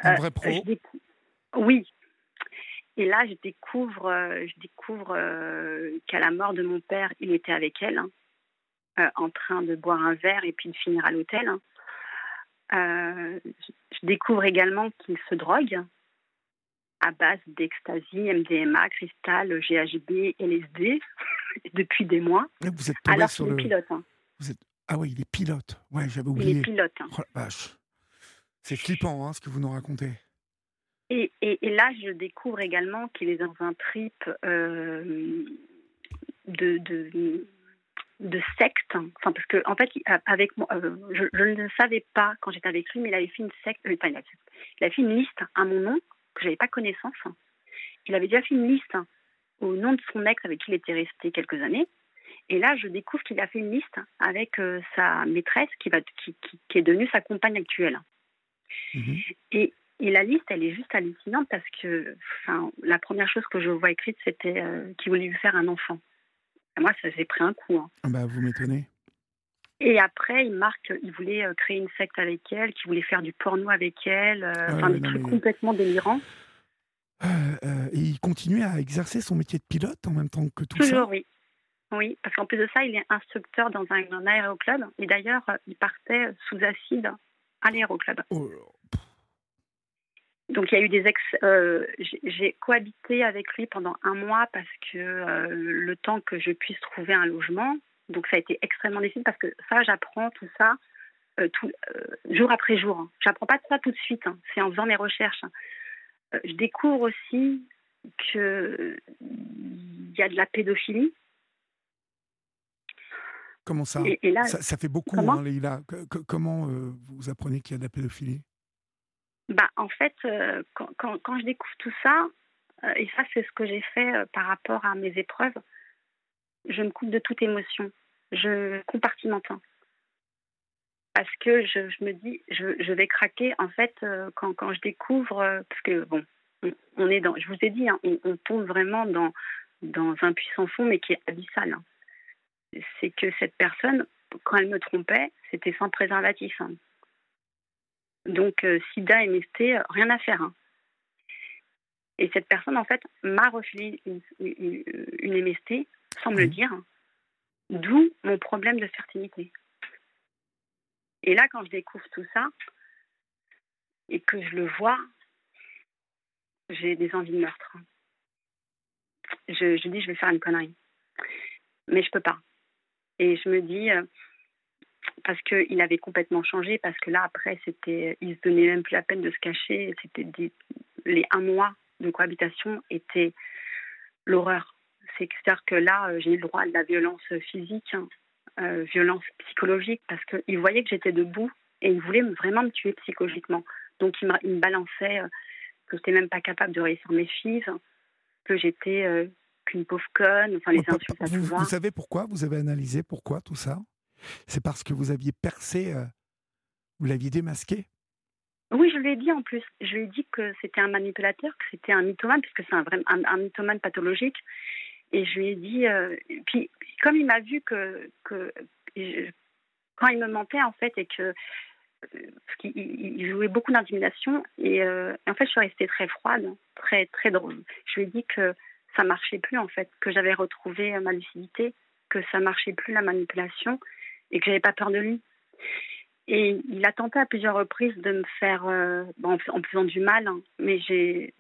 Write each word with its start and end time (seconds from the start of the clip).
Un 0.02 0.14
Euh, 0.14 0.16
vrai 0.18 0.32
pro 0.32 0.50
je 0.52 0.62
décou- 0.62 1.00
Oui. 1.56 1.92
Et 2.98 3.06
là, 3.06 3.26
je 3.28 3.34
découvre, 3.42 4.08
euh, 4.08 4.46
je 4.46 4.60
découvre 4.60 5.14
euh, 5.18 5.92
qu'à 6.08 6.20
la 6.20 6.32
mort 6.32 6.54
de 6.54 6.62
mon 6.64 6.82
père, 6.82 7.12
il 7.20 7.32
était 7.34 7.54
avec 7.54 7.82
elle, 7.82 7.98
hein, 7.98 8.10
euh, 9.00 9.10
en 9.16 9.30
train 9.30 9.62
de 9.64 9.76
boire 9.76 10.02
un 10.06 10.14
verre 10.14 10.44
et 10.44 10.52
puis 10.52 10.70
de 10.70 10.76
finir 10.76 11.04
à 11.06 11.12
l'hôtel. 11.12 11.48
hein. 11.48 11.60
Euh, 12.74 13.40
je- 13.46 14.06
découvre 14.06 14.44
également 14.46 14.90
qu'il 15.00 15.18
se 15.30 15.36
drogue 15.36 15.80
à 17.02 17.12
base 17.12 17.40
d'ecstasy, 17.48 18.18
MDMA, 18.20 18.90
cristal, 18.90 19.60
GHB, 19.62 20.36
LSD 20.40 21.00
depuis 21.74 22.06
des 22.06 22.20
mois. 22.22 22.48
Là, 22.62 22.70
Vous 22.74 22.92
êtes 22.92 22.98
Alors 23.08 23.30
sur 23.30 23.46
qu'il 23.46 23.54
est 23.54 23.56
le. 23.56 23.64
pilote. 23.64 23.86
hein. 23.90 24.04
Ah 24.88 24.98
oui, 24.98 25.12
il 25.16 25.22
est 25.22 25.30
pilote. 25.32 25.80
Ouais, 25.92 26.08
j'avais 26.10 26.30
Il 26.30 26.32
oublié. 26.32 26.60
est 26.60 26.62
pilote. 26.62 26.92
hein. 27.00 27.08
Oh 27.18 27.22
vache. 27.36 27.76
C'est 28.64 28.76
flippant, 28.76 29.26
hein, 29.28 29.34
ce 29.34 29.40
que 29.42 29.50
vous 29.50 29.60
nous 29.60 29.72
racontez. 29.72 30.12
Et, 31.10 31.32
et, 31.42 31.58
et 31.66 31.70
là, 31.76 31.92
je 32.04 32.12
découvre 32.12 32.60
également 32.60 33.08
qu'il 33.10 33.30
est 33.30 33.38
dans 33.38 33.54
un 33.62 33.74
trip 33.74 34.14
euh, 34.46 35.44
de, 36.48 36.78
de, 36.80 37.48
de 38.20 38.42
secte. 38.58 38.96
Enfin, 38.96 39.32
parce 39.32 39.46
que, 39.48 39.62
en 39.66 39.76
fait, 39.76 39.90
avec 40.26 40.56
moi, 40.58 40.68
euh, 40.72 40.96
je, 41.12 41.26
je 41.34 41.44
ne 41.44 41.56
le 41.56 41.70
savais 41.78 42.06
pas 42.14 42.34
quand 42.42 42.52
j'étais 42.52 42.68
avec 42.68 42.90
lui, 42.92 43.00
mais 43.00 43.10
il 43.10 43.16
avait 43.16 43.28
fait 43.28 43.44
une 43.44 43.52
secte. 43.64 43.80
euh, 43.86 43.96
enfin, 44.02 44.14
il, 44.82 44.92
fait 44.92 45.02
une 45.02 45.16
liste 45.16 45.40
à 45.56 45.66
mon 45.66 45.80
nom, 45.80 46.00
que 46.36 46.44
j'avais 46.44 46.56
pas 46.56 46.68
connaissance. 46.68 47.16
Il 48.08 48.16
avait 48.16 48.28
déjà 48.28 48.42
fait 48.42 48.56
une 48.56 48.68
liste 48.68 48.98
au 49.62 49.76
nom 49.76 49.94
de 49.94 50.02
son 50.12 50.26
ex 50.26 50.44
avec 50.46 50.60
qui 50.60 50.72
il 50.72 50.76
était 50.76 50.94
resté 50.94 51.32
quelques 51.32 51.62
années. 51.62 51.88
Et 52.50 52.60
là, 52.60 52.76
je 52.78 52.88
découvre 52.88 53.24
qu'il 53.24 53.40
a 53.40 53.48
fait 53.48 53.60
une 53.60 53.72
liste 53.72 54.00
avec 54.20 54.60
euh, 54.60 54.82
sa 54.96 55.26
maîtresse 55.26 55.70
qui, 55.80 55.90
va, 55.90 56.02
qui, 56.02 56.36
qui, 56.42 56.60
qui 56.68 56.78
est 56.78 56.82
devenue 56.82 57.08
sa 57.12 57.22
compagne 57.22 57.58
actuelle. 57.58 58.00
Mhm. 58.94 59.18
Et, 59.52 59.74
et 60.00 60.12
la 60.12 60.24
liste, 60.24 60.46
elle 60.50 60.64
est 60.64 60.74
juste 60.74 60.94
hallucinante 60.94 61.48
parce 61.50 61.64
que 61.82 62.16
enfin, 62.42 62.72
la 62.82 62.98
première 63.00 63.30
chose 63.30 63.46
que 63.52 63.60
je 63.60 63.70
vois 63.70 63.92
écrite, 63.92 64.18
c'était 64.24 64.64
qu'il 64.98 65.12
voulait 65.12 65.28
lui 65.28 65.38
faire 65.38 65.56
un 65.56 65.68
enfant. 65.68 66.00
Et 66.78 66.82
moi, 66.82 66.92
ça 67.02 67.10
j'ai 67.16 67.26
pris 67.26 67.44
un 67.44 67.54
coup. 67.54 67.78
hein. 67.78 67.90
Ah 68.04 68.10
bah, 68.10 68.26
vous 68.26 68.42
m'étonnez. 68.42 68.88
Et 69.82 69.98
après, 70.00 70.46
il 70.46 70.54
marque 70.54 70.92
il 71.04 71.12
voulait 71.14 71.46
créer 71.58 71.78
une 71.78 71.88
secte 71.98 72.20
avec 72.20 72.42
elle, 72.52 72.74
qu'il 72.74 72.88
voulait 72.88 73.02
faire 73.02 73.22
du 73.22 73.32
porno 73.32 73.70
avec 73.70 73.96
elle, 74.06 74.44
enfin 74.46 74.90
des 74.90 75.02
trucs 75.02 75.24
complètement 75.24 75.74
délirants. 75.74 76.20
et 77.24 77.98
il 77.98 78.20
continuait 78.20 78.64
à 78.64 78.80
exercer 78.80 79.22
son 79.22 79.36
métier 79.36 79.58
de 79.60 79.64
pilote 79.70 80.06
en 80.06 80.12
même 80.12 80.30
temps 80.30 80.48
que 80.50 80.66
tout 80.66 80.78
ça? 80.82 80.90
Toujours, 80.90 81.10
oui. 81.10 81.26
Oui, 81.92 82.18
parce 82.22 82.36
qu'en 82.36 82.46
plus 82.46 82.58
de 82.58 82.68
ça, 82.74 82.84
il 82.84 82.96
est 82.96 83.06
instructeur 83.10 83.72
dans 83.72 83.86
un, 83.90 84.04
un 84.12 84.28
aéroclub. 84.28 84.86
Et 85.00 85.08
d'ailleurs, 85.08 85.42
il 85.66 85.76
partait 85.76 86.28
sous 86.48 86.58
acide 86.64 87.12
à 87.62 87.72
l'aéroclub. 87.72 88.22
Oh 88.30 88.52
donc 90.50 90.72
il 90.72 90.78
y 90.78 90.82
a 90.82 90.84
eu 90.84 90.90
des 90.90 91.06
ex. 91.06 91.22
Euh, 91.44 91.86
j'ai 92.24 92.56
cohabité 92.60 93.24
avec 93.24 93.54
lui 93.54 93.68
pendant 93.68 93.96
un 94.02 94.16
mois 94.16 94.48
parce 94.52 94.68
que 94.92 94.98
euh, 94.98 95.48
le 95.50 95.96
temps 95.96 96.22
que 96.22 96.40
je 96.40 96.52
puisse 96.52 96.80
trouver 96.80 97.14
un 97.14 97.26
logement. 97.26 97.78
Donc 98.10 98.26
ça 98.28 98.38
a 98.38 98.40
été 98.40 98.58
extrêmement 98.62 99.02
difficile 99.02 99.24
parce 99.24 99.38
que 99.38 99.54
ça, 99.70 99.84
j'apprends 99.84 100.32
tout 100.32 100.48
ça 100.58 100.76
euh, 101.40 101.48
tout, 101.50 101.72
jour 102.32 102.52
après 102.52 102.78
jour. 102.78 102.98
Hein. 102.98 103.12
J'apprends 103.20 103.46
pas 103.46 103.60
ça 103.70 103.78
tout 103.80 103.92
de 103.92 103.98
suite. 103.98 104.26
Hein. 104.26 104.38
C'est 104.54 104.62
en 104.62 104.72
faisant 104.72 104.88
mes 104.88 104.96
recherches. 104.96 105.44
Hein. 105.44 106.40
je 106.44 106.54
découvre 106.54 107.02
aussi 107.02 107.64
que 108.34 108.98
il 109.22 110.16
y 110.18 110.24
a 110.24 110.30
de 110.30 110.36
la 110.36 110.48
pédophilie. 110.48 111.14
Comment 113.66 113.86
ça, 113.86 114.02
et, 114.04 114.32
là, 114.32 114.46
ça, 114.46 114.78
fait 114.78 114.88
beaucoup, 114.88 115.16
comment, 115.16 115.44
comment 116.26 116.66
vous 117.08 117.30
apprenez 117.30 117.62
qu'il 117.62 117.74
y 117.74 117.76
a 117.76 117.78
de 117.78 117.84
la 117.84 117.90
pédophilie? 117.90 118.42
Bah, 119.50 119.70
En 119.76 119.90
fait, 119.90 120.16
euh, 120.26 120.64
quand, 120.74 120.90
quand, 120.98 121.40
je 121.40 121.46
découvre 121.46 121.74
tout 121.80 121.94
ça, 122.02 122.28
euh, 122.84 122.94
et 122.96 123.10
ça 123.16 123.24
c'est 123.34 123.44
ce 123.44 123.52
que 123.52 123.66
j'ai 123.66 123.82
fait 123.94 124.16
euh, 124.16 124.26
par 124.32 124.46
rapport 124.46 124.86
à 124.86 124.96
mes 124.96 125.12
épreuves, 125.18 125.54
je 126.68 126.82
me 126.82 126.92
coupe 126.92 127.10
de 127.10 127.20
toute 127.20 127.42
émotion. 127.42 127.92
Je 128.32 128.82
compartimente. 128.84 129.48
Parce 131.14 131.36
que 131.40 131.66
je, 131.66 131.90
je 131.90 132.04
me 132.04 132.14
dis, 132.14 132.42
je, 132.50 132.82
je, 132.82 132.94
vais 132.94 133.08
craquer 133.08 133.54
en 133.58 133.68
fait 133.70 133.94
quand, 134.36 134.54
quand 134.54 134.74
je 134.74 134.80
découvre, 134.82 135.64
parce 135.68 135.82
que 135.82 136.06
bon, 136.06 136.24
on, 136.98 137.10
est 137.10 137.20
dans, 137.20 137.36
je 137.36 137.48
vous 137.48 137.58
ai 137.62 137.72
dit, 137.72 137.90
hein, 137.90 138.00
on, 138.04 138.38
tombe 138.38 138.66
vraiment 138.66 139.06
dans, 139.06 139.34
dans 139.82 140.16
un 140.22 140.34
puissant 140.34 140.68
fond, 140.68 140.86
mais 140.86 141.00
qui 141.00 141.14
est 141.14 141.22
abyssal. 141.28 141.74
Hein. 141.74 142.82
C'est 143.00 143.10
que 143.10 143.32
cette 143.40 143.56
personne, 143.56 144.06
quand 144.44 144.58
elle 144.58 144.70
me 144.70 144.80
trompait, 144.80 145.32
c'était 145.50 145.76
sans 145.80 145.90
préservatif. 145.90 146.54
Hein. 146.62 146.74
Donc, 148.30 148.64
euh, 148.64 148.80
sida, 148.94 149.26
MST, 149.26 149.62
euh, 149.62 149.84
rien 149.90 150.10
à 150.12 150.20
faire. 150.20 150.42
Hein. 150.42 150.54
Et 152.20 152.30
cette 152.32 152.48
personne, 152.48 152.78
en 152.78 152.84
fait, 152.84 153.02
m'a 153.24 153.50
refilé 153.50 154.00
une, 154.06 154.22
MST 154.40 155.88
sans 156.24 156.32
me 156.32 156.42
le 156.42 156.48
dire, 156.48 156.70
d'où 157.70 158.10
mon 158.24 158.38
problème 158.38 158.80
de 158.80 158.88
fertilité. 158.88 159.52
Et 161.24 161.34
là, 161.34 161.48
quand 161.50 161.64
je 161.64 161.70
découvre 161.70 162.08
tout 162.12 162.26
ça 162.34 162.48
et 164.10 164.20
que 164.20 164.42
je 164.42 164.56
le 164.56 164.68
vois, 164.78 165.00
j'ai 166.70 166.96
des 166.96 167.14
envies 167.16 167.32
de 167.32 167.40
meurtre. 167.40 167.78
Je, 169.48 169.78
je 169.78 169.88
dis, 169.88 170.02
je 170.02 170.08
vais 170.08 170.16
faire 170.16 170.30
une 170.30 170.40
connerie. 170.40 170.76
Mais 171.88 172.04
je 172.04 172.12
peux 172.12 172.20
pas. 172.20 172.38
Et 173.18 173.38
je 173.38 173.50
me 173.50 173.62
dis, 173.62 173.90
euh, 173.90 174.04
parce 175.24 175.42
qu'il 175.42 175.82
avait 175.82 175.98
complètement 175.98 176.44
changé, 176.44 176.78
parce 176.78 176.98
que 177.00 177.12
là, 177.12 177.24
après, 177.24 177.60
c'était, 177.66 178.18
il 178.22 178.36
se 178.36 178.42
donnait 178.42 178.68
même 178.68 178.84
plus 178.84 178.94
la 178.94 179.02
peine 179.02 179.22
de 179.22 179.32
se 179.32 179.40
cacher. 179.40 179.94
C'était 180.02 180.52
les 181.06 181.26
un 181.32 181.42
mois 181.42 181.74
de 182.00 182.12
cohabitation 182.12 182.82
étaient 182.90 183.34
l'horreur. 184.26 184.76
C'est-à-dire 185.18 185.64
que 185.66 185.76
là, 185.76 186.10
euh, 186.10 186.20
j'ai 186.20 186.32
eu 186.32 186.36
le 186.36 186.48
droit 186.48 186.62
à 186.62 186.66
de 186.66 186.74
la 186.74 186.84
violence 186.84 187.22
physique, 187.52 187.94
hein, 187.94 188.08
euh, 188.60 188.84
violence 188.84 189.24
psychologique, 189.40 190.02
parce 190.08 190.24
qu'il 190.26 190.60
voyait 190.60 190.84
que 190.84 190.90
j'étais 190.90 191.12
debout 191.12 191.52
et 191.82 191.92
il 191.92 192.00
voulait 192.02 192.22
vraiment 192.22 192.64
me 192.64 192.70
tuer 192.70 192.94
psychologiquement. 192.94 193.64
Donc, 194.00 194.16
il 194.22 194.28
me, 194.30 194.60
balançait 194.60 195.20
euh, 195.20 195.28
que 195.88 195.98
je 195.98 195.98
n'étais 195.98 196.12
même 196.12 196.30
pas 196.30 196.42
capable 196.42 196.74
de 196.74 196.82
réussir 196.82 197.12
mes 197.12 197.26
filles, 197.26 197.66
que 198.46 198.58
j'étais 198.58 199.30
qu'une 199.66 199.86
pauvre 199.86 200.06
conne, 200.14 200.56
enfin 200.56 200.72
les 200.72 200.80
insultes 200.80 201.22
à 201.22 201.26
vous, 201.26 201.44
vous 201.44 201.66
savez 201.66 201.92
pourquoi? 201.92 202.26
Vous 202.28 202.44
avez 202.44 202.58
analysé 202.58 203.04
pourquoi 203.04 203.42
tout 203.42 203.56
ça? 203.56 203.80
C'est 204.48 204.64
parce 204.64 204.84
que 204.84 204.94
vous 204.94 205.12
aviez 205.12 205.32
percé, 205.32 205.94
euh, 205.94 206.06
vous 207.00 207.06
l'aviez 207.08 207.30
démasqué? 207.30 207.86
Oui, 208.72 208.92
je 208.94 208.98
lui 208.98 209.12
ai 209.12 209.16
dit 209.16 209.32
en 209.32 209.42
plus. 209.42 209.64
Je 209.82 209.96
lui 209.96 210.04
ai 210.04 210.08
dit 210.08 210.28
que 210.32 210.54
c'était 210.62 210.82
un 210.82 210.90
manipulateur, 210.90 211.52
que 211.58 211.66
c'était 211.72 211.92
un 211.92 212.04
mythomane, 212.04 212.42
puisque 212.42 212.64
c'est 212.70 212.76
un, 212.76 213.38
mythomane 213.38 213.80
pathologique. 213.80 214.38
Et 215.12 215.26
je 215.26 215.40
lui 215.40 215.48
ai 215.48 215.56
dit. 215.56 215.88
Euh, 215.88 216.16
puis, 216.46 216.70
comme 217.02 217.16
il 217.16 217.26
m'a 217.26 217.40
vu 217.40 217.62
que, 217.62 218.10
quand 218.24 220.08
il 220.08 220.20
me 220.20 220.28
mentait, 220.28 220.62
en 220.62 220.72
fait, 220.74 220.94
et 220.98 221.06
que. 221.06 221.34
Parce 222.02 222.58
qu'il 222.60 223.30
jouait 223.30 223.48
beaucoup 223.48 223.72
d'intimidation. 223.72 224.44
Et, 224.60 224.84
euh, 224.84 225.16
en 225.28 225.34
fait, 225.34 225.46
je 225.46 225.52
suis 225.52 225.60
restée 225.60 225.88
très 225.88 226.08
froide, 226.08 226.56
très, 226.76 227.08
très 227.08 227.32
drôle. 227.32 227.62
Je 227.86 228.00
lui 228.00 228.08
ai 228.08 228.12
dit 228.12 228.24
que 228.24 228.54
ça 228.96 229.04
marchait 229.04 229.40
plus, 229.40 229.58
en 229.58 229.68
fait, 229.68 229.90
que 230.00 230.12
j'avais 230.12 230.34
retrouvé 230.34 230.98
ma 231.00 231.12
lucidité, 231.12 231.74
que 232.10 232.20
ça 232.32 232.40
marchait 232.40 232.74
plus 232.74 232.94
la 232.94 233.02
manipulation 233.02 233.80
et 234.32 234.40
que 234.40 234.46
j'avais 234.46 234.60
pas 234.60 234.74
peur 234.74 234.92
de 234.92 234.98
lui. 234.98 235.22
Et 236.28 236.60
il 236.70 236.86
a 236.86 236.92
tenté 236.92 237.18
à 237.18 237.26
plusieurs 237.26 237.56
reprises 237.56 237.98
de 237.98 238.12
me 238.12 238.24
faire, 238.40 238.68
euh, 238.68 239.04
en, 239.24 239.38
faisant 239.64 239.84
du 239.84 240.00
mal, 240.00 240.28
hein, 240.28 240.42
mais 240.60 240.80
j'ai, 240.80 241.34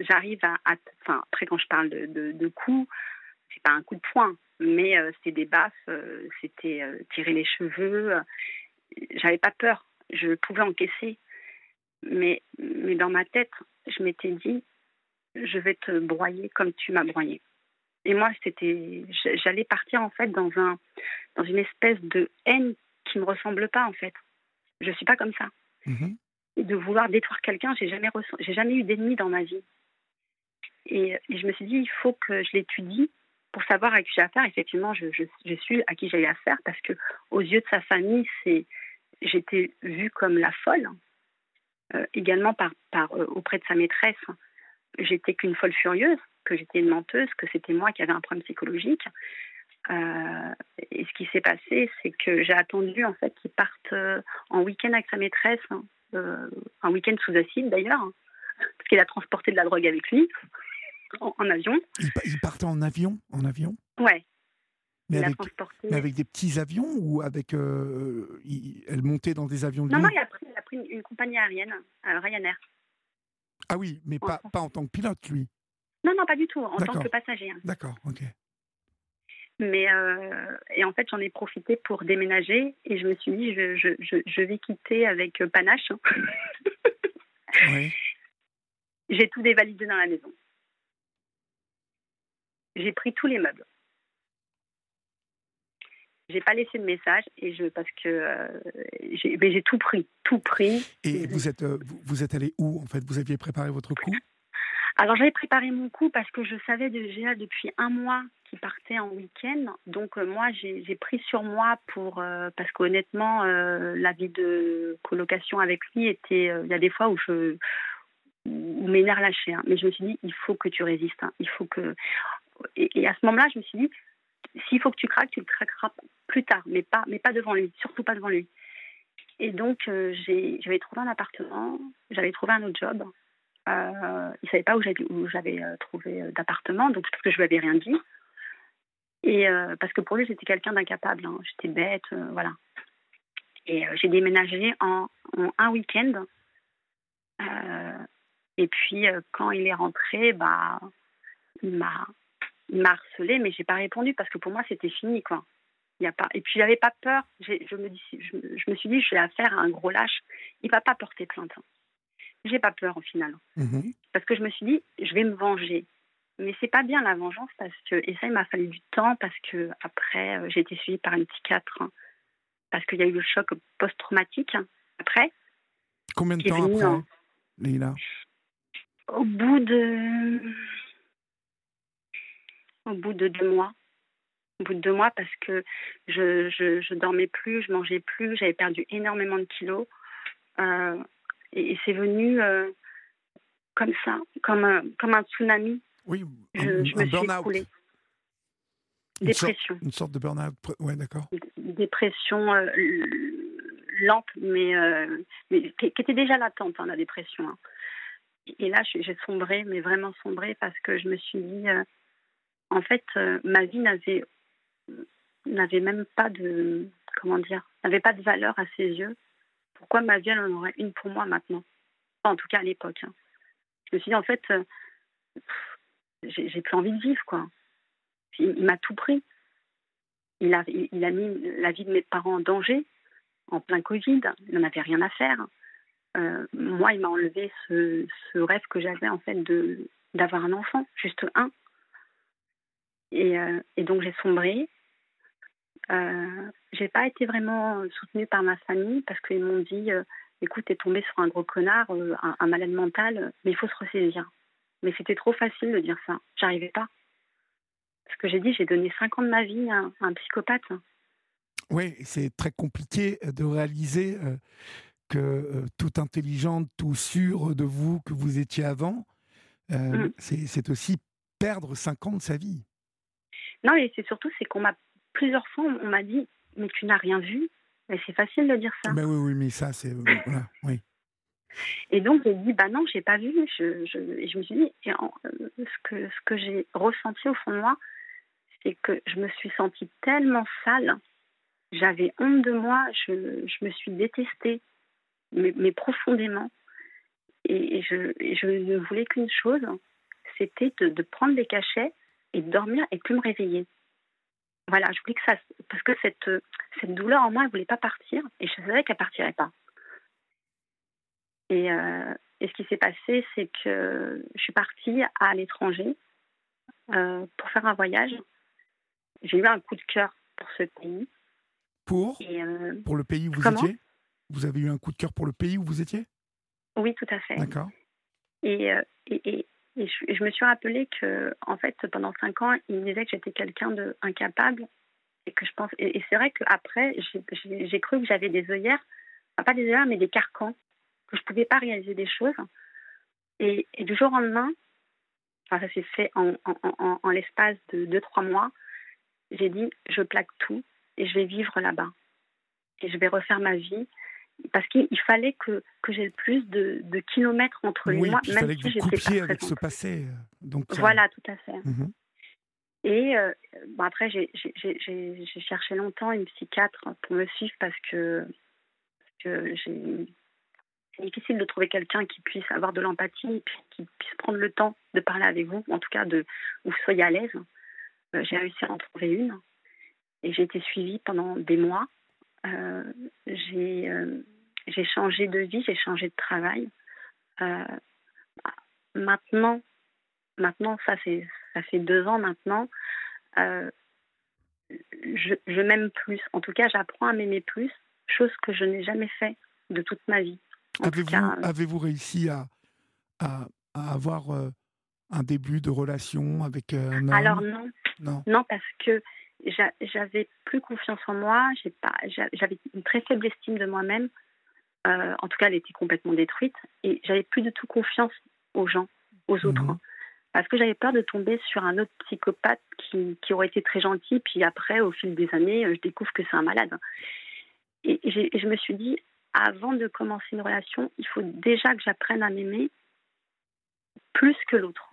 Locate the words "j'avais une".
412.32-412.82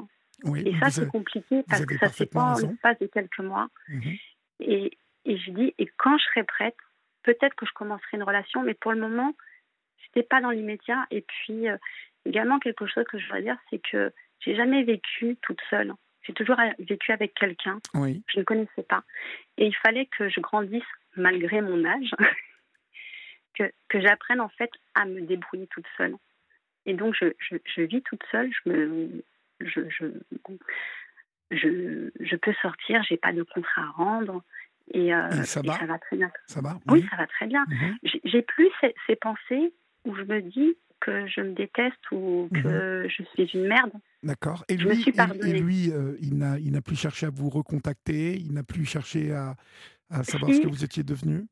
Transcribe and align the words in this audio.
et 0.56 0.78
ça, 0.80 0.90
c'est 0.90 1.08
compliqué 1.08 1.64
parce 1.68 1.86
que 1.86 1.98
ça 1.98 2.10
se 2.10 2.16
fait 2.16 2.26
pas 2.26 2.56
en 2.56 2.58
l'espace 2.58 3.00
de 3.00 3.08
quelques 3.08 3.40
mois. 3.40 3.68
Mhm. 3.88 4.16
Et, 4.60 4.98
et 5.26 5.38
je 5.38 5.52
dis, 5.52 5.74
et 5.78 5.88
quand 5.98 6.18
je 6.18 6.24
serai 6.26 6.44
prête, 6.44 6.76
peut-être 7.24 7.56
que 7.56 7.66
je 7.66 7.74
commencerai 7.74 8.18
une 8.18 8.24
relation, 8.24 8.62
mais 8.64 8.74
pour 8.74 8.92
le 8.92 9.00
moment, 9.00 9.34
c'était 10.06 10.28
pas 10.28 10.42
dans 10.42 10.52
l'immédiat. 10.52 11.06
Et 11.12 11.22
puis, 11.22 11.68
euh, 11.68 11.78
également, 12.26 12.60
quelque 12.60 12.86
chose 12.86 13.04
que 13.06 13.18
je 13.18 13.26
voudrais 13.26 13.42
dire, 13.42 13.58
c'est 13.70 13.82
que 13.82 14.14
j'ai 14.40 14.56
jamais 14.56 14.84
vécu 14.84 15.38
toute 15.42 15.62
seule. 15.70 15.94
J'ai 16.24 16.34
toujours 16.34 16.58
vécu 16.80 17.12
avec 17.12 17.34
quelqu'un. 17.34 17.80
Oui. 17.94 18.24
Je 18.28 18.40
ne 18.40 18.44
connaissais 18.44 18.84
pas. 18.84 19.04
Et 19.58 19.68
il 19.68 19.76
fallait 19.76 20.08
que 20.08 20.30
je 20.30 20.40
grandisse 20.40 20.84
malgré 21.16 21.62
mon 21.62 21.86
âge, 21.86 22.12
que, 23.54 23.72
que 23.90 24.02
j'apprenne 24.02 24.42
en 24.42 24.50
fait 24.50 24.72
à 24.96 25.06
me 25.06 25.22
débrouiller 25.22 25.68
toute 25.68 25.86
seule. 25.98 26.16
Et 26.86 26.94
donc, 26.94 27.16
je, 27.20 27.34
je, 27.40 27.58
je 27.66 27.82
vis 27.82 28.02
toute 28.04 28.24
seule. 28.32 28.52
Je 28.52 28.70
me, 28.70 29.24
je, 29.62 29.82
je, 29.90 30.06
je, 31.52 32.10
je 32.20 32.36
peux 32.36 32.54
sortir. 32.62 33.04
J'ai 33.08 33.18
pas 33.18 33.34
de 33.34 33.44
contrat 33.44 33.82
à 33.82 33.92
rendre. 33.92 34.44
Et, 34.94 35.14
euh, 35.14 35.30
ça, 35.44 35.62
va. 35.62 35.78
ça, 35.78 35.86
va 35.86 35.98
très 35.98 36.18
bien. 36.18 36.32
Ça 36.46 36.62
va 36.62 36.78
Oui, 36.88 37.06
ça 37.10 37.18
va 37.18 37.28
très 37.28 37.48
bien. 37.48 37.66
Mhm. 37.68 37.98
J'ai 38.24 38.42
plus 38.42 38.70
ces, 38.82 38.94
ces, 39.08 39.16
pensées 39.16 39.74
où 40.06 40.16
je 40.16 40.22
me 40.22 40.42
dis 40.42 40.78
que 41.00 41.28
je 41.28 41.42
me 41.42 41.54
déteste 41.54 42.12
ou 42.12 42.50
que 42.54 43.04
mhm. 43.04 43.10
je 43.10 43.24
suis 43.24 43.58
une 43.58 43.68
merde. 43.68 43.92
D'accord. 44.22 44.64
Et 44.70 44.78
lui, 44.78 45.04
et, 45.44 45.60
lui 45.60 45.92
euh, 45.92 46.16
il 46.22 46.38
n'a 46.38 46.82
plus 46.82 46.96
cherché 46.96 47.26
à 47.26 47.30
vous 47.30 47.50
recontacter, 47.50 48.36
il 48.36 48.54
n'a 48.54 48.64
plus 48.64 48.86
cherché 48.86 49.32
à, 49.32 49.56
à 50.10 50.24
savoir 50.24 50.52
ce 50.54 50.62
que 50.62 50.68
vous 50.68 50.84
étiez 50.84 51.04
devenu? 51.04 51.46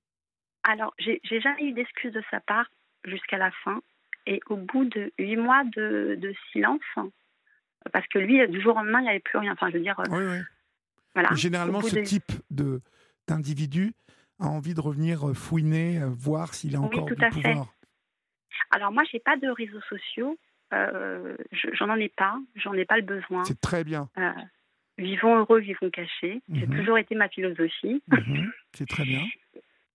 Alors, 0.64 0.94
j'ai 0.98 1.42
jamais 1.42 1.64
eu 1.64 1.74
d'excuses 1.74 2.14
de 2.14 2.24
sa 2.32 2.40
part 2.40 2.70
jusqu'à 3.04 3.38
la 3.38 3.52
fin. 3.64 3.82
Et 4.26 4.40
au 4.50 4.56
bout 4.56 4.86
de 4.86 5.12
huit 5.20 5.36
mois 5.36 5.64
de, 5.66 6.18
de, 6.20 6.34
silence, 6.52 6.80
parce 7.92 8.08
que 8.08 8.20
lui, 8.20 8.48
du 8.48 8.62
jour 8.62 8.76
au 8.76 8.80
lendemain, 8.80 9.00
il 9.00 9.04
n'y 9.04 9.10
avait 9.10 9.20
plus 9.20 9.38
rien. 9.38 9.54
Enfin, 9.54 9.70
je 9.70 9.78
veux 9.78 9.84
dire. 9.84 9.96
Oui, 10.10 10.24
oui. 10.24 10.40
Voilà. 11.14 11.30
Généralement, 11.36 11.82
ce 11.82 12.00
type 12.00 12.32
de 12.50 12.82
d'individu 13.28 13.94
a 14.40 14.48
envie 14.48 14.74
de 14.74 14.82
revenir 14.82 15.30
euh, 15.30 15.34
fouiner, 15.34 16.02
euh, 16.02 16.08
voir 16.08 16.54
s'il 16.54 16.76
a 16.76 16.82
encore 16.82 17.06
du 17.06 17.16
pouvoir. 17.16 17.74
Alors 18.72 18.92
moi, 18.92 19.04
j'ai 19.12 19.20
pas 19.20 19.38
de 19.38 19.48
réseaux 19.48 19.82
sociaux. 19.88 20.38
Euh, 20.74 21.38
j'en 21.74 21.96
ai 21.96 22.10
pas. 22.10 22.36
J'en 22.56 22.74
ai 22.74 22.86
pas 22.86 22.98
le 22.98 23.04
besoin. 23.04 23.44
C'est 23.44 23.62
très 23.62 23.84
bien. 23.84 24.10
vivons 24.98 25.38
heureux, 25.38 25.60
vivons 25.60 25.90
cachés. 25.90 26.42
C'est 26.54 26.68
mhm. 26.68 26.78
toujours 26.78 26.98
été 26.98 27.16
ma 27.16 27.30
philosophie. 27.30 28.02
Mhm. 28.08 28.52
C'est 28.74 28.88
très 28.88 29.04
bien. 29.04 29.24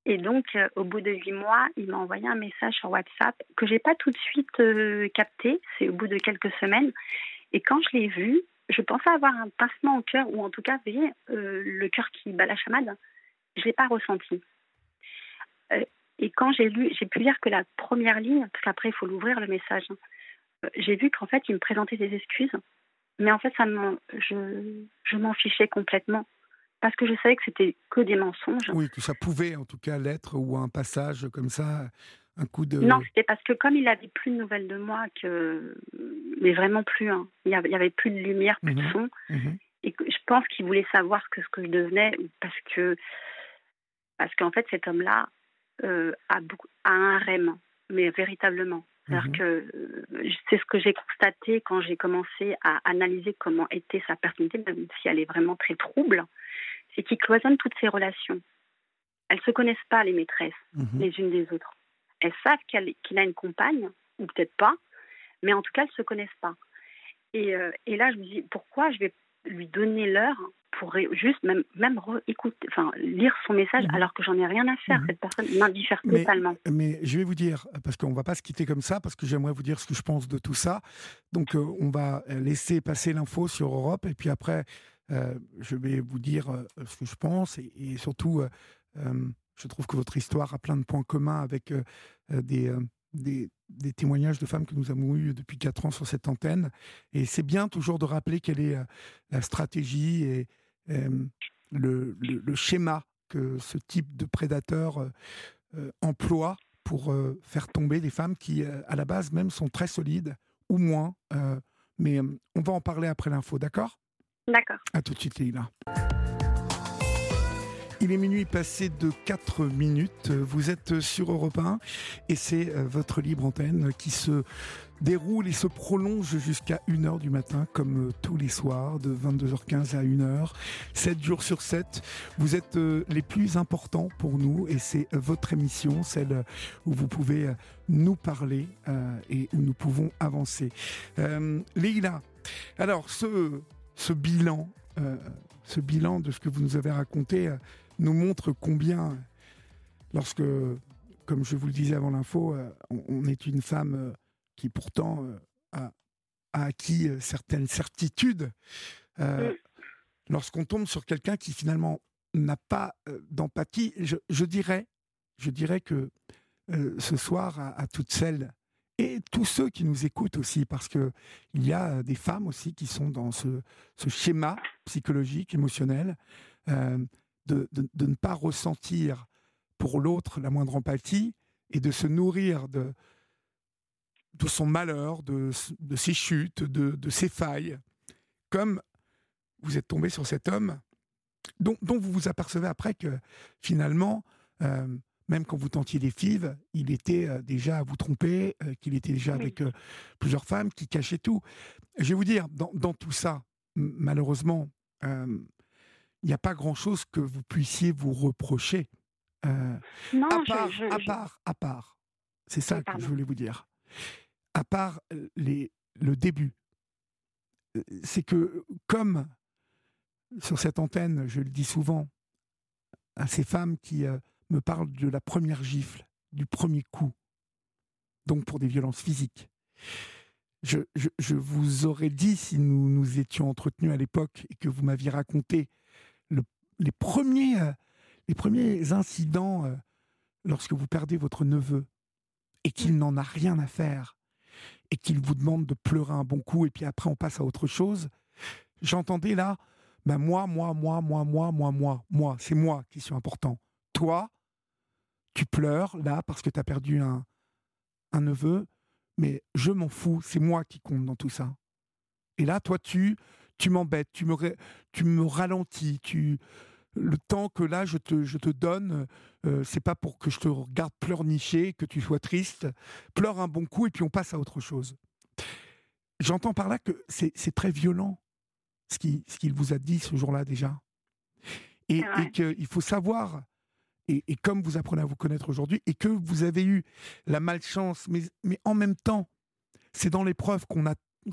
Et 0.06 0.16
donc, 0.16 0.46
au 0.76 0.84
bout 0.84 1.00
de 1.00 1.10
huit 1.10 1.32
mois, 1.32 1.66
il 1.76 1.90
m'a 1.90 1.98
envoyé 1.98 2.26
un 2.26 2.36
message 2.36 2.74
sur 2.74 2.90
WhatsApp 2.90 3.36
que 3.56 3.66
j'ai 3.66 3.78
pas 3.78 3.94
tout 3.96 4.10
de 4.10 4.16
suite 4.16 4.48
capté. 5.12 5.60
C'est 5.78 5.88
au 5.88 5.92
bout 5.92 6.06
de 6.06 6.16
quelques 6.16 6.52
semaines. 6.60 6.92
Et 7.52 7.60
quand 7.60 7.80
je 7.82 7.96
l'ai 7.96 8.08
vu, 8.08 8.40
je 8.68 8.82
pensais 8.82 9.10
avoir 9.10 9.34
un 9.34 9.48
pincement 9.56 9.98
au 9.98 10.02
cœur, 10.02 10.28
ou 10.28 10.44
en 10.44 10.50
tout 10.50 10.62
cas, 10.62 10.78
vous 10.84 10.92
voyez, 10.92 11.10
le 11.28 11.88
cœur 11.88 12.10
qui 12.10 12.32
bat 12.32 12.46
la 12.46 12.56
chamade 12.56 12.96
je 13.58 13.62
ne 13.62 13.66
l'ai 13.66 13.72
pas 13.72 13.88
ressenti. 13.88 14.40
Euh, 15.72 15.84
et 16.18 16.30
quand 16.30 16.52
j'ai 16.52 16.68
lu, 16.68 16.90
j'ai 16.98 17.06
pu 17.06 17.20
lire 17.20 17.38
que 17.40 17.48
la 17.48 17.64
première 17.76 18.20
ligne, 18.20 18.46
parce 18.52 18.64
qu'après 18.64 18.88
il 18.88 18.94
faut 18.94 19.06
l'ouvrir 19.06 19.40
le 19.40 19.46
message, 19.46 19.84
euh, 20.64 20.68
j'ai 20.76 20.96
vu 20.96 21.10
qu'en 21.10 21.26
fait 21.26 21.42
il 21.48 21.54
me 21.54 21.58
présentait 21.60 21.96
des 21.96 22.14
excuses, 22.14 22.52
mais 23.18 23.30
en 23.30 23.38
fait 23.38 23.52
ça 23.56 23.64
je, 23.66 24.84
je 25.04 25.16
m'en 25.16 25.34
fichais 25.34 25.68
complètement 25.68 26.26
parce 26.80 26.94
que 26.94 27.06
je 27.06 27.14
savais 27.22 27.34
que 27.36 27.42
c'était 27.44 27.76
que 27.90 28.00
des 28.00 28.14
mensonges. 28.14 28.70
Oui, 28.72 28.88
que 28.88 29.00
ça 29.00 29.14
pouvait 29.14 29.56
en 29.56 29.64
tout 29.64 29.78
cas 29.78 29.98
l'être 29.98 30.36
ou 30.36 30.56
un 30.56 30.68
passage 30.68 31.26
comme 31.32 31.48
ça, 31.48 31.90
un 32.38 32.46
coup 32.46 32.66
de. 32.66 32.78
Non, 32.78 33.00
c'était 33.08 33.24
parce 33.24 33.42
que 33.42 33.52
comme 33.52 33.76
il 33.76 33.84
n'avait 33.84 34.08
plus 34.08 34.30
de 34.30 34.36
nouvelles 34.36 34.68
de 34.68 34.76
moi, 34.76 35.06
que 35.20 35.76
mais 36.40 36.52
vraiment 36.52 36.82
plus, 36.82 37.10
hein. 37.10 37.26
il 37.44 37.50
n'y 37.50 37.74
avait, 37.74 37.90
plus 37.90 38.10
de 38.10 38.18
lumière, 38.18 38.58
plus 38.62 38.74
de 38.74 38.82
mhm. 38.82 38.92
son, 38.92 39.08
mhm. 39.28 39.58
et 39.82 39.94
je 39.98 40.16
pense 40.26 40.46
qu'il 40.48 40.64
voulait 40.66 40.86
savoir 40.92 41.28
que 41.30 41.42
ce 41.42 41.48
que 41.48 41.62
je 41.62 41.68
devenais 41.68 42.12
parce 42.40 42.58
que 42.74 42.96
parce 44.16 44.34
qu'en 44.36 44.50
fait, 44.50 44.66
cet 44.70 44.86
homme-là 44.88 45.28
euh, 45.84 46.12
a, 46.28 46.38
a, 46.84 46.92
un 46.92 47.18
REM, 47.18 47.56
mais 47.90 48.10
véritablement. 48.10 48.84
Mhm. 49.08 49.32
que 49.32 49.42
euh, 49.42 50.04
c'est 50.50 50.58
ce 50.58 50.64
que 50.66 50.78
j'ai 50.78 50.92
constaté 50.92 51.62
quand 51.62 51.80
j'ai 51.80 51.96
commencé 51.96 52.56
à 52.62 52.78
analyser 52.84 53.34
comment 53.38 53.66
était 53.70 54.02
sa 54.06 54.16
personnalité, 54.16 54.58
même 54.66 54.86
si 55.00 55.08
elle 55.08 55.18
est 55.18 55.24
vraiment 55.24 55.56
très 55.56 55.76
trouble, 55.76 56.26
c'est 56.94 57.02
qu'il 57.02 57.16
cloisonne 57.16 57.56
toutes 57.56 57.72
ses 57.80 57.88
relations. 57.88 58.38
Elles 59.30 59.38
ne 59.38 59.42
se 59.42 59.50
connaissent 59.50 59.76
pas, 59.88 60.04
les 60.04 60.12
maîtresses, 60.12 60.52
les 60.98 61.08
unes 61.18 61.30
des 61.30 61.50
autres. 61.52 61.72
Elles 62.20 62.34
savent 62.42 62.58
qu'il 62.68 63.18
a 63.18 63.22
une 63.22 63.34
compagne, 63.34 63.90
ou 64.18 64.26
peut-être 64.26 64.54
pas, 64.56 64.74
mais 65.42 65.52
en 65.52 65.62
tout 65.62 65.70
cas, 65.72 65.82
elles 65.82 65.88
ne 65.88 65.96
se 65.96 66.02
connaissent 66.02 66.28
pas. 66.40 66.54
Et, 67.34 67.54
euh, 67.54 67.70
et, 67.86 67.96
là, 67.96 68.10
je 68.12 68.16
me 68.16 68.24
dis, 68.24 68.42
pourquoi 68.50 68.90
je 68.90 68.98
vais 68.98 69.14
lui 69.44 69.66
donner 69.66 70.10
l'heure 70.10 70.36
pour 70.78 70.94
juste 71.12 71.42
même, 71.42 71.64
même 71.76 71.98
enfin, 71.98 72.90
lire 72.96 73.34
son 73.46 73.54
message 73.54 73.84
mhm. 73.84 73.94
alors 73.94 74.12
que 74.14 74.22
j'en 74.22 74.34
ai 74.34 74.46
rien 74.46 74.66
à 74.68 74.76
faire? 74.76 75.00
Mhm. 75.00 75.06
Cette 75.08 75.20
personne 75.20 75.58
m'indiffère 75.58 76.00
totalement. 76.02 76.56
Mais 76.70 76.98
je 77.02 77.18
vais 77.18 77.24
vous 77.24 77.34
dire, 77.34 77.66
parce 77.84 77.96
qu'on 77.96 78.10
ne 78.10 78.14
va 78.14 78.24
pas 78.24 78.34
se 78.34 78.42
quitter 78.42 78.66
comme 78.66 78.82
ça, 78.82 79.00
parce 79.00 79.14
que 79.14 79.26
j'aimerais 79.26 79.52
vous 79.52 79.62
dire 79.62 79.78
ce 79.78 79.86
que 79.86 79.94
je 79.94 80.02
pense 80.02 80.28
de 80.28 80.38
tout 80.38 80.54
ça. 80.54 80.80
Donc 81.32 81.54
euh, 81.54 81.64
on 81.80 81.90
va 81.90 82.22
laisser 82.28 82.80
passer 82.80 83.12
l'info 83.12 83.48
sur 83.48 83.74
Europe 83.74 84.06
et 84.06 84.14
puis 84.14 84.30
après, 84.30 84.64
euh, 85.10 85.34
je 85.60 85.76
vais 85.76 86.00
vous 86.00 86.18
dire 86.18 86.46
ce 86.84 86.96
que 86.96 87.06
je 87.06 87.16
pense 87.16 87.58
et, 87.58 87.96
surtout, 87.96 88.42
je 89.58 89.68
trouve 89.68 89.86
que 89.86 89.96
votre 89.96 90.16
histoire 90.16 90.54
a 90.54 90.58
plein 90.58 90.76
de 90.76 90.84
points 90.84 91.02
communs 91.02 91.40
avec 91.40 91.72
des, 92.30 92.72
des, 93.12 93.50
des, 93.68 93.92
témoignages 93.92 94.38
de 94.38 94.46
femmes 94.46 94.66
que 94.66 94.74
nous 94.74 94.90
avons 94.90 95.16
eus 95.16 95.34
depuis 95.34 95.58
quatre 95.58 95.84
ans 95.84 95.90
sur 95.90 96.06
cette 96.06 96.28
antenne. 96.28 96.70
Et 97.12 97.24
c'est 97.24 97.42
bien 97.42 97.68
toujours 97.68 97.98
de 97.98 98.04
rappeler 98.04 98.40
quelle 98.40 98.60
est 98.60 98.78
la 99.30 99.42
stratégie 99.42 100.24
et, 100.24 100.46
euh, 100.90 101.26
le, 101.70 102.16
le, 102.20 102.54
schéma 102.54 103.04
que 103.28 103.58
ce 103.58 103.76
type 103.76 104.16
de 104.16 104.24
prédateur 104.24 104.98
euh, 104.98 105.10
euh, 105.76 105.90
emploie 106.00 106.56
pour 106.82 107.14
faire 107.42 107.68
tomber 107.68 108.00
des 108.00 108.08
femmes 108.08 108.34
qui, 108.34 108.64
à 108.64 108.96
la 108.96 109.04
base 109.04 109.30
même, 109.30 109.50
sont 109.50 109.68
très 109.68 109.86
solides, 109.86 110.34
ou 110.70 110.78
moins. 110.78 111.14
mais 111.98 112.18
on 112.20 112.62
va 112.62 112.72
en 112.72 112.80
parler 112.80 113.08
après 113.08 113.28
l'info, 113.28 113.58
d'accord? 113.58 114.00
D'accord. 114.46 114.78
À 114.94 115.02
tout 115.02 115.12
de 115.12 115.18
suite, 115.18 115.38
Leïla. 115.38 115.70
Il 118.00 118.12
est 118.12 118.16
minuit 118.16 118.44
passé 118.44 118.90
de 118.90 119.10
4 119.24 119.64
minutes. 119.64 120.30
Vous 120.30 120.70
êtes 120.70 121.00
sur 121.00 121.32
Europe 121.32 121.58
1 121.58 121.80
et 122.28 122.36
c'est 122.36 122.72
votre 122.84 123.20
libre 123.20 123.44
antenne 123.44 123.90
qui 123.98 124.10
se 124.10 124.44
déroule 125.00 125.48
et 125.48 125.52
se 125.52 125.66
prolonge 125.66 126.38
jusqu'à 126.38 126.80
1h 126.88 127.18
du 127.18 127.28
matin, 127.28 127.66
comme 127.72 128.08
euh, 128.08 128.12
tous 128.22 128.36
les 128.36 128.48
soirs, 128.48 128.98
de 128.98 129.14
22h15 129.14 129.96
à 129.96 130.02
1h, 130.02 130.52
7 130.94 131.22
jours 131.22 131.42
sur 131.42 131.62
7. 131.62 132.02
Vous 132.38 132.56
êtes 132.56 132.76
euh, 132.76 133.04
les 133.08 133.22
plus 133.22 133.56
importants 133.56 134.08
pour 134.18 134.38
nous 134.38 134.66
et 134.68 134.78
c'est 134.78 135.08
euh, 135.12 135.18
votre 135.18 135.52
émission, 135.52 136.02
celle 136.02 136.44
où 136.86 136.92
vous 136.92 137.08
pouvez 137.08 137.50
nous 137.88 138.16
parler 138.16 138.68
et 139.30 139.48
où 139.52 139.58
nous 139.58 139.74
pouvons 139.74 140.10
avancer. 140.20 140.70
Euh, 141.18 141.60
alors 142.78 143.08
ce, 143.10 143.60
ce 143.94 144.12
bilan, 144.12 144.68
ce 145.64 145.80
bilan 145.80 146.20
de 146.20 146.30
ce 146.30 146.38
que 146.38 146.48
vous 146.48 146.60
nous 146.60 146.76
avez 146.76 146.90
raconté 146.90 147.50
nous 147.98 148.12
montre 148.12 148.52
combien, 148.52 149.18
lorsque, 150.12 150.42
comme 151.26 151.44
je 151.44 151.56
vous 151.56 151.66
le 151.66 151.72
disais 151.72 151.94
avant 151.94 152.10
l'info, 152.10 152.56
on, 152.90 153.24
est 153.26 153.46
une 153.46 153.62
femme 153.62 154.14
qui 154.58 154.68
pourtant 154.68 155.24
euh, 155.24 155.38
a, 155.72 155.92
acquis 156.52 157.08
euh, 157.08 157.20
certaines 157.20 157.68
certitudes, 157.68 158.50
euh, 159.20 159.54
lorsqu'on 160.28 160.64
tombe 160.64 160.86
sur 160.86 161.06
quelqu'un 161.06 161.36
qui 161.36 161.52
finalement 161.52 162.00
n'a 162.34 162.56
pas 162.56 162.94
d'empathie, 163.30 163.94
je, 163.96 164.44
dirais, 164.44 164.86
je 165.38 165.50
dirais 165.50 165.80
que 165.80 166.10
ce 166.98 167.16
soir, 167.16 167.58
à, 167.58 167.86
toutes 167.86 168.12
celles 168.12 168.52
et 168.98 169.20
tous 169.32 169.46
ceux 169.46 169.70
qui 169.70 169.84
nous 169.84 170.04
écoutent 170.04 170.36
aussi, 170.36 170.66
parce 170.66 170.88
que 170.88 171.10
il 171.54 171.66
y 171.66 171.72
a 171.72 172.02
des 172.02 172.14
femmes 172.14 172.46
aussi 172.46 172.74
qui 172.74 172.86
sont 172.86 173.08
dans 173.08 173.32
ce, 173.32 173.62
schéma 174.08 174.56
psychologique, 174.84 175.54
émotionnel, 175.54 176.16
de, 177.48 177.68
de, 177.72 178.06
ne 178.06 178.14
pas 178.14 178.34
ressentir 178.34 179.26
pour 179.78 180.00
l'autre 180.00 180.40
la 180.40 180.50
moindre 180.50 180.76
empathie 180.76 181.34
et 181.70 181.80
de 181.80 181.90
se 181.90 182.06
nourrir 182.06 182.68
de, 182.68 182.94
de 184.34 184.48
son 184.48 184.66
malheur, 184.66 185.22
de, 185.22 185.50
ses 185.96 186.14
chutes, 186.14 186.62
de, 186.62 187.10
ses 187.10 187.28
failles, 187.28 187.78
comme 188.50 188.80
vous 189.62 189.76
êtes 189.76 189.88
tombé 189.88 190.08
sur 190.08 190.26
cet 190.26 190.48
homme 190.48 190.78
dont, 191.60 191.76
vous 191.82 192.12
vous 192.12 192.28
apercevez 192.28 192.68
après 192.68 192.94
que 192.94 193.18
finalement, 193.60 194.24
euh, 194.62 194.86
même 195.28 195.44
quand 195.44 195.56
vous 195.56 195.68
tentiez 195.68 195.98
des 195.98 196.10
fives, 196.10 196.56
il 196.72 196.90
était 196.90 197.28
euh, 197.28 197.42
déjà 197.42 197.78
à 197.78 197.82
vous 197.82 197.96
tromper, 197.96 198.56
euh, 198.62 198.74
qu'il 198.80 198.94
était 198.94 199.12
déjà 199.12 199.34
avec 199.34 199.62
plusieurs 200.18 200.44
femmes, 200.44 200.70
qui 200.70 200.86
cachait 200.86 201.18
tout. 201.18 201.40
Je 201.98 202.08
vais 202.10 202.14
vous 202.14 202.24
dire, 202.24 202.46
dans, 202.50 202.94
tout 202.94 203.12
ça, 203.12 203.42
malheureusement, 203.74 204.68
il 206.22 206.28
n'y 206.28 206.32
a 206.32 206.38
pas 206.38 206.54
grand-chose 206.54 207.04
que 207.12 207.20
vous 207.20 207.42
puissiez 207.42 207.92
vous 207.92 208.12
reprocher. 208.12 208.88
non, 209.44 210.28
à 210.30 210.44
part, 210.46 210.70
à 210.90 210.98
part, 211.04 211.40
à 211.44 211.54
part. 211.54 211.98
C'est 212.46 212.60
ça 212.60 212.82
que 212.82 212.98
je 212.98 213.06
voulais 213.06 213.22
vous 213.22 213.34
dire. 213.34 213.68
À 214.54 214.64
part 214.64 215.00
les, 215.36 215.70
le 216.00 216.16
début, 216.16 216.54
c'est 218.02 218.22
que 218.22 218.64
comme 218.86 219.28
sur 220.40 220.58
cette 220.58 220.78
antenne, 220.78 221.26
je 221.26 221.40
le 221.40 221.50
dis 221.50 221.64
souvent 221.64 222.08
à 223.16 223.26
ces 223.26 223.44
femmes 223.44 223.76
qui 223.78 224.04
me 224.50 224.60
parlent 224.60 224.92
de 224.92 225.08
la 225.08 225.20
première 225.20 225.62
gifle, 225.62 226.06
du 226.32 226.46
premier 226.46 226.82
coup, 226.90 227.12
donc 228.26 228.44
pour 228.44 228.58
des 228.58 228.68
violences 228.68 229.00
physiques. 229.00 229.48
Je, 230.62 231.34
vous 231.34 231.86
aurais 231.86 232.10
dit, 232.10 232.36
si 232.36 232.58
nous 232.58 232.88
nous 232.88 233.20
étions 233.20 233.48
entretenus 233.48 233.92
à 233.92 233.96
l'époque 233.96 234.44
et 234.50 234.54
que 234.56 234.68
vous 234.68 234.82
m'aviez 234.82 235.10
raconté 235.10 235.68
les, 236.78 236.92
premiers, 236.92 237.60
euh, 237.60 237.72
les 238.28 238.34
premiers 238.34 238.92
incidents 238.92 239.64
euh, 239.64 239.74
lorsque 240.44 240.72
vous 240.72 240.86
perdez 240.86 241.16
votre 241.16 241.44
neveu 241.44 241.86
et 242.64 242.70
qu'il 242.70 242.98
n'en 242.98 243.16
a 243.16 243.22
rien 243.22 243.58
à 243.58 243.66
faire 243.66 244.16
et 244.90 244.96
qu'il 244.96 245.20
vous 245.20 245.34
demande 245.34 245.66
de 245.66 245.74
pleurer 245.74 246.14
un 246.14 246.24
bon 246.24 246.40
coup 246.40 246.66
et 246.66 246.70
puis 246.70 246.84
après 246.84 247.10
on 247.10 247.16
passe 247.16 247.40
à 247.40 247.44
autre 247.44 247.66
chose, 247.66 248.08
j'entendais 248.80 249.34
là, 249.34 249.56
ben 250.06 250.18
moi, 250.18 250.46
moi, 250.46 250.72
moi, 250.72 251.00
moi, 251.02 251.24
moi, 251.24 251.52
moi, 251.52 251.72
moi, 251.72 252.04
moi, 252.10 252.36
c'est 252.38 252.54
moi 252.54 252.84
qui 252.90 253.00
suis 253.00 253.14
important. 253.14 253.58
Toi, 253.92 254.30
tu 255.34 255.44
pleures 255.44 255.96
là 255.98 256.22
parce 256.22 256.40
que 256.40 256.50
tu 256.50 256.58
as 256.58 256.64
perdu 256.64 257.00
un, 257.00 257.24
un 258.12 258.20
neveu, 258.20 258.66
mais 259.18 259.42
je 259.54 259.70
m'en 259.70 259.88
fous, 259.88 260.22
c'est 260.22 260.40
moi 260.40 260.64
qui 260.64 260.80
compte 260.80 261.04
dans 261.04 261.16
tout 261.16 261.28
ça. 261.28 261.54
Et 262.38 262.44
là, 262.44 262.60
toi, 262.60 262.78
tu, 262.78 263.16
tu 263.58 263.68
m'embêtes, 263.68 264.08
tu 264.12 264.24
me, 264.24 264.34
tu 264.92 265.04
me 265.04 265.26
ralentis, 265.26 266.00
tu, 266.00 266.38
le 266.94 267.16
temps 267.18 267.48
que 267.48 267.62
là 267.62 267.84
je 267.84 267.98
te, 267.98 268.24
je 268.24 268.38
te 268.38 268.50
donne, 268.50 269.06
euh, 269.46 269.62
c'est 269.64 269.80
pas 269.80 269.94
pour 269.94 270.18
que 270.18 270.30
je 270.30 270.40
te 270.40 270.48
regarde 270.48 270.92
pleurnicher, 271.00 271.72
que 271.72 271.86
tu 271.86 272.00
sois 272.00 272.18
triste. 272.18 272.66
Pleure 273.14 273.40
un 273.40 273.48
bon 273.48 273.66
coup 273.66 273.86
et 273.86 273.90
puis 273.90 274.02
on 274.02 274.10
passe 274.10 274.34
à 274.34 274.38
autre 274.38 274.60
chose. 274.60 274.96
J'entends 276.20 276.54
par 276.54 276.68
là 276.68 276.78
que 276.78 277.04
c'est 277.08 277.54
très 277.54 277.70
violent 277.70 278.20
ce 278.90 278.98
qu'il 278.98 279.22
ce 279.28 279.38
qu'il 279.38 279.52
vous 279.52 279.72
a 279.72 279.78
dit 279.78 279.98
ce 279.98 280.16
jour-là 280.16 280.44
déjà. 280.44 280.80
Et, 281.88 282.02
et 282.18 282.30
qu'il 282.32 282.66
faut 282.66 282.82
savoir 282.82 283.42
et, 284.08 284.36
comme 284.36 284.62
vous 284.62 284.76
apprenez 284.76 285.02
à 285.02 285.04
vous 285.04 285.16
connaître 285.16 285.48
aujourd'hui, 285.48 285.82
et 285.86 285.94
que 285.94 286.08
vous 286.08 286.42
avez 286.42 286.64
eu 286.64 286.82
la 287.26 287.40
malchance, 287.40 288.08
mais, 288.08 288.22
mais 288.42 288.58
en 288.64 288.74
même 288.74 288.96
temps, 288.96 289.28
c'est 289.92 290.10
dans 290.10 290.24
l'épreuve 290.24 290.66
qu'on 290.66 290.84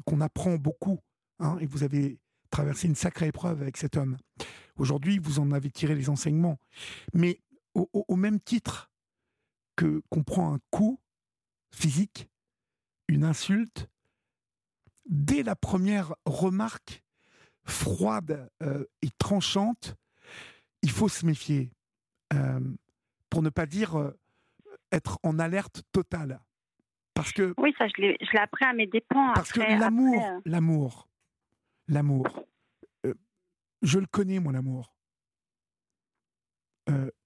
qu'on 0.05 0.21
apprend 0.21 0.55
beaucoup. 0.55 0.99
Hein, 1.39 1.57
et 1.59 1.65
vous 1.65 1.83
avez 1.83 2.19
traversé 2.55 2.87
une 2.87 2.95
sacrée 2.95 3.27
épreuve 3.27 3.61
avec 3.61 3.75
cet 3.75 3.97
homme. 3.97 4.15
Aujourd'hui, 4.77 5.19
vous 5.19 5.39
en 5.39 5.51
avez 5.51 5.69
tiré 5.69 5.93
les 5.93 6.09
enseignements. 6.09 6.57
Mais 7.13 7.41
au, 7.73 8.15
même 8.15 8.39
titre 8.39 8.89
que 9.75 10.01
qu'on 10.09 10.23
prend 10.23 10.53
un 10.53 10.59
coup 10.71 11.01
physique, 11.69 12.29
une 13.09 13.25
insulte, 13.25 13.89
dès 15.05 15.43
la 15.43 15.57
première 15.57 16.15
remarque 16.25 17.03
froide 17.65 18.49
euh, 18.63 18.85
et 19.01 19.09
tranchante, 19.17 19.97
il 20.81 20.91
faut 20.91 21.09
se 21.09 21.25
méfier. 21.25 21.73
Euh, 22.33 22.61
pour 23.29 23.41
ne 23.41 23.49
pas 23.49 23.65
dire 23.65 23.99
euh, 23.99 24.17
être 24.93 25.19
en 25.23 25.39
alerte 25.39 25.83
totale. 25.91 26.39
Parce 27.15 27.33
que 27.33 27.53
oui, 27.57 27.75
ça 27.77 27.87
je 27.89 28.01
l'ai, 28.01 28.17
appris 28.39 28.63
à 28.63 28.71
mes 28.71 28.87
dépens. 28.87 29.33
Parce 29.33 29.51
que 29.51 29.59
l'amour, 29.59 31.09
euh. 31.09 31.14
L'amour, 31.87 32.27
l'amour, 33.03 33.15
je 33.81 33.99
le 33.99 34.05
connais 34.05 34.39
mon 34.39 34.53
amour. 34.53 34.95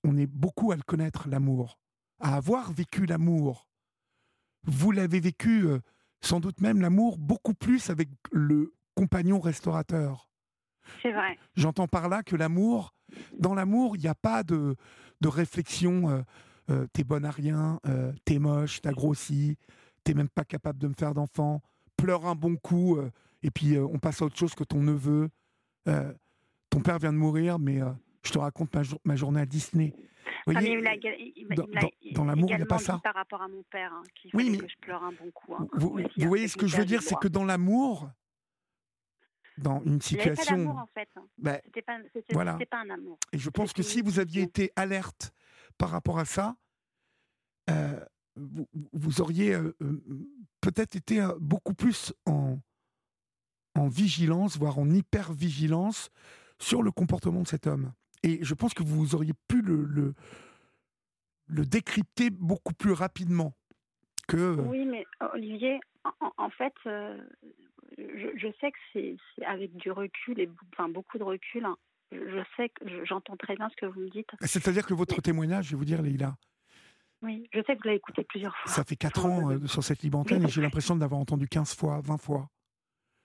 on 0.04 0.18
est 0.18 0.28
beaucoup 0.28 0.72
à 0.72 0.76
le 0.76 0.84
connaître 0.84 1.28
l'amour, 1.28 1.80
à 2.20 2.36
avoir 2.36 2.72
vécu 2.72 3.06
l'amour. 3.06 3.68
Vous 4.64 4.92
l'avez 4.92 5.20
vécu 5.20 5.68
sans 6.22 6.40
doute 6.40 6.62
même 6.62 6.82
l'amour 6.82 7.18
beaucoup 7.18 7.54
plus 7.54 7.90
avec 7.90 8.10
le 8.32 8.74
compagnon 8.96 9.40
restaurateur. 9.40 10.30
C'est 11.02 11.12
vrai. 11.12 11.38
J'entends 11.56 11.88
par 11.88 12.10
là 12.10 12.24
que 12.24 12.36
l'amour, 12.36 12.94
dans 13.38 13.54
l'amour, 13.54 13.96
il 13.96 14.02
n'y 14.02 14.08
a 14.08 14.16
pas 14.16 14.44
de, 14.44 14.76
de 15.22 15.28
réflexion. 15.28 16.10
Euh, 16.10 16.22
euh, 16.70 16.88
t'es 16.94 17.04
bonne 17.04 17.26
à 17.26 17.32
rien, 17.32 17.80
euh, 17.88 18.14
t'es 18.26 18.38
moche, 18.38 18.82
t'as 18.82 18.92
grossi, 18.92 19.58
t'es 20.04 20.14
même 20.14 20.30
pas 20.30 20.44
capable 20.44 20.80
de 20.80 20.88
me 20.88 20.94
faire 20.94 21.14
d'enfant. 21.14 21.62
Pleure 21.98 22.26
un 22.28 22.36
bon 22.36 22.56
coup 22.56 22.98
et 23.44 23.52
puis 23.52 23.78
on 23.78 24.00
passe 24.00 24.22
à 24.22 24.26
autre 24.26 24.38
chose 24.38 24.56
que 24.56 24.64
ton 24.64 24.82
neveu. 24.82 25.30
ton 25.86 26.82
père 26.82 27.00
vient 27.00 27.14
de 27.14 27.18
mourir, 27.18 27.60
mais 27.60 27.80
je 28.24 28.32
te 28.32 28.40
raconte 28.40 28.76
ma, 29.06 29.16
journée 29.16 29.42
à 29.42 29.46
Disney. 29.46 29.94
Vous 30.46 30.54
voyez, 30.54 30.82
dans, 32.14 32.26
l'amour, 32.26 32.50
il 32.52 32.58
n'y 32.58 32.64
a 32.64 32.66
pas 32.66 32.80
ça. 32.80 33.00
Par 33.04 33.16
rapport 33.16 33.42
à 33.42 33.48
mon 33.48 33.64
père, 33.64 33.92
hein, 33.94 34.04
oui, 34.34 34.50
mais 34.52 34.58
que 34.58 34.68
je 34.68 34.78
pleure 34.78 35.04
un 35.04 35.12
bon 35.12 35.32
coup. 35.32 35.54
Hein, 35.56 35.68
vous, 35.74 35.90
vous 35.90 36.00
hein, 36.00 36.28
voyez 36.28 36.48
ce 36.48 36.58
que 36.58 36.68
je 36.68 36.78
veux 36.78 36.86
dire, 36.86 37.02
c'est 37.02 37.18
que 37.20 37.28
dans 37.28 37.46
l'amour, 37.46 38.10
dans 39.60 39.82
une 39.84 40.02
situation. 40.02 40.58
Il 40.58 40.68
en 40.68 40.90
fait. 40.94 41.10
Hein. 41.16 41.26
Bah, 41.38 41.60
c'était 41.66 41.82
pas, 41.82 41.98
voilà. 42.32 42.58
pas, 42.70 42.80
un 42.80 42.90
amour. 42.90 43.18
Et 43.34 43.38
je 43.38 43.50
pense 43.50 43.74
que 43.74 43.84
si 43.84 44.02
vous 44.02 44.20
aviez 44.20 44.44
été 44.44 44.72
alerte 44.76 45.32
par 45.78 45.90
rapport 45.90 46.20
à 46.20 46.26
ça, 46.26 46.56
euh, 47.70 48.00
vous, 48.36 48.68
vous, 48.94 49.22
auriez 49.22 49.54
euh, 49.54 49.76
euh, 49.82 50.02
peut-être 50.62 50.96
été 50.96 51.26
beaucoup 51.40 51.74
plus 51.74 52.14
en, 52.26 52.58
en 53.80 53.88
vigilance, 53.88 54.58
voire 54.58 54.80
en 54.80 54.90
hyper-vigilance 54.90 56.10
sur 56.60 56.84
le 56.84 56.92
comportement 56.92 57.42
de 57.42 57.48
cet 57.48 57.68
homme. 57.68 57.94
Et 58.24 58.40
je 58.44 58.54
pense 58.54 58.74
que 58.74 58.84
vous 58.84 59.16
auriez 59.16 59.34
pu 59.48 59.62
le, 59.62 59.84
le, 59.86 60.14
le 61.48 61.66
décrypter 61.66 62.30
beaucoup 62.30 62.74
plus 62.74 62.92
rapidement 62.92 63.54
que. 64.28 64.56
Oui, 64.60 64.86
mais 64.86 65.06
Olivier, 65.34 65.80
en, 66.38 66.50
fait, 66.50 66.74
je, 67.98 68.48
sais 68.60 68.72
que 68.72 68.78
c'est 68.94 69.46
avec 69.46 69.76
du 69.78 69.92
recul, 69.92 70.40
et 70.40 70.50
enfin 70.74 70.90
beaucoup 70.90 71.18
de 71.18 71.24
recul, 71.24 71.66
hein. 71.66 71.78
je 72.12 72.44
sais 72.58 72.70
que 72.70 73.06
j'entends 73.06 73.38
très 73.38 73.56
bien 73.56 73.70
ce 73.70 73.76
que 73.76 73.86
vous 73.86 74.02
me 74.02 74.10
dites. 74.10 74.30
C'est-à-dire 74.42 74.86
que 74.86 74.94
votre 74.94 75.22
témoignage, 75.22 75.66
je 75.66 75.72
vais 75.72 75.78
vous 75.78 75.86
dire, 75.86 76.02
Leïla. 76.02 76.36
Oui, 77.22 77.50
je 77.52 77.60
sais 77.60 77.76
que 77.76 77.82
vous 77.82 77.86
l'avez 77.86 77.98
écouté 77.98 78.24
plusieurs 78.24 78.56
fois. 78.56 78.72
Ça 78.72 78.84
fait 78.84 78.96
4 78.96 79.26
ans 79.26 79.52
euh, 79.52 79.68
sur 79.68 79.84
cette 79.84 80.04
libre 80.04 80.24
et 80.32 80.48
j'ai 80.48 80.62
l'impression 80.62 80.96
de 80.96 81.02
l'avoir 81.02 81.20
entendu 81.20 81.48
15 81.50 81.76
fois, 81.76 82.00
20 82.02 82.18
fois. 82.18 82.50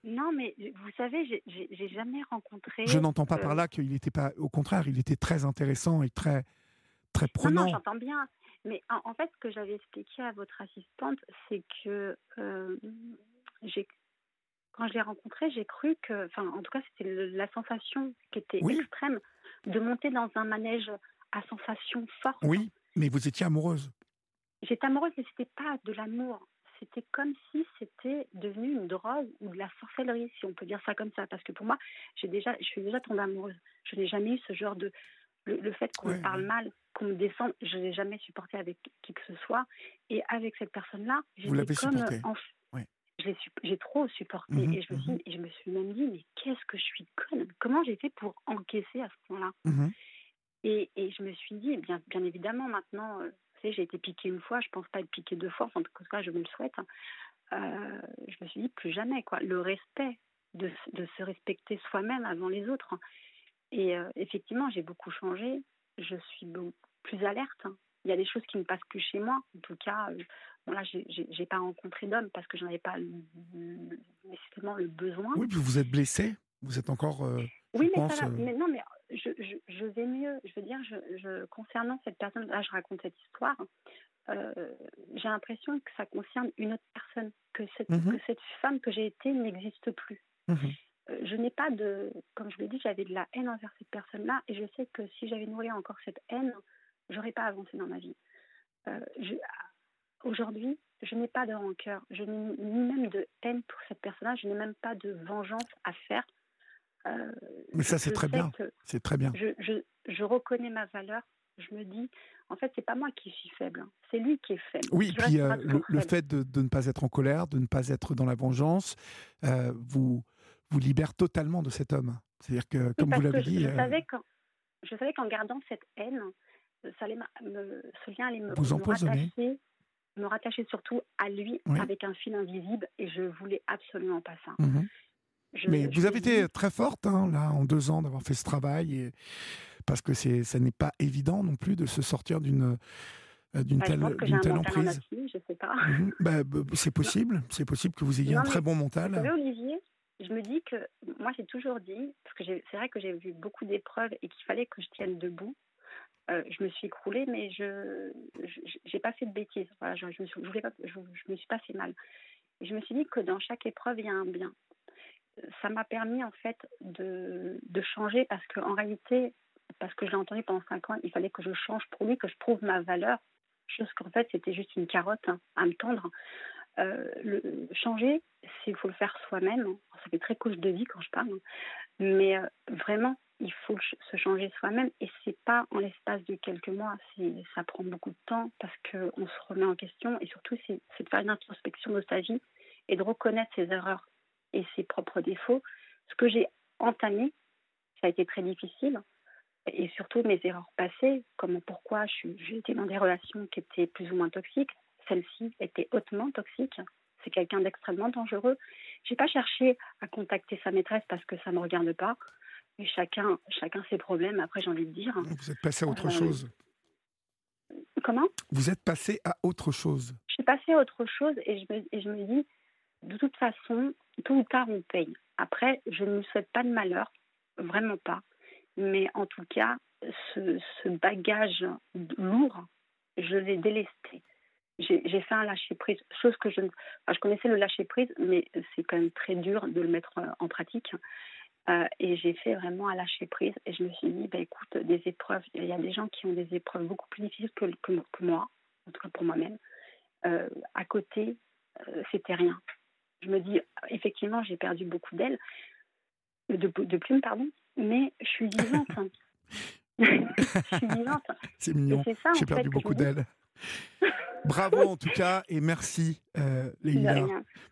Non, 0.05 0.33
mais 0.33 0.55
vous 0.59 0.91
savez, 0.97 1.43
j'ai 1.47 1.89
jamais 1.89 2.23
rencontré. 2.31 2.87
Je 2.87 2.99
n'entends 2.99 3.27
pas 3.27 3.39
par 3.39 3.53
euh, 3.53 3.55
là 3.55 3.69
qu'il 3.69 3.89
n'était 3.89 4.11
pas. 4.11 4.33
Au 4.37 4.49
contraire, 4.49 4.87
il 4.87 4.99
était 4.99 5.17
très 5.17 5.45
intéressant 5.45 6.03
et 6.03 6.11
très, 6.11 6.45
très 7.13 7.27
prenant. 7.27 7.63
Non, 7.63 7.67
non 7.67 7.73
j'entends 7.73 7.97
bien. 7.97 8.29
Mais 8.67 8.83
en, 8.89 9.15
fait, 9.15 9.31
ce 9.35 9.39
que 9.41 9.51
j'avais 9.51 9.75
expliqué 9.75 10.23
à 10.23 10.33
votre 10.33 10.61
assistante, 10.61 11.19
c'est 11.49 11.63
que 11.83 12.17
euh, 12.39 12.77
j'ai 13.63 13.87
quand 14.73 14.89
je 14.89 14.95
l'ai 14.95 15.03
rencontré, 15.03 15.51
j'ai 15.51 15.65
cru 15.65 15.97
que, 16.03 16.27
enfin, 16.27 16.49
en 16.49 16.61
tout 16.61 16.71
cas, 16.71 16.83
c'était 16.89 17.11
la 17.29 17.49
sensation 17.53 18.13
qui 18.33 18.41
était 18.41 18.59
extrême 18.59 19.21
de 19.67 19.79
monter 19.79 20.11
dans 20.11 20.29
un 20.35 20.45
manège 20.45 20.91
à 21.33 21.43
sensation 21.43 22.07
forte. 22.21 22.37
Oui, 22.43 22.71
mais 22.97 23.09
vous 23.09 23.29
étiez 23.29 23.47
amoureuse. 23.47 23.91
J'étais 24.63 24.87
amoureuse, 24.87 25.13
mais 25.17 25.25
c'était 25.31 25.51
pas 25.57 25.79
de 25.85 25.93
l'amour. 25.93 26.47
C'était 26.85 27.07
comme 27.13 27.33
si 27.51 27.67
c'était 27.79 28.27
devenu 28.35 28.73
une 28.73 28.87
drogue 28.87 29.29
ou 29.41 29.49
de 29.49 29.57
la 29.57 29.69
sorcellerie, 29.81 30.31
si 30.39 30.45
on 30.45 30.53
peut 30.53 30.67
dire 30.67 30.81
ça 30.85 30.95
comme 30.95 31.11
ça. 31.17 31.27
Parce 31.27 31.43
que 31.43 31.53
pour 31.53 31.67
moi, 31.67 31.79
j'ai 32.17 32.29
déjà, 32.29 32.55
je 32.61 32.65
suis 32.65 32.83
déjà 32.83 33.01
tombée 33.01 33.21
amoureuse. 33.21 33.57
Je 33.85 33.97
n'ai 33.97 34.07
jamais 34.07 34.35
eu 34.35 34.39
ce 34.47 34.53
genre 34.53 34.77
de, 34.77 34.93
le, 35.47 35.73
fait 35.73 35.95
qu'on 35.97 36.09
me 36.09 36.21
parle 36.21 36.43
mal, 36.43 36.73
qu'on 36.95 37.07
me 37.07 37.15
descende, 37.15 37.55
je 37.63 37.77
n'ai 37.79 37.93
jamais 37.93 38.19
supporté 38.19 38.57
avec 38.57 38.77
qui 39.03 39.15
que 39.15 39.23
ce 39.27 39.35
soit. 39.47 39.67
Et 40.11 40.23
avec 40.29 40.55
cette 40.57 40.73
personne-là, 40.73 41.23
j'étais 41.37 41.75
comme 41.75 42.05
en, 42.25 42.35
j'ai 43.63 43.79
trop 43.79 44.09
supporté. 44.09 44.55
Mmh 44.55 44.75
et, 44.75 44.83
je 44.83 44.95
me 44.95 44.99
suis, 44.99 45.13
mmh 45.13 45.19
je 45.27 45.39
me 45.39 45.49
suis 45.49 45.71
même 45.71 45.93
dit, 45.93 46.07
mais 46.07 46.25
qu'est-ce 46.37 46.65
que 46.67 46.77
je 46.77 46.83
suis 46.83 47.07
conne? 47.17 47.47
Comment 47.59 47.83
j'ai 47.85 47.97
fait 47.97 48.11
pour 48.11 48.35
encaisser 48.47 49.01
à 49.01 49.09
ce 49.09 49.27
point-là? 49.29 49.51
Mmh 49.65 49.89
et, 50.65 50.91
et, 50.97 51.11
je 51.11 51.23
me 51.23 51.33
suis 51.35 51.57
dit, 51.57 51.77
bien, 51.77 52.01
bien 52.09 52.25
évidemment, 52.25 52.67
maintenant, 52.67 53.21
euh, 53.65 53.73
j'ai 53.73 53.83
été 53.83 53.99
piquée 53.99 54.29
une 54.29 54.41
fois, 54.41 54.61
je 54.61 54.69
pense 54.71 54.87
pas 54.89 55.01
être 55.01 55.11
piquée 55.11 55.37
deux 55.37 55.51
fois, 55.51 55.71
en 55.75 55.83
tout 55.83 56.05
cas, 56.11 56.23
je 56.23 56.31
me 56.31 56.39
le 56.39 56.47
souhaite. 56.47 56.73
Hein. 56.79 56.87
Euh, 57.53 58.01
je 58.29 58.37
me 58.43 58.49
suis 58.49 58.63
dit, 58.63 58.69
plus 58.69 58.93
jamais, 58.93 59.23
quoi. 59.23 59.41
Le 59.41 59.61
respect, 59.61 60.19
de, 60.55 60.71
de 60.93 61.07
se 61.17 61.23
respecter 61.23 61.81
soi-même 61.91 62.25
avant 62.25 62.49
les 62.49 62.69
autres. 62.69 62.95
Et 63.73 63.97
euh, 63.97 64.09
effectivement, 64.17 64.71
j'ai 64.71 64.83
beaucoup 64.83 65.11
changé. 65.11 65.63
Je 65.99 66.17
suis 66.17 66.47
plus 67.03 67.25
alerte. 67.25 67.51
Hein. 67.65 67.77
Il 68.05 68.11
y 68.11 68.13
a 68.13 68.17
des 68.17 68.27
choses 68.27 68.45
qui 68.47 68.59
ne 68.59 68.63
passent 68.63 68.79
plus 68.89 69.01
chez 69.01 69.19
moi. 69.19 69.37
En 69.57 69.61
tout 69.61 69.77
cas, 69.77 70.11
Bon, 70.67 70.73
là, 70.73 70.83
j'ai 70.85 71.47
pas 71.47 71.59
rencontré 71.59 72.07
d'homme 72.07 72.31
parce 72.33 72.47
que 72.47 72.57
j'en 72.57 72.67
avais 72.67 72.79
pas 72.79 72.97
nécessairement 74.25 74.77
le 74.77 74.87
besoin. 74.87 75.33
Oui, 75.37 75.47
puis 75.47 75.59
vous 75.59 75.79
êtes 75.79 75.91
blessé 75.91 76.35
Vous 76.63 76.79
êtes 76.79 76.89
encore. 76.89 77.25
Euh, 77.25 77.43
oui, 77.75 77.91
mais, 77.95 78.09
ça 78.09 78.27
va. 78.27 78.33
Euh, 78.33 78.37
mais 78.39 78.55
non, 78.55 78.67
mais 78.69 78.81
je, 79.45 79.57
je, 79.69 79.85
vais 79.87 80.07
mieux. 80.07 80.41
Je 80.45 80.53
veux 80.57 80.63
dire, 80.63 80.79
je, 80.85 81.45
concernant 81.47 82.01
cette 82.05 82.19
personne, 82.19 82.47
là, 82.49 82.63
je 82.63 82.71
raconte 82.71 83.03
cette 83.03 83.19
histoire. 83.23 83.57
Euh, 84.31 84.53
j'ai 85.15 85.29
l'impression 85.29 85.79
que 85.81 85.91
ça 85.97 86.07
concerne 86.07 86.51
une 86.57 86.73
autre 86.73 86.85
personne, 86.95 87.31
que 87.53 87.63
cette, 87.77 87.91
mmh 87.91 88.13
que 88.13 88.23
cette 88.27 88.41
femme 88.63 88.81
que 88.81 88.91
j'ai 88.91 89.07
été 89.07 89.33
n'existe 89.33 89.91
plus. 89.93 90.23
Mmh 90.49 90.55
je 91.23 91.37
n'ai 91.37 91.51
pas 91.51 91.69
de, 91.69 92.11
comme 92.35 92.51
je 92.51 92.57
l'ai 92.57 92.67
dit, 92.67 92.81
j'avais 92.83 93.05
de 93.05 93.13
la 93.13 93.29
haine 93.35 93.51
envers 93.51 93.71
cette 93.79 93.91
personne-là, 93.91 94.43
et 94.49 94.55
je 94.55 94.65
sais 94.75 94.89
que 94.91 95.07
si 95.19 95.29
j'avais 95.29 95.45
nourri 95.45 95.71
encore 95.71 95.99
cette 96.03 96.19
haine, 96.31 96.55
j'aurais 97.11 97.33
pas 97.33 97.43
avancé 97.43 97.77
dans 97.77 97.87
ma 97.87 97.99
vie. 97.99 98.17
Aujourd'hui, 100.23 100.79
je 101.03 101.15
n'ai 101.15 101.29
pas 101.29 101.47
de 101.47 101.53
rancœur, 101.53 102.03
je 102.11 102.23
n'ai 102.23 102.57
ni 102.57 102.81
même 102.81 103.09
de 103.09 103.27
haine 103.43 103.63
pour 103.65 103.79
cette 103.89 104.01
personne-là, 104.01 104.35
je 104.37 104.49
n'ai 104.49 104.55
même 104.55 104.75
pas 104.77 104.95
de 104.95 105.13
vengeance 105.27 105.69
à 105.85 105.93
faire. 106.09 106.25
Mais 107.75 107.83
ça, 107.83 107.99
c'est 107.99 108.13
très 108.13 108.29
bien. 108.29 108.51
C'est 108.85 109.03
très 109.03 109.17
bien. 109.17 109.33
Je, 109.35 109.55
je, 109.59 109.73
je 110.07 110.25
reconnais 110.25 110.71
ma 110.71 110.87
valeur, 110.87 111.23
je 111.59 111.75
me 111.75 111.85
dis, 111.85 112.11
en 112.49 112.57
fait, 112.57 112.71
c'est 112.75 112.85
pas 112.85 112.95
moi 112.95 113.09
qui 113.17 113.31
suis 113.31 113.51
faible, 113.51 113.81
hein. 113.81 113.91
c'est 114.11 114.19
lui 114.19 114.39
qui 114.39 114.55
est 114.55 114.61
faible. 114.73 114.89
Oui, 114.93 115.11
et 115.11 115.13
puis 115.13 115.41
euh, 115.41 115.57
le, 115.89 116.01
fait 116.01 116.27
de, 116.27 116.43
de, 116.43 116.63
ne 116.63 116.69
pas 116.69 116.87
être 116.87 117.05
en 117.05 117.09
colère, 117.09 117.47
de 117.47 117.59
ne 117.59 117.67
pas 117.67 117.89
être 117.89 118.15
dans 118.15 118.27
la 118.27 118.35
vengeance, 118.35 118.97
euh, 119.45 119.73
vous, 119.75 120.23
vous 120.71 120.79
libère 120.79 121.15
totalement 121.15 121.63
de 121.63 121.71
cet 121.71 121.93
homme. 121.93 122.19
C'est-à-dire 122.41 122.69
que, 122.69 122.93
comme 122.93 123.15
vous 123.15 123.21
l'avez 123.21 123.43
dit. 123.43 123.63
Je, 123.63 123.69
euh, 123.69 123.77
savais 123.77 124.05
je 124.83 125.13
qu'en 125.15 125.27
gardant 125.27 125.59
cette 125.69 125.85
haine, 125.97 126.21
ça 126.99 127.07
allait 127.07 127.17
me, 127.17 127.83
ce 128.05 128.11
lien 128.11 128.29
allait 128.29 128.41
me, 128.41 128.55
vous 128.55 128.77
me 128.77 128.83
rattacher, 128.83 129.59
me 130.17 130.27
rattacher 130.27 130.67
surtout 130.69 131.01
à 131.17 131.31
lui 131.31 131.63
avec 131.81 132.05
un 132.05 132.13
fil 132.13 132.35
invisible, 132.35 132.89
et 132.99 133.09
je 133.09 133.23
voulais 133.23 133.63
absolument 133.67 134.21
pas 134.21 134.37
ça. 134.45 134.53
Mmh 135.55 135.71
Mais 135.71 135.87
vous 135.89 136.07
avez 136.07 136.19
été 136.19 136.49
très 136.49 136.71
forte, 136.71 137.07
hein, 137.07 137.29
là, 137.33 137.51
en 137.53 137.65
deux 137.65 137.91
ans, 137.91 138.03
d'avoir 138.03 138.23
fait 138.23 138.35
ce 138.35 138.45
travail. 138.45 138.95
Et 138.95 139.13
parce 139.87 140.03
que 140.03 140.15
c'est, 140.15 140.45
ça 140.45 140.59
n'est 140.59 140.73
pas 140.73 140.93
évident 140.99 141.43
non 141.43 141.57
plus 141.57 141.77
de 141.77 141.87
se 141.87 142.03
sortir 142.03 142.41
d'une 142.41 142.77
euh, 143.57 143.63
d'une 143.63 143.79
bah, 143.79 143.87
telle, 143.87 144.17
d'une 144.25 144.41
telle 144.41 144.53
emprise. 144.53 145.01
je 145.13 145.39
sais 145.47 145.55
pas. 145.55 145.75
Mhm. 145.75 146.13
Bah, 146.21 146.43
c'est 146.73 146.91
possible, 146.91 147.43
c'est 147.51 147.65
possible 147.65 147.95
que 147.95 148.05
vous 148.05 148.21
ayez 148.21 148.35
un 148.35 148.43
très 148.43 148.61
bon 148.61 148.75
mental. 148.75 149.11
Vous 149.11 149.17
savez, 149.17 149.31
Olivier, 149.31 149.79
je 150.21 150.33
me 150.33 150.43
dis 150.43 150.61
que 150.63 150.77
moi 151.21 151.31
j'ai 151.37 151.45
toujours 151.45 151.79
dit, 151.81 152.13
parce 152.25 152.37
que 152.37 152.45
c'est 152.45 152.77
vrai 152.77 152.89
que 152.89 152.99
j'ai 152.99 153.13
vu 153.13 153.33
beaucoup 153.33 153.65
d'épreuves 153.65 154.13
et 154.23 154.29
qu'il 154.29 154.45
fallait 154.45 154.67
que 154.67 154.83
je 154.83 154.89
tienne 154.91 155.19
debout. 155.19 155.55
Euh, 156.31 156.43
je 156.51 156.65
me 156.65 156.69
suis 156.71 156.87
écroulée, 156.87 157.27
mais 157.29 157.51
je 157.51 158.11
j'ai 158.87 158.99
pas 158.99 159.13
fait 159.13 159.27
de 159.27 159.33
bêtises. 159.33 159.69
Voilà, 159.79 159.95
je, 159.95 160.11
je, 160.11 160.23
me 160.23 160.27
suis, 160.27 160.41
je, 160.43 160.61
pas, 160.61 160.71
je, 160.83 160.89
je, 160.93 161.33
me 161.33 161.37
suis 161.37 161.47
pas 161.47 161.59
fait 161.61 161.75
mal. 161.75 161.95
Et 162.61 162.67
je 162.67 162.75
me 162.75 162.81
suis 162.81 162.95
dit 162.95 163.05
que 163.05 163.21
dans 163.21 163.39
chaque 163.39 163.67
épreuve, 163.67 164.01
il 164.01 164.07
y 164.07 164.09
a 164.09 164.15
un 164.15 164.25
bien. 164.25 164.53
Ça 165.63 165.69
m'a 165.69 165.85
permis 165.85 166.23
en 166.23 166.31
fait 166.31 166.57
de, 166.81 167.59
changer 167.83 168.25
parce 168.27 168.47
qu'en 168.49 168.75
réalité, 168.75 169.35
parce 169.79 169.95
que 169.95 170.07
je 170.07 170.13
l'ai 170.13 170.17
entendu 170.17 170.43
pendant 170.43 170.63
cinq 170.69 170.91
ans, 170.91 170.97
il 171.03 171.11
fallait 171.11 171.31
que 171.31 171.43
je 171.43 171.53
change 171.53 171.85
pour 171.91 172.07
lui, 172.07 172.17
que 172.17 172.29
je 172.29 172.37
prouve 172.39 172.63
ma 172.63 172.81
valeur, 172.83 173.19
chose 173.67 173.93
qu'en 173.95 174.11
fait 174.11 174.29
c'était 174.33 174.53
juste 174.53 174.75
une 174.77 174.87
carotte 174.87 175.29
hein, 175.29 175.41
à 175.57 175.67
me 175.67 175.75
tendre. 175.75 176.11
Euh, 176.79 177.09
changer, 177.73 178.21
il 178.67 178.77
faut 178.77 178.89
le 178.89 178.95
faire 178.95 179.17
soi-même. 179.29 179.77
Ça 180.03 180.11
fait 180.11 180.19
très 180.19 180.37
couche 180.37 180.57
de 180.57 180.71
vie 180.71 180.85
quand 180.85 181.01
je 181.01 181.11
parle, 181.11 181.41
mais 181.99 182.37
euh, 182.37 182.47
vraiment, 182.69 183.17
il 183.41 183.53
faut 183.67 183.77
se 184.11 184.17
changer 184.17 184.51
soi-même 184.59 184.91
et 185.01 185.11
c'est 185.25 185.37
pas 185.45 185.67
en 185.71 185.79
l'espace 185.79 186.25
de 186.25 186.37
quelques 186.37 186.69
mois. 186.69 186.97
Ça 187.55 187.65
prend 187.65 187.85
beaucoup 187.85 188.11
de 188.11 188.17
temps 188.27 188.51
parce 188.59 188.75
qu'on 188.91 189.27
se 189.27 189.41
remet 189.49 189.65
en 189.65 189.75
question 189.75 190.19
et 190.21 190.27
surtout 190.27 190.57
c'est 190.67 190.75
de 190.75 191.09
faire 191.09 191.21
une 191.21 191.31
introspection 191.31 191.93
de 191.93 192.05
sa 192.09 192.21
vie 192.21 192.41
et 192.89 192.97
de 192.97 193.03
reconnaître 193.03 193.51
ses 193.55 193.71
erreurs 193.73 194.07
et 194.55 194.65
ses 194.75 194.85
propres 194.85 195.21
défauts. 195.21 195.63
Ce 196.09 196.15
que 196.15 196.29
j'ai 196.29 196.47
entamé, 196.79 197.33
ça 198.01 198.07
a 198.07 198.11
été 198.11 198.25
très 198.25 198.43
difficile 198.43 199.03
et 199.73 199.89
surtout 199.97 200.23
mes 200.23 200.41
erreurs 200.45 200.71
passées, 200.77 201.25
comme 201.37 201.61
pourquoi 201.63 202.05
j'ai 202.07 202.57
été 202.57 202.75
dans 202.75 202.87
des 202.87 202.99
relations 202.99 203.47
qui 203.47 203.61
étaient 203.61 203.87
plus 203.87 204.11
ou 204.11 204.17
moins 204.17 204.29
toxiques. 204.29 204.71
Celle-ci 205.09 205.55
était 205.61 205.89
hautement 205.93 206.31
toxique. 206.31 206.81
C'est 207.23 207.31
quelqu'un 207.31 207.61
d'extrêmement 207.61 208.11
dangereux. 208.11 208.59
J'ai 209.05 209.17
pas 209.17 209.27
cherché 209.27 209.79
à 210.01 210.07
contacter 210.07 210.61
sa 210.63 210.71
maîtresse 210.71 211.03
parce 211.09 211.25
que 211.25 211.37
ça 211.39 211.51
ne 211.51 211.57
me 211.57 211.61
regarde 211.61 211.93
pas. 211.95 212.17
Mais 212.79 212.87
chacun, 212.87 213.39
chacun 213.49 213.83
ses 213.89 213.99
problèmes. 213.99 214.41
Après, 214.41 214.61
j'ai 214.61 214.71
envie 214.71 214.87
de 214.87 214.93
dire. 214.93 215.15
Vous 215.17 215.51
êtes 215.51 215.61
passé 215.63 215.87
à 215.87 215.89
autre 215.89 216.07
euh, 216.07 216.11
chose. 216.11 216.51
Comment? 218.03 218.27
Vous 218.51 218.69
êtes 218.69 218.83
passé 218.85 219.21
à 219.25 219.37
autre 219.43 219.73
chose. 219.73 220.15
Je 220.27 220.35
suis 220.35 220.43
passée 220.43 220.73
à 220.73 220.79
autre 220.79 221.07
chose 221.07 221.35
et 221.47 221.59
je, 221.59 221.73
me, 221.73 221.85
et 221.93 222.01
je 222.03 222.09
me 222.11 222.25
dis, 222.25 222.47
de 223.05 223.17
toute 223.17 223.37
façon, 223.37 223.95
tôt 224.25 224.35
ou 224.35 224.45
tard, 224.45 224.67
on 224.69 224.83
paye. 224.83 225.13
Après, 225.37 225.81
je 225.87 226.05
ne 226.05 226.23
souhaite 226.23 226.51
pas 226.53 226.63
de 226.63 226.69
malheur, 226.69 227.13
vraiment 227.59 227.97
pas. 227.97 228.21
Mais 228.77 229.09
en 229.15 229.27
tout 229.27 229.45
cas, 229.49 229.77
ce, 230.35 230.89
bagage 230.89 231.65
lourd, 232.19 232.65
je 233.17 233.37
l'ai 233.37 233.57
délesté. 233.57 234.23
J'ai 234.81 235.21
fait 235.21 235.35
un 235.35 235.45
lâcher 235.45 235.77
prise, 235.77 236.01
chose 236.21 236.37
que 236.39 236.51
je 236.51 236.61
connaissais 237.21 237.47
le 237.47 237.55
lâcher 237.55 237.85
prise, 237.85 238.13
mais 238.19 238.45
c'est 238.75 238.83
quand 238.83 238.97
même 238.97 239.13
très 239.13 239.37
dur 239.37 239.69
de 239.69 239.81
le 239.81 239.87
mettre 239.87 240.13
en 240.41 240.49
pratique. 240.49 240.91
Euh, 241.69 241.87
et 241.99 242.17
j'ai 242.17 242.35
fait 242.35 242.55
vraiment 242.57 242.89
un 242.89 242.95
lâcher 242.95 243.27
prise 243.27 243.55
et 243.65 243.73
je 243.73 243.85
me 243.85 243.91
suis 243.93 244.11
dit, 244.11 244.29
bah, 244.29 244.39
écoute, 244.39 244.77
des 244.77 245.01
épreuves, 245.07 245.43
il 245.55 245.65
y 245.65 245.73
a 245.73 245.79
des 245.79 245.93
gens 245.93 246.09
qui 246.09 246.27
ont 246.27 246.35
des 246.35 246.55
épreuves 246.55 246.85
beaucoup 246.85 247.09
plus 247.09 247.23
difficiles 247.23 247.51
que, 247.57 247.65
moi, 248.21 248.47
en 248.87 248.91
tout 248.91 249.01
cas 249.01 249.09
pour 249.09 249.25
moi-même. 249.25 249.57
Euh, 250.27 250.49
à 250.75 250.85
côté, 250.85 251.37
euh, 251.89 252.03
c'était 252.11 252.35
rien. 252.35 252.61
Je 253.25 253.31
me 253.31 253.41
dis, 253.41 253.61
effectivement, 253.89 254.43
j'ai 254.43 254.57
perdu 254.57 254.85
beaucoup 254.85 255.17
d'ailes, 255.17 255.39
de, 256.49 256.71
de 256.77 256.97
plumes, 256.97 257.21
pardon, 257.21 257.49
mais 257.77 258.13
je 258.21 258.27
suis 258.27 258.49
vivante. 258.49 258.89
je 259.99 260.77
suis 260.77 260.87
vivante. 260.87 261.27
C'est 261.59 261.75
mignon. 261.75 262.03
J'ai 262.39 262.47
perdu 262.47 262.69
beaucoup 262.69 262.95
d'ailes. 262.95 263.25
Bravo 264.45 264.91
en 264.91 264.97
tout 264.97 265.09
cas 265.09 265.43
et 265.49 265.61
merci 265.61 266.21
euh, 266.37 266.71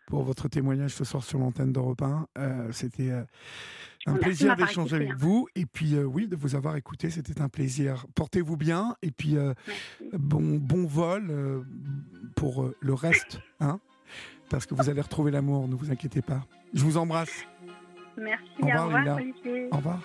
pour 0.07 0.23
votre 0.23 0.47
témoignage 0.47 0.91
ce 0.91 1.03
soir 1.03 1.23
sur 1.23 1.37
l'antenne 1.37 1.71
d'Europe 1.71 2.01
1. 2.01 2.27
Euh, 2.37 2.71
c'était 2.71 3.11
euh, 3.11 3.23
un 4.07 4.15
plaisir 4.15 4.55
d'échanger 4.55 4.95
avec 4.95 5.11
hein. 5.11 5.15
vous 5.17 5.47
et 5.55 5.67
puis 5.67 5.93
euh, 5.93 6.03
oui 6.03 6.27
de 6.27 6.35
vous 6.35 6.55
avoir 6.55 6.75
écouté, 6.75 7.11
c'était 7.11 7.41
un 7.41 7.49
plaisir. 7.49 8.07
Portez-vous 8.15 8.57
bien 8.57 8.95
et 9.03 9.11
puis 9.11 9.35
bon 10.13 10.57
bon 10.57 10.85
vol 10.87 11.63
pour 12.35 12.71
le 12.79 12.93
reste, 12.93 13.39
hein, 13.59 13.79
parce 14.49 14.65
que 14.65 14.75
vous 14.75 14.89
allez 14.89 15.01
retrouver 15.01 15.31
l'amour, 15.31 15.67
ne 15.67 15.75
vous 15.75 15.91
inquiétez 15.91 16.21
pas. 16.21 16.41
Je 16.73 16.83
vous 16.83 16.97
embrasse. 16.97 17.45
Merci. 18.17 18.45
Au 18.61 18.65
revoir, 18.65 19.19
Au 19.71 19.77
revoir. 19.77 19.99